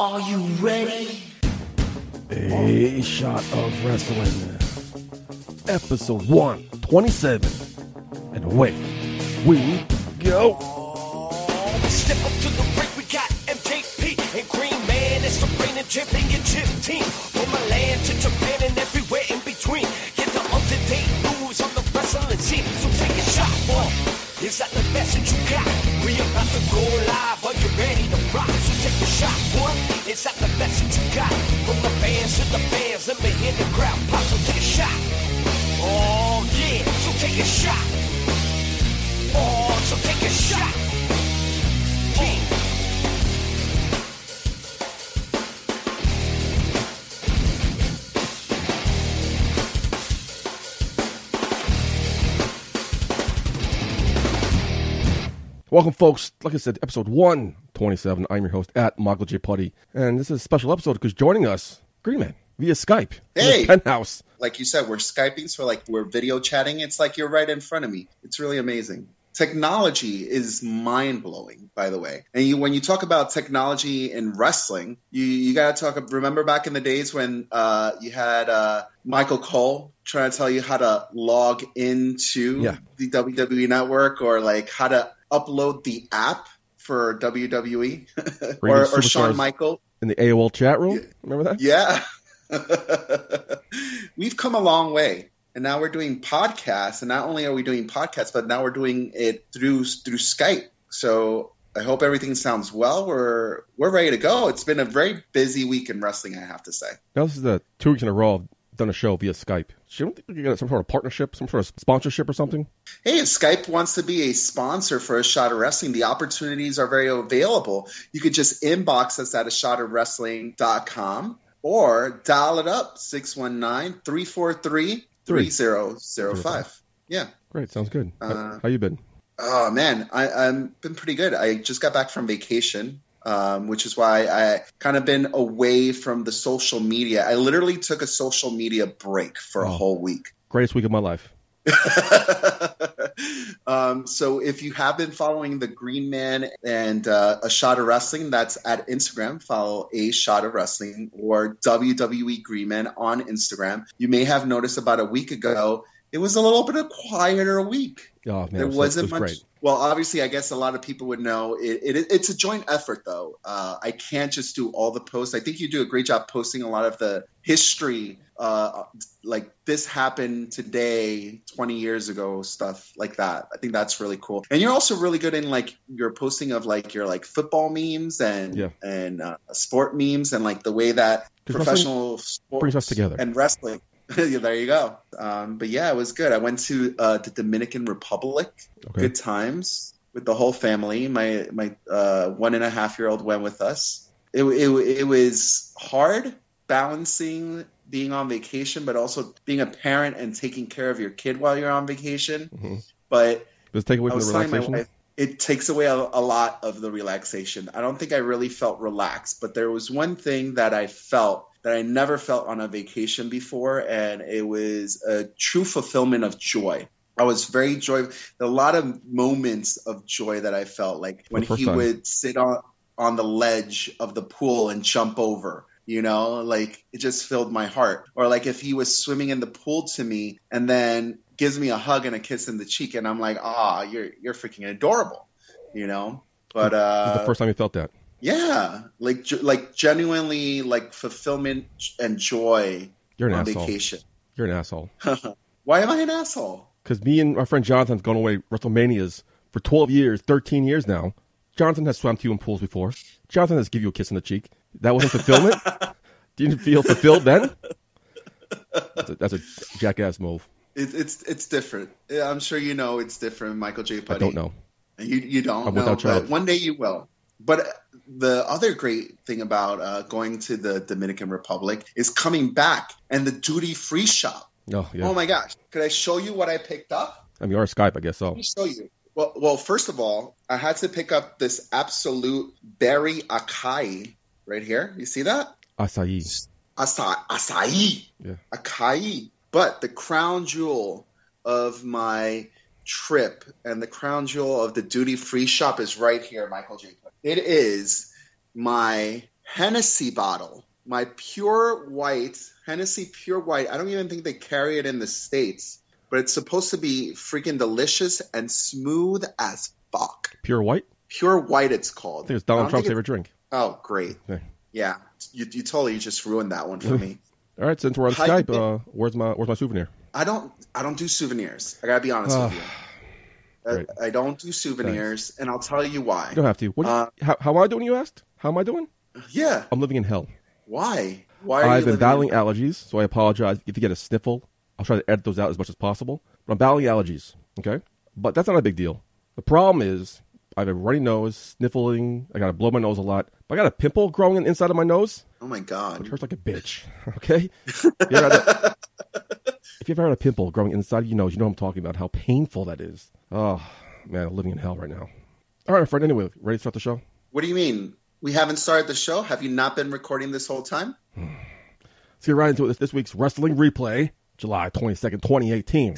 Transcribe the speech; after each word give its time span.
Are 0.00 0.20
you 0.22 0.38
ready? 0.58 1.22
A 2.28 3.00
shot 3.00 3.44
of 3.52 3.84
wrestling. 3.84 4.58
Episode 5.68 6.28
127. 6.28 7.48
And 8.34 8.44
away 8.44 8.74
we 9.46 9.86
go. 10.18 10.58
Step 11.86 12.18
up 12.26 12.32
to 12.42 12.50
the 12.58 12.66
ring, 12.74 12.90
we 12.98 13.04
got 13.06 13.30
MJP 13.46 14.18
and 14.36 14.48
Green 14.48 14.86
Man. 14.88 15.22
It's 15.22 15.38
the 15.38 15.46
reign 15.62 15.78
and 15.78 15.88
championship 15.88 16.66
team. 16.82 17.04
From 17.04 17.48
Milan 17.52 17.98
to 17.98 18.18
Japan 18.18 18.66
and 18.66 18.76
everywhere 18.76 19.22
in 19.30 19.38
between. 19.46 19.86
Get 20.16 20.26
the 20.34 20.40
up-to-date 20.40 21.06
news 21.22 21.60
on 21.60 21.70
the 21.70 21.88
wrestling 21.94 22.38
scene. 22.38 22.64
So 22.82 22.90
take 22.98 23.16
a 23.16 23.22
shot, 23.30 23.54
boy. 23.68 24.14
Is 24.44 24.58
that 24.58 24.70
the 24.70 24.82
that 24.92 25.30
you 25.30 25.38
got? 25.48 25.64
We 26.04 26.18
about 26.18 26.50
to 26.50 26.60
go 26.74 26.82
live. 27.06 27.46
Are 27.46 27.54
you 27.54 27.73
Is 30.14 30.22
that 30.22 30.34
the 30.36 30.46
best 30.60 30.78
that 30.80 30.94
you 30.94 31.02
got? 31.12 31.32
From 31.66 31.74
the 31.82 31.90
fans 31.98 32.38
to 32.38 32.44
the 32.52 32.58
fans, 32.70 33.08
let 33.08 33.20
me 33.20 33.30
hear 33.30 33.50
the 33.50 33.64
crowd 33.74 33.98
pop. 34.08 34.22
So 34.22 34.36
take 34.46 34.58
a 34.58 34.64
shot. 34.64 34.86
Oh 35.82 36.46
yeah, 36.54 36.84
so 37.02 37.10
take 37.18 37.36
a 37.36 37.42
shot. 37.42 37.84
Oh, 39.34 39.74
so 39.82 39.96
take 40.06 40.22
a 40.22 40.30
shot. 40.30 40.74
Yeah. 42.14 42.38
Welcome, 55.70 55.92
folks. 55.92 56.30
Like 56.44 56.54
I 56.54 56.58
said, 56.58 56.78
episode 56.84 57.08
127. 57.84 58.26
I'm 58.30 58.42
your 58.44 58.52
host 58.52 58.70
at 58.76 58.98
Michael 58.98 59.26
J. 59.26 59.38
Putty. 59.38 59.72
And 59.92 60.18
this 60.18 60.30
is 60.30 60.36
a 60.36 60.38
special 60.42 60.72
episode 60.72 60.94
because 60.94 61.12
joining 61.12 61.46
us, 61.46 61.80
Green 62.02 62.20
Man, 62.20 62.34
via 62.58 62.74
Skype. 62.74 63.12
Hey. 63.34 63.66
Penthouse. 63.66 64.22
like 64.38 64.58
you 64.58 64.64
said, 64.64 64.88
we're 64.88 64.96
Skyping, 64.96 65.50
so 65.50 65.66
like 65.66 65.82
we're 65.88 66.04
video 66.04 66.38
chatting. 66.40 66.80
It's 66.80 67.00
like 67.00 67.16
you're 67.16 67.28
right 67.28 67.48
in 67.48 67.60
front 67.60 67.84
of 67.84 67.90
me. 67.90 68.08
It's 68.22 68.38
really 68.38 68.58
amazing. 68.58 69.08
Technology 69.32 70.30
is 70.30 70.62
mind 70.62 71.24
blowing, 71.24 71.68
by 71.74 71.90
the 71.90 71.98
way. 71.98 72.24
And 72.32 72.44
you, 72.44 72.56
when 72.56 72.72
you 72.72 72.80
talk 72.80 73.02
about 73.02 73.30
technology 73.30 74.12
in 74.12 74.34
wrestling, 74.34 74.96
you, 75.10 75.24
you 75.24 75.54
got 75.54 75.74
to 75.76 75.84
talk. 75.84 76.12
Remember 76.12 76.44
back 76.44 76.68
in 76.68 76.72
the 76.72 76.80
days 76.80 77.12
when 77.12 77.48
uh, 77.50 77.92
you 78.00 78.12
had 78.12 78.48
uh, 78.48 78.84
Michael 79.04 79.38
Cole 79.38 79.90
trying 80.04 80.30
to 80.30 80.36
tell 80.36 80.48
you 80.48 80.62
how 80.62 80.76
to 80.76 81.08
log 81.12 81.64
into 81.74 82.60
Yeah. 82.60 82.76
the 82.96 83.10
WWE 83.10 83.68
network 83.68 84.22
or 84.22 84.40
like 84.40 84.70
how 84.70 84.86
to 84.86 85.10
upload 85.32 85.82
the 85.82 86.06
app 86.12 86.46
for 86.84 87.18
WWE 87.18 88.06
Or 88.62 88.82
or, 88.82 89.02
Shawn 89.02 89.32
superstars. 89.32 89.36
Michael. 89.36 89.80
in 90.02 90.08
the 90.08 90.14
AOL 90.16 90.52
chat 90.52 90.78
room. 90.78 91.00
Remember 91.22 91.44
that? 91.44 91.60
Yeah. 91.60 92.02
We've 94.16 94.36
come 94.36 94.54
a 94.54 94.60
long 94.60 94.92
way. 94.92 95.30
And 95.54 95.62
now 95.62 95.80
we're 95.80 95.88
doing 95.88 96.20
podcasts. 96.20 97.02
And 97.02 97.08
not 97.08 97.28
only 97.28 97.46
are 97.46 97.52
we 97.54 97.62
doing 97.62 97.86
podcasts, 97.88 98.32
but 98.32 98.46
now 98.46 98.62
we're 98.62 98.70
doing 98.70 99.12
it 99.14 99.46
through 99.52 99.84
through 99.84 100.18
Skype. 100.18 100.64
So 100.90 101.52
I 101.76 101.82
hope 101.82 102.02
everything 102.02 102.34
sounds 102.34 102.72
well. 102.72 103.06
We're 103.06 103.62
we're 103.76 103.90
ready 103.90 104.10
to 104.10 104.16
go. 104.16 104.48
It's 104.48 104.64
been 104.64 104.80
a 104.80 104.84
very 104.84 105.22
busy 105.32 105.64
week 105.64 105.90
in 105.90 106.00
wrestling, 106.00 106.36
I 106.36 106.40
have 106.44 106.64
to 106.64 106.72
say. 106.72 106.88
Now, 107.16 107.24
this 107.24 107.36
is 107.36 107.42
the 107.42 107.62
two 107.78 107.90
weeks 107.92 108.02
in 108.02 108.08
a 108.08 108.12
row 108.12 108.46
done 108.76 108.88
a 108.90 108.92
show 108.92 109.16
via 109.16 109.32
Skype. 109.32 109.70
You 109.90 110.06
don't 110.06 110.16
think 110.16 110.36
you 110.36 110.42
got 110.44 110.58
some 110.58 110.68
sort 110.68 110.80
of 110.80 110.88
partnership, 110.88 111.36
some 111.36 111.46
sort 111.48 111.60
of 111.68 111.72
sponsorship 111.78 112.28
or 112.28 112.32
something? 112.32 112.66
Hey, 113.04 113.18
if 113.18 113.26
Skype 113.26 113.68
wants 113.68 113.94
to 113.94 114.02
be 114.02 114.22
a 114.30 114.32
sponsor 114.32 114.98
for 115.00 115.18
a 115.18 115.24
shot 115.24 115.52
of 115.52 115.58
wrestling, 115.58 115.92
the 115.92 116.04
opportunities 116.04 116.78
are 116.78 116.86
very 116.88 117.08
available. 117.08 117.88
You 118.12 118.20
could 118.20 118.34
just 118.34 118.62
inbox 118.62 119.18
us 119.18 119.34
at 119.34 119.46
a 119.46 119.50
shot 119.50 119.80
of 119.80 119.90
wrestling.com 119.92 121.38
or 121.62 122.20
dial 122.24 122.58
it 122.58 122.66
up 122.66 122.98
619 122.98 124.00
343 124.04 125.06
3005. 125.26 126.80
Yeah. 127.08 127.26
Great, 127.50 127.70
sounds 127.70 127.88
good. 127.88 128.12
How- 128.20 128.26
Uh, 128.28 128.58
how 128.62 128.68
you 128.68 128.78
been? 128.78 128.98
Oh 129.38 129.68
man, 129.70 130.08
I, 130.12 130.28
I've 130.30 130.80
been 130.80 130.94
pretty 130.94 131.14
good. 131.14 131.34
I 131.34 131.56
just 131.56 131.80
got 131.80 131.92
back 131.92 132.10
from 132.10 132.26
vacation, 132.28 133.00
um, 133.24 133.68
which 133.68 133.86
is 133.86 133.96
why 133.96 134.26
I 134.26 134.62
kind 134.78 134.96
of 134.96 135.04
been 135.04 135.28
away 135.34 135.92
from 135.92 136.24
the 136.24 136.32
social 136.32 136.80
media. 136.80 137.26
I 137.26 137.34
literally 137.34 137.78
took 137.78 138.02
a 138.02 138.06
social 138.06 138.50
media 138.50 138.86
break 138.86 139.38
for 139.38 139.64
a 139.64 139.68
Oh. 139.68 139.72
whole 139.72 139.98
week. 140.00 140.28
Greatest 140.48 140.74
week 140.74 140.84
of 140.84 140.90
my 140.90 140.98
life. 140.98 141.30
um, 143.66 144.06
so 144.06 144.40
if 144.40 144.62
you 144.62 144.72
have 144.74 144.98
been 144.98 145.10
following 145.10 145.58
the 145.58 145.66
Green 145.66 146.10
Man 146.10 146.46
and 146.62 147.06
uh, 147.08 147.38
a 147.42 147.50
shot 147.50 147.78
of 147.78 147.86
wrestling, 147.86 148.30
that's 148.30 148.58
at 148.64 148.88
Instagram. 148.88 149.42
Follow 149.42 149.88
a 149.92 150.10
shot 150.10 150.44
of 150.44 150.54
wrestling 150.54 151.10
or 151.12 151.56
WWE 151.66 152.42
Green 152.42 152.68
Man 152.68 152.88
on 152.96 153.22
Instagram. 153.22 153.86
You 153.98 154.08
may 154.08 154.24
have 154.24 154.46
noticed 154.46 154.78
about 154.78 155.00
a 155.00 155.04
week 155.04 155.30
ago. 155.30 155.84
It 156.12 156.18
was 156.18 156.36
a 156.36 156.40
little 156.40 156.64
bit 156.64 156.76
of 156.76 156.88
quieter 156.90 157.60
week. 157.62 158.12
Oh, 158.26 158.40
man, 158.42 158.48
there 158.52 158.62
it 158.62 158.66
was, 158.66 158.76
wasn't 158.76 159.04
was 159.04 159.10
much. 159.12 159.20
great. 159.20 159.44
Well, 159.64 159.76
obviously, 159.76 160.20
I 160.20 160.28
guess 160.28 160.50
a 160.50 160.56
lot 160.56 160.74
of 160.74 160.82
people 160.82 161.06
would 161.06 161.20
know 161.20 161.54
it, 161.54 161.80
it, 161.82 162.06
it's 162.10 162.28
a 162.28 162.36
joint 162.36 162.64
effort, 162.68 163.00
though. 163.06 163.38
Uh, 163.42 163.76
I 163.82 163.92
can't 163.92 164.30
just 164.30 164.54
do 164.54 164.68
all 164.68 164.90
the 164.90 165.00
posts. 165.00 165.34
I 165.34 165.40
think 165.40 165.58
you 165.58 165.70
do 165.70 165.80
a 165.80 165.86
great 165.86 166.04
job 166.04 166.28
posting 166.28 166.60
a 166.60 166.68
lot 166.68 166.84
of 166.84 166.98
the 166.98 167.24
history, 167.40 168.18
uh, 168.38 168.82
like 169.22 169.50
this 169.64 169.86
happened 169.86 170.52
today, 170.52 171.40
20 171.56 171.78
years 171.78 172.10
ago, 172.10 172.42
stuff 172.42 172.92
like 172.98 173.16
that. 173.16 173.48
I 173.54 173.56
think 173.56 173.72
that's 173.72 174.00
really 174.00 174.18
cool. 174.20 174.44
And 174.50 174.60
you're 174.60 174.70
also 174.70 174.96
really 174.96 175.18
good 175.18 175.32
in 175.32 175.48
like 175.48 175.74
your 175.88 176.12
posting 176.12 176.52
of 176.52 176.66
like 176.66 176.92
your 176.92 177.06
like 177.06 177.24
football 177.24 177.70
memes 177.70 178.20
and 178.20 178.54
Yeah. 178.54 178.68
and 178.82 179.22
uh, 179.22 179.38
sport 179.52 179.96
memes 179.96 180.34
and 180.34 180.44
like 180.44 180.62
the 180.62 180.72
way 180.72 180.92
that 180.92 181.30
professional 181.46 182.18
sports 182.18 182.60
brings 182.60 182.76
us 182.76 182.84
together. 182.84 183.16
and 183.18 183.34
wrestling. 183.34 183.80
Yeah, 184.16 184.38
there 184.38 184.54
you 184.54 184.66
go. 184.66 184.98
Um, 185.18 185.58
but 185.58 185.68
yeah, 185.68 185.90
it 185.90 185.96
was 185.96 186.12
good. 186.12 186.32
I 186.32 186.38
went 186.38 186.58
to 186.60 186.94
uh, 186.98 187.18
the 187.18 187.30
Dominican 187.30 187.86
Republic. 187.86 188.48
Okay. 188.88 189.02
Good 189.02 189.14
times 189.14 189.94
with 190.12 190.24
the 190.24 190.34
whole 190.34 190.52
family. 190.52 191.08
My 191.08 191.48
my 191.52 191.74
uh, 191.90 192.30
one 192.30 192.54
and 192.54 192.64
a 192.64 192.70
half 192.70 192.98
year 192.98 193.08
old 193.08 193.22
went 193.22 193.42
with 193.42 193.60
us. 193.60 194.08
It, 194.32 194.44
it 194.44 194.68
it 194.68 195.04
was 195.04 195.72
hard 195.78 196.34
balancing 196.66 197.64
being 197.88 198.12
on 198.12 198.28
vacation, 198.28 198.84
but 198.84 198.96
also 198.96 199.34
being 199.44 199.60
a 199.60 199.66
parent 199.66 200.16
and 200.16 200.34
taking 200.34 200.66
care 200.66 200.90
of 200.90 200.98
your 200.98 201.10
kid 201.10 201.38
while 201.38 201.56
you're 201.56 201.70
on 201.70 201.86
vacation. 201.86 202.50
Mhm. 202.54 202.84
But 203.08 203.46
Does 203.72 203.84
it 203.84 203.86
take 203.86 204.00
away 204.00 204.10
from 204.10 204.20
the 204.20 204.26
relaxation? 204.26 204.72
wife, 204.72 204.88
it 205.16 205.38
takes 205.38 205.68
away 205.68 205.86
a, 205.86 205.94
a 205.94 206.20
lot 206.20 206.60
of 206.62 206.80
the 206.80 206.90
relaxation. 206.90 207.70
I 207.74 207.80
don't 207.80 207.98
think 207.98 208.12
I 208.12 208.16
really 208.16 208.48
felt 208.48 208.80
relaxed, 208.80 209.40
but 209.40 209.54
there 209.54 209.70
was 209.70 209.90
one 209.90 210.16
thing 210.16 210.54
that 210.54 210.74
I 210.74 210.88
felt 210.88 211.48
that 211.64 211.74
I 211.74 211.82
never 211.82 212.18
felt 212.18 212.46
on 212.46 212.60
a 212.60 212.68
vacation 212.68 213.30
before, 213.30 213.80
and 213.80 214.22
it 214.22 214.46
was 214.46 215.02
a 215.02 215.24
true 215.24 215.64
fulfillment 215.64 216.22
of 216.22 216.38
joy. 216.38 216.88
I 217.18 217.24
was 217.24 217.46
very 217.46 217.76
joy. 217.76 218.08
A 218.38 218.46
lot 218.46 218.74
of 218.74 219.04
moments 219.04 219.78
of 219.78 220.04
joy 220.04 220.40
that 220.40 220.52
I 220.54 220.64
felt, 220.64 221.00
like 221.00 221.26
when 221.30 221.42
he 221.42 221.64
time. 221.64 221.76
would 221.76 222.06
sit 222.06 222.36
on 222.36 222.60
on 222.96 223.16
the 223.16 223.24
ledge 223.24 223.96
of 223.98 224.14
the 224.14 224.22
pool 224.22 224.68
and 224.68 224.84
jump 224.84 225.18
over. 225.18 225.66
You 225.86 226.00
know, 226.00 226.36
like 226.42 226.82
it 226.92 226.98
just 226.98 227.26
filled 227.26 227.52
my 227.52 227.66
heart. 227.66 228.06
Or 228.14 228.28
like 228.28 228.46
if 228.46 228.60
he 228.60 228.72
was 228.72 228.96
swimming 228.96 229.28
in 229.28 229.40
the 229.40 229.46
pool 229.46 229.84
to 229.96 230.04
me 230.04 230.40
and 230.50 230.68
then 230.68 231.18
gives 231.36 231.58
me 231.58 231.68
a 231.68 231.76
hug 231.76 232.06
and 232.06 232.14
a 232.14 232.20
kiss 232.20 232.48
in 232.48 232.58
the 232.58 232.64
cheek, 232.64 232.94
and 232.94 233.08
I'm 233.08 233.20
like, 233.20 233.38
ah, 233.42 233.82
you're 233.82 234.10
you're 234.20 234.34
freaking 234.34 234.68
adorable. 234.68 235.28
You 235.72 235.86
know. 235.86 236.22
But 236.52 236.70
this 236.70 236.78
uh, 236.78 237.18
the 237.18 237.26
first 237.26 237.38
time 237.38 237.48
you 237.48 237.54
felt 237.54 237.72
that. 237.74 237.90
Yeah, 238.24 238.84
like 238.98 239.26
like 239.42 239.74
genuinely 239.74 240.62
like 240.62 240.94
fulfillment 240.94 241.66
and 242.00 242.18
joy 242.18 242.88
You're 243.18 243.28
an 243.28 243.34
on 243.34 243.40
asshole. 243.46 243.66
vacation. 243.66 243.98
You're 244.34 244.46
an 244.46 244.54
asshole. 244.54 244.88
Why 245.64 245.80
am 245.80 245.90
I 245.90 245.98
an 245.98 246.08
asshole? 246.08 246.66
Because 246.82 247.04
me 247.04 247.20
and 247.20 247.36
my 247.36 247.44
friend 247.44 247.62
Jonathan's 247.62 248.00
gone 248.00 248.16
away 248.16 248.38
WrestleManias 248.50 249.24
for 249.52 249.60
12 249.60 249.90
years, 249.90 250.22
13 250.22 250.64
years 250.64 250.86
now. 250.88 251.12
Jonathan 251.54 251.84
has 251.84 251.98
swam 251.98 252.16
to 252.16 252.26
you 252.26 252.32
in 252.32 252.38
pools 252.38 252.62
before. 252.62 252.92
Jonathan 253.28 253.58
has 253.58 253.68
give 253.68 253.82
you 253.82 253.90
a 253.90 253.92
kiss 253.92 254.10
on 254.10 254.14
the 254.14 254.22
cheek. 254.22 254.48
That 254.80 254.94
wasn't 254.94 255.12
fulfillment. 255.12 255.56
You 256.36 256.56
feel 256.56 256.82
fulfilled 256.82 257.22
then? 257.22 257.48
That's 258.96 259.10
a, 259.10 259.14
that's 259.14 259.32
a 259.34 259.38
jackass 259.78 260.18
move. 260.18 260.48
It, 260.74 260.92
it's 260.92 261.22
it's 261.22 261.46
different. 261.46 261.90
I'm 262.10 262.40
sure 262.40 262.58
you 262.58 262.74
know 262.74 262.98
it's 262.98 263.18
different, 263.18 263.56
Michael 263.58 263.84
J. 263.84 263.98
I 263.98 264.00
Putty. 264.00 264.18
don't 264.18 264.34
know. 264.34 264.52
You 264.98 265.18
you 265.18 265.42
don't 265.42 265.68
I'm 265.68 265.74
know, 265.74 265.82
without 265.82 266.02
but 266.02 266.08
child. 266.08 266.28
one 266.28 266.44
day 266.44 266.56
you 266.56 266.74
will. 266.74 267.06
But 267.38 267.83
the 268.06 268.48
other 268.48 268.74
great 268.74 269.18
thing 269.20 269.40
about 269.40 269.80
uh, 269.80 270.02
going 270.02 270.38
to 270.40 270.56
the 270.56 270.80
Dominican 270.80 271.30
Republic 271.30 271.84
is 271.96 272.10
coming 272.10 272.52
back 272.52 272.92
and 273.10 273.26
the 273.26 273.32
duty 273.32 273.74
free 273.74 274.06
shop. 274.06 274.50
Oh 274.72 274.88
yeah. 274.94 275.08
Oh 275.08 275.14
my 275.14 275.26
gosh! 275.26 275.54
Could 275.70 275.82
I 275.82 275.88
show 275.88 276.18
you 276.18 276.32
what 276.32 276.48
I 276.48 276.58
picked 276.58 276.92
up? 276.92 277.28
I 277.40 277.44
mean, 277.44 277.52
you're 277.52 277.60
on 277.60 277.66
Skype, 277.66 277.96
I 277.96 278.00
guess 278.00 278.18
so. 278.18 278.28
Let 278.28 278.36
me 278.36 278.42
show 278.42 278.64
you. 278.64 278.90
Well, 279.14 279.32
well, 279.36 279.56
first 279.56 279.88
of 279.88 280.00
all, 280.00 280.36
I 280.48 280.56
had 280.56 280.76
to 280.78 280.88
pick 280.88 281.12
up 281.12 281.38
this 281.38 281.68
absolute 281.72 282.54
berry 282.62 283.22
acai 283.22 284.14
right 284.46 284.62
here. 284.62 284.94
You 284.96 285.06
see 285.06 285.22
that? 285.22 285.54
Acai. 285.78 286.48
Asa- 286.76 287.24
acai. 287.30 288.06
Yeah. 288.18 288.34
Acai. 288.52 289.30
But 289.50 289.80
the 289.80 289.88
crown 289.88 290.46
jewel 290.46 291.06
of 291.44 291.84
my 291.84 292.48
trip 292.84 293.44
and 293.64 293.80
the 293.80 293.86
crown 293.86 294.26
jewel 294.26 294.64
of 294.64 294.74
the 294.74 294.82
duty 294.82 295.16
free 295.16 295.46
shop 295.46 295.78
is 295.78 295.96
right 295.96 296.22
here, 296.22 296.48
Michael 296.48 296.76
J. 296.76 296.88
It 297.24 297.38
is 297.38 298.12
my 298.54 299.24
Hennessy 299.42 300.10
bottle, 300.10 300.62
my 300.86 301.06
pure 301.16 301.88
white 301.88 302.38
Hennessy 302.66 303.10
pure 303.10 303.40
white. 303.40 303.70
I 303.70 303.78
don't 303.78 303.88
even 303.88 304.10
think 304.10 304.24
they 304.24 304.34
carry 304.34 304.78
it 304.78 304.84
in 304.84 304.98
the 304.98 305.06
states, 305.06 305.80
but 306.10 306.18
it's 306.18 306.34
supposed 306.34 306.70
to 306.70 306.78
be 306.78 307.12
freaking 307.14 307.58
delicious 307.58 308.20
and 308.34 308.52
smooth 308.52 309.24
as 309.38 309.70
fuck. 309.90 310.36
Pure 310.42 310.62
white. 310.62 310.84
Pure 311.08 311.40
white, 311.40 311.72
it's 311.72 311.90
called. 311.90 312.26
I 312.26 312.28
think 312.28 312.36
it's 312.36 312.44
Donald 312.44 312.68
Trump's 312.68 312.88
favorite 312.88 313.06
drink. 313.06 313.32
Oh, 313.50 313.80
great. 313.82 314.16
Yeah. 314.28 314.38
Yeah, 314.72 314.96
you, 315.32 315.46
you 315.50 315.62
totally 315.62 315.98
just 315.98 316.26
ruined 316.26 316.52
that 316.52 316.68
one 316.68 316.80
for 316.80 316.98
me. 316.98 317.18
All 317.58 317.66
right, 317.66 317.80
since 317.80 317.96
we're 317.96 318.08
on 318.08 318.12
Skype, 318.12 318.50
uh, 318.50 318.80
where's 318.86 319.14
my 319.16 319.30
where's 319.30 319.48
my 319.48 319.54
souvenir? 319.54 319.88
I 320.12 320.24
don't 320.24 320.52
I 320.74 320.82
don't 320.82 320.98
do 320.98 321.06
souvenirs. 321.06 321.78
I 321.82 321.86
gotta 321.86 322.02
be 322.02 322.10
honest 322.10 322.36
with 322.36 322.52
you. 322.52 322.60
Great. 323.64 323.86
I, 324.00 324.06
I 324.06 324.10
don't 324.10 324.38
do 324.38 324.52
souvenirs, 324.52 325.32
and 325.38 325.48
I'll 325.50 325.58
tell 325.58 325.84
you 325.84 326.00
why. 326.02 326.30
You 326.30 326.36
don't 326.36 326.44
have 326.44 326.56
to. 326.58 326.68
What? 326.68 326.86
you- 326.86 326.92
Uh, 326.92 327.06
how, 327.22 327.36
how 327.40 327.50
am 327.56 327.62
I 327.62 327.66
doing? 327.66 327.84
You 327.84 327.94
asked. 327.96 328.22
How 328.36 328.50
am 328.50 328.58
I 328.58 328.62
doing? 328.62 328.88
Yeah, 329.30 329.64
I'm 329.72 329.80
living 329.80 329.96
in 329.96 330.04
hell. 330.04 330.26
why? 330.66 331.24
Why 331.42 331.62
are 331.62 331.68
I've 331.68 331.84
been 331.84 331.96
battling 331.96 332.30
in- 332.30 332.34
allergies, 332.34 332.74
so 332.74 332.98
I 332.98 333.04
apologize 333.04 333.58
if 333.66 333.76
you 333.76 333.80
get 333.80 333.90
a 333.90 333.96
sniffle. 333.96 334.48
I'll 334.78 334.84
try 334.84 334.96
to 334.96 335.10
edit 335.10 335.24
those 335.24 335.38
out 335.38 335.50
as 335.50 335.58
much 335.58 335.68
as 335.68 335.74
possible. 335.74 336.22
But 336.46 336.54
I'm 336.54 336.58
battling 336.58 336.86
allergies, 336.86 337.34
okay? 337.60 337.82
But 338.16 338.34
that's 338.34 338.48
not 338.48 338.56
a 338.56 338.62
big 338.62 338.74
deal. 338.76 339.02
The 339.36 339.42
problem 339.42 339.82
is 339.86 340.20
I 340.56 340.62
have 340.62 340.68
a 340.68 340.74
runny 340.74 341.00
nose, 341.00 341.36
sniffling. 341.58 342.26
I 342.34 342.38
got 342.38 342.46
to 342.48 342.52
blow 342.52 342.70
my 342.70 342.78
nose 342.80 342.98
a 342.98 343.02
lot. 343.02 343.28
But 343.46 343.54
I 343.54 343.56
got 343.62 343.66
a 343.66 343.70
pimple 343.70 344.08
growing 344.10 344.36
on 344.36 344.42
the 344.44 344.48
inside 344.48 344.70
of 344.70 344.76
my 344.76 344.84
nose. 344.84 345.24
Oh 345.40 345.46
my 345.46 345.60
god! 345.60 346.00
It 346.00 346.08
hurts 346.08 346.22
like 346.22 346.32
a 346.32 346.36
bitch, 346.36 346.84
okay? 347.18 347.50
If 347.66 347.84
you 349.88 349.92
ever 349.92 350.02
had 350.02 350.08
a, 350.08 350.12
if 350.14 350.24
you've 350.24 350.32
ever 350.32 350.36
had 350.36 350.38
a 350.38 350.46
pimple 350.46 350.50
growing 350.50 350.72
inside 350.72 351.00
of 351.00 351.06
your 351.06 351.16
nose, 351.16 351.32
you 351.32 351.38
know 351.38 351.44
what 351.44 351.50
I'm 351.50 351.54
talking 351.56 351.80
about, 351.80 351.96
how 351.96 352.08
painful 352.08 352.64
that 352.64 352.80
is. 352.80 353.10
Oh, 353.30 353.62
man, 354.06 354.28
I'm 354.28 354.34
living 354.34 354.52
in 354.52 354.58
hell 354.58 354.76
right 354.76 354.88
now. 354.88 355.08
All 355.68 355.74
right, 355.74 355.86
friend, 355.86 356.02
anyway, 356.02 356.30
ready 356.40 356.56
to 356.56 356.60
start 356.60 356.72
the 356.72 356.80
show? 356.80 357.00
What 357.32 357.42
do 357.42 357.48
you 357.48 357.54
mean? 357.54 357.94
We 358.22 358.32
haven't 358.32 358.56
started 358.56 358.86
the 358.86 358.94
show. 358.94 359.20
Have 359.20 359.42
you 359.42 359.50
not 359.50 359.76
been 359.76 359.90
recording 359.90 360.32
this 360.32 360.46
whole 360.46 360.62
time? 360.62 360.96
Let's 361.16 362.26
get 362.26 362.36
right 362.36 362.50
into 362.50 362.66
it. 362.66 362.78
This 362.78 362.94
week's 362.94 363.14
wrestling 363.14 363.56
replay, 363.56 364.12
July 364.38 364.70
22nd, 364.70 365.20
2018. 365.20 365.96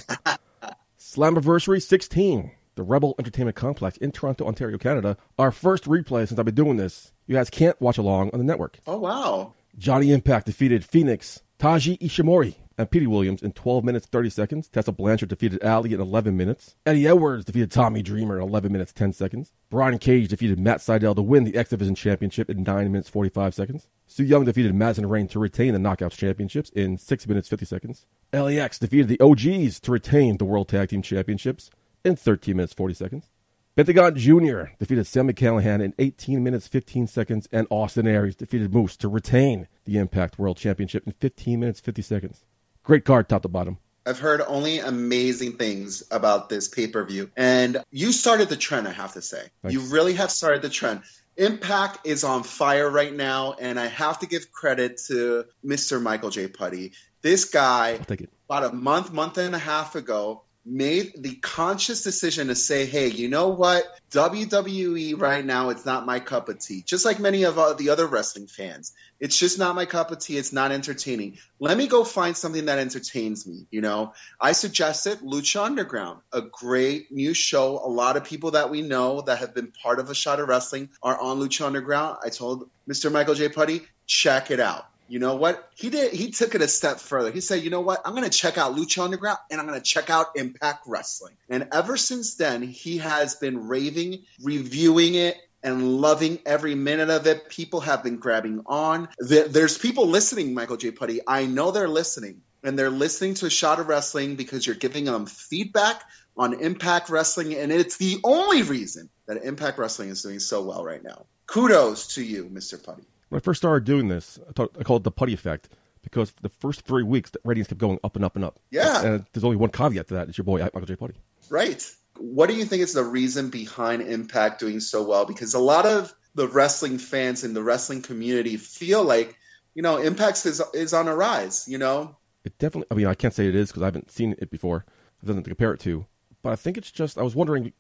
Slammiversary 0.99 1.81
16, 1.81 2.51
the 2.75 2.83
Rebel 2.83 3.15
Entertainment 3.19 3.57
Complex 3.57 3.97
in 3.99 4.11
Toronto, 4.11 4.47
Ontario, 4.47 4.79
Canada. 4.79 5.17
Our 5.39 5.53
first 5.53 5.85
replay 5.85 6.27
since 6.27 6.39
I've 6.39 6.45
been 6.45 6.55
doing 6.55 6.77
this. 6.77 7.13
You 7.27 7.37
guys 7.37 7.49
can't 7.49 7.81
watch 7.81 7.99
along 7.99 8.31
on 8.33 8.41
the 8.41 8.45
network. 8.45 8.81
Oh 8.87 8.99
wow! 8.99 9.55
Johnny 9.79 10.13
Impact 10.13 10.47
defeated 10.47 10.85
Fenix, 10.85 11.43
Taiji 11.59 11.99
Ishimori, 12.01 12.57
and 12.79 12.91
Petey 12.91 13.07
Williams 13.07 13.43
in 13.43 13.53
12 13.53 13.85
minutes 13.85 14.07
30 14.07 14.31
seconds. 14.31 14.69
Tessa 14.69 14.93
Blanchard 14.93 15.29
defeated 15.29 15.63
Allie 15.63 15.95
in 15.95 16.01
11 16.01 16.37
minutes. 16.37 16.75
Eddie 16.85 17.07
Edwards 17.07 17.45
defeated 17.45 17.71
Tommy 17.71 18.03
Dreamer 18.03 18.39
in 18.39 18.43
11 18.43 18.73
minutes 18.73 18.93
10 18.93 19.13
seconds. 19.13 19.53
Brian 19.71 19.99
Cage 19.99 20.29
defeated 20.29 20.59
Matt 20.59 20.79
Sydal 20.79 21.15
to 21.17 21.23
win 21.23 21.45
the 21.45 21.57
X 21.57 21.71
Division 21.71 21.95
Championship 21.95 22.51
in 22.51 22.63
9 22.63 22.93
minutes 22.93 23.09
45 23.09 23.55
seconds. 23.55 23.89
Su 24.07 24.23
Yung 24.23 24.45
defeated 24.45 24.75
Madison 24.75 25.09
Rayne 25.09 25.29
to 25.29 25.39
retain 25.39 25.73
the 25.73 25.81
Knockouts 25.81 26.17
Championships 26.17 26.71
in 26.71 26.99
6 26.99 27.29
minutes 27.29 27.49
50 27.49 27.65
seconds. 27.67 28.07
LAX 28.33 28.79
defeated 28.79 29.09
the 29.09 29.21
OGs 29.21 29.81
to 29.81 29.93
retain 29.93 30.37
the 30.37 30.45
World 30.45 30.69
Tag 30.69 30.91
Team 30.91 31.03
Championships 31.03 31.71
in 32.05 32.17
13 32.17 32.57
minutes 32.57 32.75
40 32.75 32.95
seconds. 32.95 33.31
Pentagon 33.77 34.17
Jr. 34.17 34.71
defeated 34.79 35.07
Sami 35.07 35.35
Callihan 35.35 35.83
in 35.83 35.93
18 35.99 36.43
minutes 36.43 36.67
15 36.67 37.07
seconds, 37.07 37.47
and 37.53 37.67
Austin 37.69 38.07
Aries 38.07 38.35
defeated 38.35 38.73
Moose 38.73 38.97
to 38.97 39.07
retain 39.07 39.69
the 39.85 39.99
Impact 39.99 40.39
World 40.39 40.57
Championship 40.57 41.07
in 41.07 41.13
15 41.13 41.61
minutes 41.61 41.81
50 41.81 42.01
seconds. 42.01 42.47
Great 42.87 43.05
card, 43.05 43.29
top 43.29 43.43
to 43.43 43.49
bottom. 43.49 43.79
I've 44.07 44.21
heard 44.21 44.41
only 44.47 44.79
amazing 44.79 45.55
things 45.57 46.05
about 46.13 46.49
this 46.49 46.69
pay 46.69 46.87
per 46.87 47.05
view, 47.05 47.29
and 47.37 47.79
you 47.91 48.13
started 48.13 48.49
the 48.49 48.57
trend. 48.57 48.87
I 48.87 48.93
have 48.93 49.15
to 49.15 49.23
say, 49.23 49.43
Thanks. 49.63 49.75
you 49.75 49.81
really 49.93 50.15
have 50.15 50.31
started 50.31 50.63
the 50.63 50.69
trend. 50.69 51.03
Impact 51.37 52.07
is 52.07 52.23
on 52.23 52.45
fire 52.45 52.89
right 52.89 53.13
now, 53.13 53.57
and 53.61 53.81
I 53.81 53.87
have 53.89 54.21
to 54.21 54.27
give 54.27 54.53
credit 54.53 55.01
to 55.09 55.47
Mr. 55.65 56.01
Michael 56.01 56.31
J. 56.31 56.47
Putty. 56.47 56.93
This 57.23 57.47
guy, 57.47 57.95
I'll 57.95 57.99
take 58.05 58.21
it. 58.21 58.31
about 58.49 58.73
a 58.73 58.73
month, 58.73 59.13
month 59.13 59.37
and 59.39 59.53
a 59.57 59.59
half 59.59 59.97
ago, 59.97 60.43
made 60.67 61.13
the 61.17 61.37
conscious 61.37 62.03
decision 62.03 62.49
to 62.49 62.55
say, 62.57 62.87
hey, 62.87 63.09
you 63.09 63.29
know 63.29 63.49
what? 63.49 63.85
WWE 64.11 65.19
right 65.21 65.45
now, 65.45 65.69
it's 65.69 65.87
not 65.87 66.05
my 66.05 66.19
cup 66.19 66.49
of 66.49 66.59
tea. 66.59 66.83
Just 66.83 67.05
like 67.05 67.21
many 67.21 67.45
of 67.45 67.59
uh, 67.59 67.75
the 67.75 67.91
other 67.91 68.07
wrestling 68.07 68.49
fans. 68.49 68.93
It's 69.21 69.39
just 69.39 69.59
not 69.59 69.75
my 69.75 69.87
cup 69.87 70.11
of 70.11 70.19
tea. 70.19 70.37
It's 70.37 70.53
not 70.53 70.73
entertaining. 70.73 71.39
Let 71.61 71.79
me 71.79 71.87
go 71.87 72.05
find 72.05 72.37
something 72.37 72.67
that 72.67 72.79
entertains 72.79 73.47
me. 73.47 73.67
You 73.71 73.81
know, 73.81 74.13
I 74.41 74.53
suggested 74.53 75.21
Lucha 75.21 75.65
Underground, 75.65 76.21
a 76.33 76.43
great 76.43 77.13
new 77.13 77.33
show. 77.33 77.79
A 77.79 77.89
lot 77.89 78.17
of 78.17 78.25
people 78.25 78.53
that 78.53 78.71
we 78.71 78.83
know 78.83 79.23
that 79.23 79.39
have 79.39 79.55
been 79.55 79.73
part 79.83 80.01
of 80.01 80.11
a 80.11 80.15
shot 80.15 80.41
of 80.41 80.49
wrestling 80.49 80.91
are 81.03 81.19
on 81.19 81.39
Lucha 81.39 81.65
Underground. 81.65 82.19
I 82.25 82.31
told 82.31 82.69
Mr. 82.89 83.11
Michael 83.11 83.35
J. 83.35 83.49
Putty, 83.49 83.83
check 84.07 84.51
it 84.51 84.61
out. 84.61 84.87
You 85.09 85.19
know 85.19 85.37
what? 85.37 85.71
He 85.75 85.91
did. 85.91 86.13
He 86.13 86.31
took 86.31 86.55
it 86.55 86.63
a 86.63 86.69
step 86.69 86.99
further. 86.99 87.31
He 87.31 87.41
said, 87.41 87.63
"You 87.63 87.71
know 87.71 87.81
what? 87.81 88.03
I'm 88.05 88.13
going 88.15 88.29
to 88.29 88.31
check 88.31 88.59
out 88.59 88.75
Lucha 88.75 89.05
Underground 89.05 89.39
and 89.51 89.61
I'm 89.61 89.67
going 89.67 89.79
to 89.79 89.85
check 89.85 90.11
out 90.11 90.27
Impact 90.35 90.85
Wrestling." 90.87 91.35
And 91.49 91.69
ever 91.73 91.97
since 91.97 92.35
then, 92.35 92.63
he 92.63 92.99
has 92.99 93.37
been 93.37 93.69
raving, 93.69 94.25
reviewing 94.43 95.15
it, 95.15 95.37
and 95.63 96.01
loving 96.01 96.39
every 96.47 96.75
minute 96.75 97.11
of 97.11 97.27
it. 97.27 97.49
People 97.49 97.81
have 97.81 98.03
been 98.03 98.17
grabbing 98.19 98.63
on. 98.67 99.09
There's 99.19 99.79
people 99.79 100.07
listening, 100.07 100.55
Michael 100.55 100.77
J. 100.77 100.91
Putty. 100.91 101.21
I 101.27 101.47
know 101.47 101.71
they're 101.71 101.89
listening, 101.89 102.43
and 102.63 102.79
they're 102.79 102.91
listening 102.91 103.35
to 103.35 103.47
a 103.47 103.51
shot 103.51 103.81
of 103.81 103.89
wrestling 103.89 104.37
because 104.37 104.67
you're 104.67 104.77
giving 104.77 105.05
them 105.05 105.27
feedback 105.27 106.03
on 106.37 106.61
Impact 106.61 107.09
Wrestling, 107.09 107.55
and 107.55 107.73
it's 107.73 107.97
the 107.97 108.19
only 108.23 108.63
reason 108.63 109.09
that 109.27 109.43
Impact 109.43 109.79
Wrestling 109.79 110.11
is 110.11 110.23
doing 110.23 110.39
so 110.39 110.63
well 110.63 110.85
right 110.85 111.03
now. 111.03 111.27
Kudos 111.47 112.15
to 112.15 112.23
you, 112.23 112.45
Mr. 112.45 112.83
Putty. 112.83 113.05
When 113.29 113.39
I 113.39 113.43
first 113.43 113.61
started 113.61 113.85
doing 113.85 114.09
this, 114.09 114.39
I, 114.49 114.53
thought, 114.53 114.77
I 114.79 114.83
called 114.85 115.03
it 115.03 115.05
the 115.05 115.11
putty 115.11 115.35
effect 115.35 115.69
because 116.03 116.33
the 116.43 116.49
first 116.49 116.83
three 116.83 117.03
weeks, 117.03 117.31
the 117.31 117.41
ratings 117.45 117.67
kept 117.67 117.81
going 117.81 117.99
up 118.05 118.15
and 118.17 118.25
up 118.25 118.37
and 118.37 118.45
up. 118.45 118.61
Yeah. 118.71 119.03
And 119.03 119.27
there's 119.33 119.45
only 119.45 119.57
one 119.57 119.71
caveat 119.71 120.09
to 120.09 120.15
that. 120.15 120.29
It's 120.29 120.39
your 120.39 120.45
boy, 120.45 120.61
Michael 120.61 120.83
J. 120.83 120.97
Putty. 120.97 121.15
Right. 121.51 121.85
What 122.19 122.49
do 122.49 122.55
you 122.55 122.65
think 122.65 122.83
is 122.83 122.93
the 122.93 123.03
reason 123.03 123.51
behind 123.51 124.03
Impact 124.03 124.61
doing 124.61 124.81
so 124.81 125.03
well? 125.03 125.27
Because 125.27 125.55
a 125.55 125.59
lot 125.59 125.85
of 125.87 126.15
the 126.35 126.47
wrestling 126.49 126.99
fans 126.99 127.45
in 127.45 127.55
the 127.55 127.63
wrestling 127.63 128.03
community 128.03 128.57
feel 128.57 129.03
like, 129.03 129.37
you 129.75 129.83
know, 129.83 129.97
Impact 129.97 130.47
is 130.47 130.63
is 130.73 130.95
on 130.95 131.09
a 131.09 131.15
rise. 131.15 131.67
You 131.69 131.79
know, 131.79 132.17
It 132.45 132.57
definitely, 132.59 132.87
I 132.91 132.95
mean, 132.95 133.07
I 133.07 133.15
can't 133.15 133.35
say 133.35 133.49
it 133.49 133.55
is 133.57 133.69
because 133.71 133.83
I 133.83 133.87
haven't 133.87 134.11
seen 134.11 134.35
it 134.39 134.51
before. 134.51 134.87
I've 135.21 135.29
nothing 135.29 135.43
to 135.43 135.51
compare 135.51 135.73
it 135.73 135.81
to. 135.81 136.07
But 136.43 136.53
I 136.53 136.57
think 136.57 136.79
it's 136.79 136.91
just, 136.93 137.19
I 137.19 137.23
was 137.23 137.35
wondering, 137.35 137.73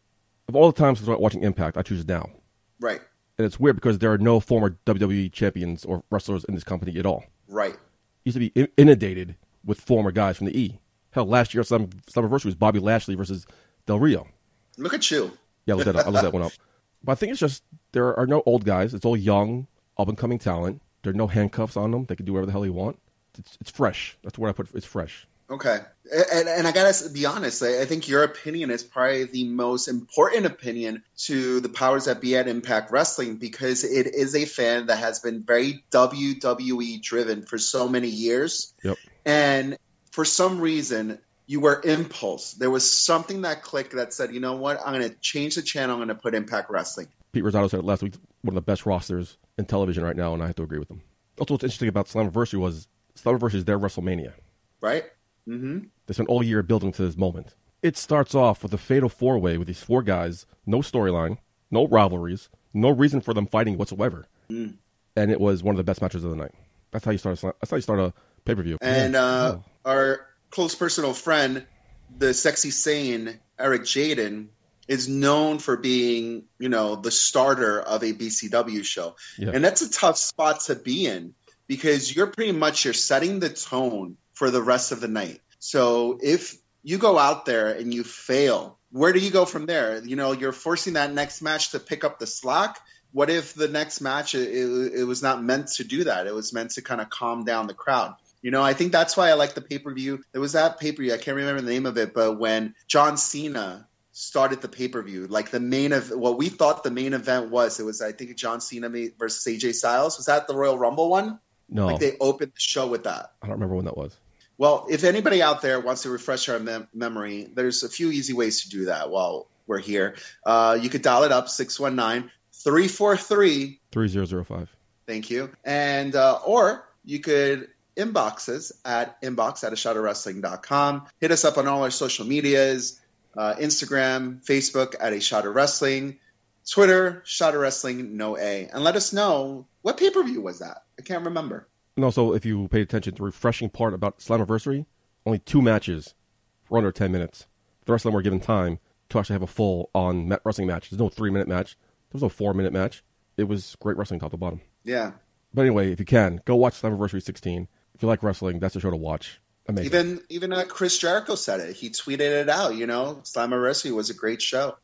of 0.48 0.56
all 0.56 0.70
the 0.70 0.78
times 0.78 1.00
I 1.00 1.10
was 1.10 1.20
watching 1.20 1.43
Impact, 1.43 1.76
I 1.76 1.82
choose 1.82 2.06
now. 2.06 2.28
right, 2.81 3.00
And 3.38 3.44
it's 3.44 3.61
weird 3.61 3.77
because 3.77 3.99
there 3.99 4.12
are 4.12 4.19
no 4.19 4.41
former 4.41 4.79
WWE 4.87 5.31
champions 5.33 5.85
or 5.85 6.03
wrestlers 6.11 6.44
in 6.44 6.55
this 6.55 6.65
company 6.65 6.99
at 6.99 7.06
all. 7.06 7.25
right, 7.49 7.77
used 8.25 8.37
to 8.37 8.51
be 8.51 8.69
inundated 8.77 9.37
with 9.65 9.81
former 9.81 10.10
guys 10.10 10.37
from 10.37 10.46
the 10.46 10.58
E. 10.58 10.79
Hell, 11.10 11.27
last 11.27 11.55
year 11.55 11.63
some 11.63 11.89
Slammiversary 12.10 12.46
was 12.46 12.55
Bobby 12.55 12.79
Lashley 12.79 13.15
versus 13.15 13.46
Del 13.87 13.99
Rio. 13.99 14.27
Look 14.79 14.94
at 14.94 15.10
you. 15.10 15.32
Yeah, 15.67 15.75
I 15.75 15.77
looked 15.77 15.87
that 15.87 15.96
up. 15.96 16.06
I 16.06 16.10
looked 16.10 16.22
that 16.25 16.32
one 16.32 16.43
up. 16.43 16.53
But 17.05 17.13
I 17.13 17.15
think 17.17 17.31
it's 17.31 17.41
just 17.41 17.63
there 17.93 18.19
are 18.19 18.27
no 18.27 18.43
old 18.46 18.65
guys. 18.65 18.93
It's 18.93 19.05
all 19.05 19.17
young, 19.17 19.69
up 19.96 20.08
and 20.08 20.19
coming 20.19 20.39
talent. 20.41 20.82
There 21.03 21.13
are 21.13 21.17
no 21.17 21.29
handcuffs 21.29 21.77
on 21.77 21.93
them. 21.93 22.06
They 22.06 22.17
can 22.17 22.27
do 22.27 22.32
whatever 22.32 22.46
the 22.46 22.53
hell 22.53 22.63
they 22.63 22.70
want. 22.70 22.99
It's, 23.39 23.56
it's 23.60 23.70
fresh. 23.70 24.19
That's 24.25 24.39
what 24.39 24.49
I 24.49 24.53
put. 24.53 24.75
It's 24.75 24.87
fresh. 24.87 25.29
Okay, 25.48 25.79
and, 26.12 26.48
and 26.48 26.67
I 26.67 26.72
gotta 26.72 27.08
be 27.10 27.24
honest. 27.24 27.62
I, 27.62 27.82
I 27.82 27.84
think 27.84 28.08
your 28.08 28.24
opinion 28.24 28.70
is 28.70 28.82
probably 28.82 29.24
the 29.24 29.44
most 29.44 29.86
important 29.86 30.46
opinion 30.46 31.05
to 31.19 31.60
the 31.60 31.69
powers 31.69 32.06
that 32.06 32.20
be 32.20 32.36
at 32.36 32.48
Impact 32.48 32.91
Wrestling 32.91 33.36
because 33.36 33.84
it 33.84 34.08
is 34.08 34.34
a 34.34 34.44
fan 34.44 34.86
that 34.86 34.98
has 34.98 35.20
been 35.20 35.43
very 35.43 35.84
WWE 35.93 37.00
driven 37.00 37.43
for 37.43 37.58
so 37.58 37.88
many 37.88 38.08
years. 38.08 38.74
Yep. 38.82 38.96
And 39.24 39.79
for 40.10 40.24
some 40.24 40.60
reason, 40.60 41.19
you 41.46 41.60
were 41.60 41.81
impulse. 41.84 42.55
There 42.55 42.70
was 42.70 42.91
something 42.91 43.43
that 43.43 43.62
clicked 43.62 43.94
that 43.94 44.12
said, 44.12 44.34
you 44.34 44.41
know 44.41 44.56
what, 44.56 44.81
I'm 44.84 44.93
going 44.93 45.08
to 45.08 45.15
change 45.20 45.55
the 45.55 45.62
channel. 45.62 45.94
I'm 45.94 45.98
going 45.98 46.08
to 46.08 46.15
put 46.15 46.34
Impact 46.34 46.70
Wrestling. 46.70 47.08
Pete 47.32 47.44
Rosado 47.44 47.70
said 47.70 47.81
it 47.81 47.86
last 47.86 48.03
week. 48.03 48.15
One 48.43 48.50
of 48.50 48.55
the 48.55 48.62
best 48.62 48.86
rosters 48.86 49.36
in 49.58 49.67
television 49.67 50.03
right 50.03 50.17
now, 50.17 50.34
and 50.34 50.43
I 50.43 50.46
have 50.46 50.56
to 50.56 50.62
agree 50.62 50.79
with 50.79 50.91
him. 50.91 51.03
Also, 51.38 51.55
what's 51.55 51.65
interesting 51.65 51.88
about 51.88 52.06
Slammiversary 52.06 52.58
was 52.58 52.88
Slammiversary 53.17 53.56
is 53.56 53.65
their 53.65 53.79
WrestleMania. 53.79 54.32
Right? 54.81 55.05
Mm-hmm. 55.48 55.79
They 56.06 56.15
spent 56.15 56.29
all 56.29 56.43
year 56.43 56.62
building 56.62 56.93
to 56.93 57.03
this 57.03 57.17
moment. 57.17 57.55
It 57.82 57.96
starts 57.96 58.34
off 58.34 58.62
with 58.62 58.72
a 58.74 58.79
fatal 58.79 59.08
four 59.08 59.38
way 59.38 59.58
with 59.58 59.69
these 59.69 59.82
four 59.82 60.03
guys, 60.03 60.46
no 60.65 60.79
storyline, 60.79 61.38
no 61.70 61.86
rivalries, 61.86 62.48
no 62.74 62.91
reason 62.91 63.20
for 63.20 63.34
them 63.34 63.46
fighting 63.46 63.79
whatsoever. 63.79 64.26
And 65.17 65.31
it 65.31 65.41
was 65.41 65.62
one 65.62 65.74
of 65.74 65.76
the 65.76 65.84
best 65.84 66.03
matches 66.03 66.24
of 66.24 66.31
the 66.31 66.36
night. 66.36 66.53
That's 66.91 67.05
how 67.05 67.10
you 67.10 67.19
start. 67.19 67.43
A, 67.43 67.55
that's 67.60 67.70
how 67.70 67.76
you 67.76 67.82
start 67.82 68.00
a 68.00 68.12
pay 68.44 68.55
per 68.55 68.62
view. 68.62 68.79
And 68.81 69.17
uh, 69.17 69.58
our 69.84 70.26
close 70.50 70.74
personal 70.74 71.12
friend, 71.12 71.67
the 72.17 72.34
sexy 72.34 72.70
Saiyan, 72.70 73.36
Eric 73.58 73.82
Jaden, 73.82 74.48
is 74.88 75.08
known 75.08 75.58
for 75.58 75.76
being, 75.76 76.44
you 76.58 76.69
know, 76.69 76.96
the 76.96 77.10
starter 77.10 77.81
of 77.81 78.03
a 78.03 78.12
BCW 78.12 78.84
show. 78.84 79.17
Yeah. 79.36 79.50
And 79.53 79.65
that's 79.65 79.82
a 79.82 79.91
tough 79.91 80.17
spot 80.17 80.60
to 80.62 80.76
be 80.76 81.06
in 81.06 81.34
because 81.67 82.15
you're 82.15 82.29
pretty 82.29 82.53
much 82.53 82.84
you're 82.84 82.94
setting 82.94 83.41
the 83.41 83.48
tone 83.48 84.17
for 84.36 84.50
the 84.50 84.62
rest 84.62 84.93
of 84.93 85.00
the 85.00 85.08
night. 85.08 85.40
So 85.58 86.19
if 86.22 86.56
you 86.82 86.98
go 86.98 87.19
out 87.19 87.46
there 87.46 87.72
and 87.72 87.93
you 87.93 88.05
fail, 88.05 88.78
where 88.93 89.12
do 89.12 89.19
you 89.19 89.31
go 89.31 89.46
from 89.46 89.64
there? 89.66 90.05
You 90.05 90.14
know, 90.14 90.32
you're 90.32 90.52
forcing 90.52 90.93
that 90.93 91.12
next 91.12 91.40
match 91.40 91.70
to 91.72 91.81
pick 91.81 92.05
up 92.05 92.19
the 92.19 92.26
slack. 92.26 92.78
what 93.12 93.31
if 93.31 93.55
the 93.55 93.66
next 93.69 94.02
match 94.02 94.34
it, 94.34 94.48
it, 94.48 94.93
it 95.00 95.05
was 95.05 95.22
not 95.22 95.43
meant 95.43 95.69
to 95.78 95.84
do 95.84 96.05
that? 96.05 96.26
It 96.26 96.34
was 96.34 96.52
meant 96.52 96.72
to 96.72 96.82
kind 96.82 97.00
of 97.00 97.08
calm 97.08 97.44
down 97.44 97.66
the 97.66 97.74
crowd. 97.74 98.14
You 98.43 98.50
know, 98.50 98.62
I 98.62 98.74
think 98.74 98.93
that's 98.93 99.16
why 99.16 99.31
I 99.31 99.34
like 99.34 99.55
the 99.55 99.62
pay 99.62 99.78
per 99.78 99.93
view. 99.93 100.22
There 100.32 100.40
was 100.40 100.52
that 100.52 100.78
pay 100.78 100.93
per 100.93 101.02
view. 101.02 101.14
I 101.14 101.19
can't 101.19 101.36
remember 101.36 101.62
the 101.62 101.70
name 101.70 101.86
of 101.86 101.96
it, 101.96 102.12
but 102.12 102.38
when 102.38 102.74
John 102.86 103.16
Cena 103.16 103.88
started 104.12 104.60
the 104.60 104.69
pay 104.69 104.88
per 104.88 105.02
view, 105.02 105.26
like 105.26 105.50
the 105.50 105.60
main 105.60 105.93
of 105.93 106.10
what 106.10 106.36
we 106.36 106.50
thought 106.50 106.84
the 106.84 106.90
main 106.90 107.14
event 107.14 107.50
was, 107.50 107.81
it 107.81 107.84
was 107.84 108.02
I 108.02 108.12
think 108.12 108.36
John 108.36 108.60
Cena 108.60 108.90
versus 109.19 109.44
AJ 109.52 109.74
Styles. 109.74 110.19
Was 110.19 110.26
that 110.26 110.46
the 110.46 110.55
Royal 110.55 110.78
Rumble 110.78 111.08
one? 111.08 111.40
No, 111.69 111.86
Like 111.86 112.00
they 112.00 112.16
opened 112.20 112.52
the 112.52 112.60
show 112.60 112.86
with 112.86 113.05
that. 113.05 113.32
I 113.43 113.46
don't 113.46 113.55
remember 113.55 113.74
when 113.74 113.86
that 113.86 113.96
was. 113.96 114.16
Well, 114.58 114.86
if 114.89 115.05
anybody 115.05 115.43
out 115.43 115.60
there 115.63 115.81
wants 115.81 116.03
to 116.03 116.10
refresh 116.10 116.48
our 116.48 116.58
mem- 116.58 116.89
memory, 116.94 117.48
there's 117.53 117.82
a 117.82 117.89
few 117.89 118.10
easy 118.10 118.32
ways 118.32 118.63
to 118.63 118.70
do 118.70 118.84
that 118.86 119.10
while 119.10 119.48
we're 119.67 119.79
here. 119.79 120.17
Uh, 120.44 120.79
you 120.81 120.89
could 120.89 121.03
dial 121.03 121.25
it 121.25 121.32
up 121.32 121.48
619 121.48 122.31
343 122.53 123.81
Three 123.93 124.08
zero 124.08 124.25
zero 124.25 124.44
five. 124.44 124.75
Thank 125.06 125.31
you. 125.31 125.51
And 125.65 126.15
uh, 126.17 126.41
or 126.44 126.89
you 127.05 127.20
could 127.20 127.69
inbox 127.96 128.48
us 128.48 128.72
at 128.84 129.20
inbox 129.22 129.65
at 129.65 129.72
ashotofwrestling.com. 129.72 131.06
Hit 131.20 131.31
us 131.31 131.44
up 131.44 131.58
on 131.58 131.67
all 131.67 131.82
our 131.82 131.91
social 131.91 132.27
medias, 132.27 133.01
uh, 133.36 133.55
Instagram, 133.58 134.44
Facebook 134.44 134.94
at 134.98 135.13
a 135.13 135.20
shot 135.20 135.46
of 135.46 135.55
wrestling, 135.55 136.19
Twitter, 136.69 137.22
shot 137.25 137.55
of 137.55 137.60
wrestling, 137.60 138.17
no 138.17 138.36
A. 138.36 138.69
And 138.72 138.82
let 138.82 138.96
us 138.96 139.13
know 139.13 139.67
what 139.82 139.96
pay-per-view 139.98 140.41
was 140.41 140.58
that? 140.58 140.82
I 140.98 141.03
can't 141.03 141.25
remember. 141.25 141.69
And 141.96 142.05
also, 142.05 142.34
if 142.34 142.44
you 142.44 142.69
paid 142.69 142.82
attention, 142.82 143.15
to 143.15 143.19
the 143.19 143.24
refreshing 143.24 143.70
part 143.70 143.94
about 143.94 144.19
Slammiversary, 144.19 144.84
only 145.24 145.38
two 145.38 145.62
matches 145.62 146.15
for 146.65 146.76
under 146.76 146.93
10 146.93 147.10
minutes. 147.10 147.46
The 147.86 147.93
rest 147.93 148.05
of 148.05 148.10
them 148.10 148.15
were 148.15 148.22
given 148.22 148.41
time 148.41 148.79
to 149.08 149.19
actually 149.19 149.34
have 149.34 149.43
a 149.43 149.46
full 149.46 149.91
on 149.94 150.36
wrestling 150.44 150.67
match. 150.67 150.91
There's 150.91 151.00
no 151.00 151.08
three 151.08 151.31
minute 151.31 151.48
match, 151.48 151.76
there 152.10 152.17
was 152.17 152.22
no 152.22 152.29
four 152.29 152.53
minute 152.53 152.72
match. 152.72 153.03
It 153.36 153.44
was 153.44 153.76
great 153.81 153.96
wrestling 153.96 154.20
top 154.20 154.31
to 154.32 154.36
bottom. 154.36 154.60
Yeah. 154.84 155.12
But 155.53 155.62
anyway, 155.62 155.93
if 155.93 156.00
you 156.00 156.06
can, 156.06 156.41
go 156.44 156.56
watch 156.56 156.81
Slammiversary 156.81 157.22
16. 157.22 157.69
If 157.94 158.03
you 158.03 158.08
like 158.08 158.22
wrestling, 158.22 158.58
that's 158.58 158.74
the 158.74 158.81
show 158.81 158.91
to 158.91 158.96
watch. 158.96 159.41
Amazing. 159.69 159.86
Even 159.86 160.20
even 160.29 160.53
uh, 160.53 160.65
Chris 160.65 160.98
Jericho 160.98 161.34
said 161.34 161.60
it. 161.60 161.74
He 161.74 161.91
tweeted 161.91 162.20
it 162.20 162.48
out. 162.48 162.76
You 162.76 162.86
know, 162.86 163.20
Slammiversary 163.24 163.91
was 163.91 164.10
a 164.10 164.15
great 164.15 164.41
show. 164.41 164.76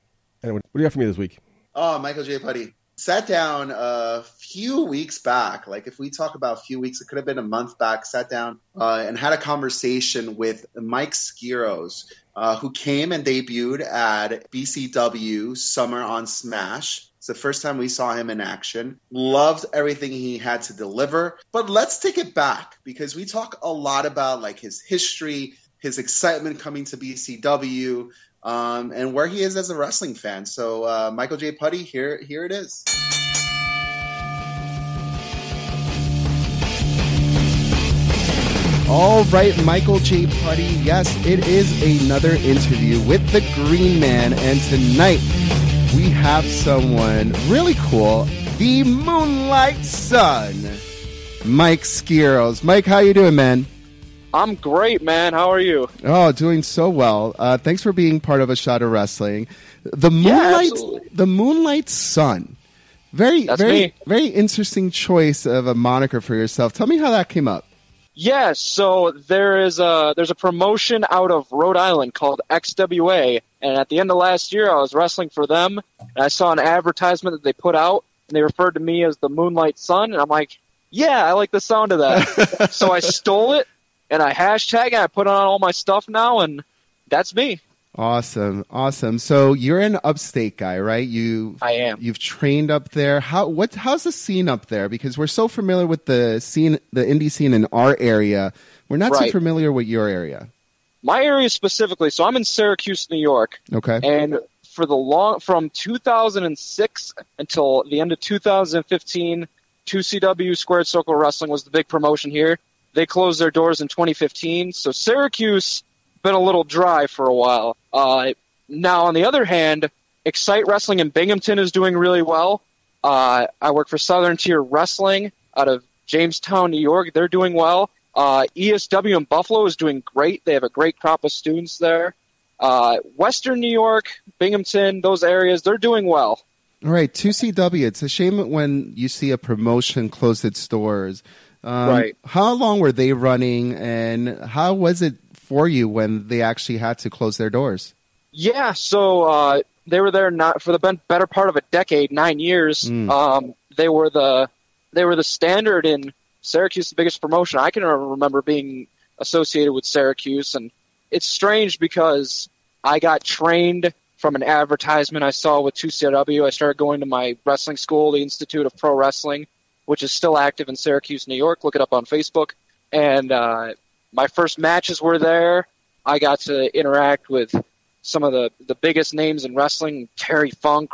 Anyway, 0.43 0.61
what 0.71 0.79
do 0.79 0.81
you 0.81 0.85
have 0.85 0.93
for 0.93 0.99
me 0.99 1.07
this 1.07 1.19
week? 1.19 1.39
Oh, 1.75 1.99
Michael 1.99 2.25
J. 2.25 2.39
Putty 2.39 2.75
sat 2.97 3.27
down 3.27 3.73
a 3.75 4.23
few 4.39 4.85
weeks 4.85 5.19
back. 5.19 5.67
Like 5.67 5.87
if 5.87 5.99
we 5.99 6.11
talk 6.11 6.35
about 6.35 6.59
a 6.59 6.61
few 6.61 6.81
weeks, 6.81 7.01
it 7.01 7.09
could 7.09 7.17
have 7.17 7.25
been 7.25 7.39
a 7.39 7.43
month 7.43 7.79
back. 7.79 8.05
Sat 8.07 8.29
down 8.29 8.61
uh, 8.79 9.05
and 9.07 9.19
had 9.19 9.33
a 9.33 9.39
conversation 9.39 10.37
with 10.37 10.67
Mike 10.75 11.13
Skiros, 11.13 12.13
uh, 12.37 12.57
who 12.57 12.71
came 12.71 13.13
and 13.13 13.25
debuted 13.25 13.81
at 13.81 14.51
BCW 14.51 15.57
Summer 15.57 16.03
on 16.03 16.27
Smash. 16.27 17.09
It's 17.19 17.29
the 17.29 17.35
first 17.35 17.63
time 17.63 17.79
we 17.79 17.89
saw 17.89 18.15
him 18.15 18.31
in 18.31 18.41
action. 18.41 18.99
Loved 19.13 19.67
everything 19.73 20.11
he 20.11 20.39
had 20.39 20.63
to 20.63 20.73
deliver. 20.73 21.39
But 21.53 21.71
let's 21.71 22.01
take 22.01 22.19
it 22.19 22.35
back 22.35 22.79
because 22.83 23.15
we 23.15 23.27
talk 23.27 23.59
a 23.63 23.73
lot 23.73 24.07
about 24.07 24.43
like 24.43 24.59
his 24.59 24.81
history, 24.81 25.55
his 25.79 25.99
excitement 25.99 26.59
coming 26.59 26.85
to 26.87 26.97
BCW, 26.97 28.11
um, 28.43 28.93
and 28.93 29.13
where 29.13 29.27
he 29.27 29.43
is 29.43 29.57
as 29.57 29.71
a 29.71 29.77
wrestling 29.77 30.15
fan. 30.15 30.47
So, 30.47 30.85
uh, 30.85 31.11
Michael 31.15 31.37
J. 31.37 31.53
Putty, 31.53 31.83
here, 31.83 32.19
here 32.19 32.45
it 32.45 32.53
is. 32.53 32.85
All 38.89 39.25
right, 39.25 39.57
Michael 39.65 40.01
J. 40.01 40.27
Putty. 40.43 40.65
Yes, 40.65 41.17
it 41.25 41.47
is 41.47 42.03
another 42.05 42.33
interview 42.33 43.01
with 43.09 43.27
the 43.31 43.41
Green 43.55 43.99
Man, 43.99 44.35
and 44.35 44.61
tonight 44.61 45.21
we 45.95 46.11
have 46.11 46.45
someone 46.45 47.33
really 47.49 47.75
cool, 47.75 48.25
the 48.59 48.85
Moonlight 48.85 49.83
Sun, 49.83 50.55
Mike 51.45 51.81
Skiros. 51.81 52.63
Mike, 52.63 52.85
how 52.85 52.99
you 52.99 53.15
doing, 53.15 53.35
man? 53.35 53.67
I'm 54.35 54.55
great, 54.55 55.03
man. 55.03 55.33
How 55.33 55.51
are 55.51 55.61
you? 55.61 55.89
Oh, 56.05 56.33
doing 56.33 56.63
so 56.63 56.89
well. 56.89 57.35
Uh, 57.39 57.59
thanks 57.59 57.83
for 57.83 57.93
being 57.93 58.21
part 58.21 58.41
of 58.41 58.51
a 58.51 58.57
shot 58.57 58.83
of 58.83 58.91
wrestling. 58.91 59.47
The 59.85 60.11
Moonlight, 60.11 60.73
absolutely. 60.73 61.09
the 61.13 61.27
Moonlight 61.27 61.89
Sun. 61.89 62.57
Very, 63.13 63.45
That's 63.45 63.61
very, 63.61 63.73
me. 63.73 63.95
very 64.07 64.27
interesting 64.27 64.91
choice 64.91 65.45
of 65.45 65.67
a 65.67 65.75
moniker 65.75 66.21
for 66.21 66.35
yourself. 66.35 66.73
Tell 66.73 66.87
me 66.87 66.97
how 66.97 67.11
that 67.11 67.29
came 67.29 67.47
up. 67.47 67.67
Yeah, 68.15 68.53
so 68.53 69.11
there 69.11 69.61
is 69.61 69.79
a 69.79 70.13
there's 70.17 70.31
a 70.31 70.35
promotion 70.35 71.05
out 71.11 71.31
of 71.31 71.51
Rhode 71.51 71.79
Island 71.79 72.13
called 72.13 72.43
XWA, 72.51 73.41
and 73.63 73.79
at 73.79 73.89
the 73.89 74.01
end 74.01 74.11
of 74.11 74.19
last 74.19 74.53
year, 74.53 74.71
I 74.71 74.77
was 74.77 74.93
wrestling 74.93 75.31
for 75.31 75.47
them, 75.47 75.81
and 75.99 76.25
I 76.25 76.29
saw 76.29 76.53
an 76.53 76.59
advertisement 76.59 77.35
that 77.35 77.43
they 77.43 77.55
put 77.55 77.75
out, 77.75 78.05
and 78.29 78.37
they 78.37 78.43
referred 78.43 78.73
to 78.73 78.81
me 78.81 79.05
as 79.05 79.17
the 79.17 79.31
Moonlight 79.31 79.79
Sun, 79.79 80.13
and 80.13 80.21
I'm 80.21 80.29
like, 80.29 80.59
yeah, 80.91 81.25
I 81.25 81.33
like 81.33 81.51
the 81.51 81.61
sound 81.61 81.93
of 81.93 82.01
that. 82.01 82.69
so 82.73 82.93
I 82.93 83.01
stole 83.01 83.55
it, 83.55 83.67
and 84.13 84.23
I 84.23 84.33
hashtag 84.35 84.89
it, 84.89 84.95
I 84.95 85.07
put 85.07 85.27
on 85.27 85.47
all 85.47 85.59
my 85.59 85.71
stuff 85.71 86.09
now, 86.09 86.41
and 86.41 86.63
that's 87.09 87.35
me. 87.35 87.61
Awesome, 87.97 88.65
awesome. 88.71 89.19
So 89.19 89.55
you're 89.55 89.81
an 89.81 89.99
upstate 90.05 90.57
guy, 90.57 90.79
right? 90.79 91.07
You 91.07 91.57
I 91.61 91.73
am. 91.73 91.99
You've 92.01 92.19
trained 92.19 92.71
up 92.71 92.91
there. 92.91 93.21
How 93.21 93.49
what 93.49 93.75
how's 93.75 94.05
the 94.05 94.13
scene 94.13 94.49
up 94.49 94.67
there? 94.67 94.89
Because 94.89 95.19
we're 95.19 95.27
so 95.27 95.49
familiar 95.49 95.87
with 95.87 96.07
the 96.07 96.41
scene, 96.41 96.79
the 96.93 97.03
indie 97.03 97.31
scene 97.31 97.53
in 97.53 97.67
our 97.73 97.97
area. 97.99 98.53
We're 98.89 98.99
not 98.99 99.15
so 99.15 99.31
familiar 99.31 99.73
with 99.73 99.87
your 99.87 100.09
area. 100.09 100.49
My 101.03 101.23
area 101.25 101.51
specifically, 101.51 102.11
so 102.11 102.25
I'm 102.25 102.37
in 102.37 102.45
Syracuse, 102.45 103.11
New 103.11 103.19
York, 103.19 103.61
Okay. 103.73 104.01
And 104.03 104.39
for 104.63 104.87
the 104.87 104.97
long 104.97 105.41
from 105.41 105.69
2006 105.71 107.15
until 107.39 107.85
the 107.85 108.01
end 108.01 108.13
of 108.13 108.21
2015, 108.21 109.49
2CW 109.87 110.57
Squared 110.57 110.87
Circle 110.87 111.15
Wrestling 111.15 111.51
was 111.51 111.65
the 111.65 111.71
big 111.71 111.89
promotion 111.89 112.31
here. 112.31 112.59
They 112.95 113.07
closed 113.07 113.41
their 113.41 113.51
doors 113.51 113.81
in 113.81 113.89
2015, 113.89 114.73
so 114.73 114.93
Syracuse 114.93 115.83
been 116.23 116.35
a 116.35 116.41
little 116.41 116.65
dry 116.65 117.07
for 117.07 117.27
a 117.27 117.35
while. 117.35 117.77
Uh, 117.93 118.33
now, 118.69 119.05
on 119.07 119.15
the 119.15 119.25
other 119.25 119.45
hand, 119.45 119.91
Excite 120.25 120.67
Wrestling 120.67 121.01
in 121.01 121.09
Binghamton 121.09 121.59
is 121.59 121.73
doing 121.73 121.97
really 121.97 122.23
well. 122.23 122.63
Uh, 123.03 123.49
I 123.61 123.73
work 123.73 123.89
for 123.89 123.99
Southern 123.99 124.37
Tier 124.37 124.63
Wrestling 124.63 125.33
out 125.57 125.69
of 125.69 125.83
Jamestown, 126.07 126.71
New 126.71 126.81
York. 126.81 127.13
They're 127.13 127.29
doing 127.29 127.55
well. 127.55 127.91
Uh, 128.15 128.47
ESW 128.55 129.17
in 129.17 129.25
Buffalo 129.25 129.65
is 129.67 129.77
doing 129.77 130.03
great. 130.05 130.45
They 130.45 130.55
have 130.55 130.63
a 130.63 130.69
great 130.69 130.99
crop 130.99 131.25
of 131.25 131.33
students 131.33 131.79
there. 131.79 132.15
Uh, 132.61 132.99
Western 133.17 133.59
New 133.59 133.71
York, 133.71 134.07
Binghamton, 134.39 135.01
those 135.01 135.25
areas, 135.25 135.63
they're 135.63 135.79
doing 135.79 136.07
well. 136.07 136.41
All 136.85 136.91
right, 136.91 137.13
2CW. 137.13 137.85
It's 137.85 138.03
a 138.03 138.09
shame 138.09 138.51
when 138.51 138.93
you 138.95 139.09
see 139.09 139.31
a 139.31 139.39
promotion 139.39 140.09
close 140.09 140.45
its 140.45 140.69
doors. 140.69 141.23
Um, 141.65 141.89
Right. 141.89 142.17
How 142.25 142.53
long 142.55 142.81
were 142.81 142.93
they 142.93 143.13
running, 143.13 143.75
and 143.75 144.39
how 144.45 144.75
was 144.75 145.03
it 145.03 145.15
for 145.33 145.69
you 145.69 145.89
when 145.89 146.29
they 146.29 146.43
actually 146.43 146.79
had 146.79 146.99
to 147.01 147.11
close 147.11 147.37
their 147.37 147.51
doors? 147.51 147.95
Yeah, 148.33 148.73
so 148.73 149.25
uh, 149.25 149.63
they 149.87 150.01
were 150.01 150.11
there 150.11 150.31
not 150.31 150.63
for 150.63 150.73
the 150.73 150.99
better 151.09 151.27
part 151.27 151.49
of 151.49 151.57
a 151.57 151.61
decade, 151.71 152.11
nine 152.11 152.41
years. 152.41 152.85
Mm. 152.85 153.11
Um, 153.11 153.55
they 153.77 153.89
were 153.89 154.11
the 154.11 154.49
they 154.93 155.05
were 155.05 155.17
the 155.17 155.25
standard 155.25 155.87
in 155.87 156.13
Syracuse, 156.43 156.91
the 156.91 156.97
biggest 156.97 157.21
promotion 157.21 157.59
I 157.59 157.71
can 157.71 157.85
remember 157.85 158.43
being 158.43 158.87
associated 159.19 159.73
with 159.73 159.85
Syracuse, 159.85 160.55
and 160.55 160.71
it's 161.11 161.27
strange 161.27 161.79
because 161.79 162.49
I 162.83 162.99
got 162.99 163.23
trained 163.23 163.93
from 164.17 164.35
an 164.37 164.43
advertisement 164.43 165.25
I 165.25 165.31
saw 165.31 165.61
with 165.61 165.75
2CW. 165.75 166.47
I 166.47 166.51
started 166.51 166.77
going 166.77 167.01
to 167.01 167.07
my 167.07 167.37
wrestling 167.45 167.77
school, 167.77 168.13
the 168.13 168.23
Institute 168.23 168.67
of 168.67 168.77
Pro 168.77 168.95
Wrestling, 168.95 169.47
which 169.93 170.03
is 170.03 170.11
still 170.11 170.39
active 170.39 170.71
in 170.71 170.75
Syracuse, 170.75 171.29
New 171.29 171.37
York. 171.37 171.65
Look 171.65 171.75
it 171.75 171.83
up 171.83 171.93
on 171.93 172.07
Facebook. 172.07 172.53
And 172.93 173.31
uh, 173.31 173.75
my 174.11 174.27
first 174.27 174.59
matches 174.59 175.03
were 175.03 175.19
there. 175.19 175.67
I 176.07 176.19
got 176.19 176.41
to 176.49 176.75
interact 176.75 177.29
with 177.29 177.55
some 178.01 178.23
of 178.23 178.33
the, 178.33 178.51
the 178.67 178.75
biggest 178.75 179.13
names 179.13 179.45
in 179.45 179.55
wrestling 179.55 180.09
Terry 180.17 180.51
Funk, 180.51 180.93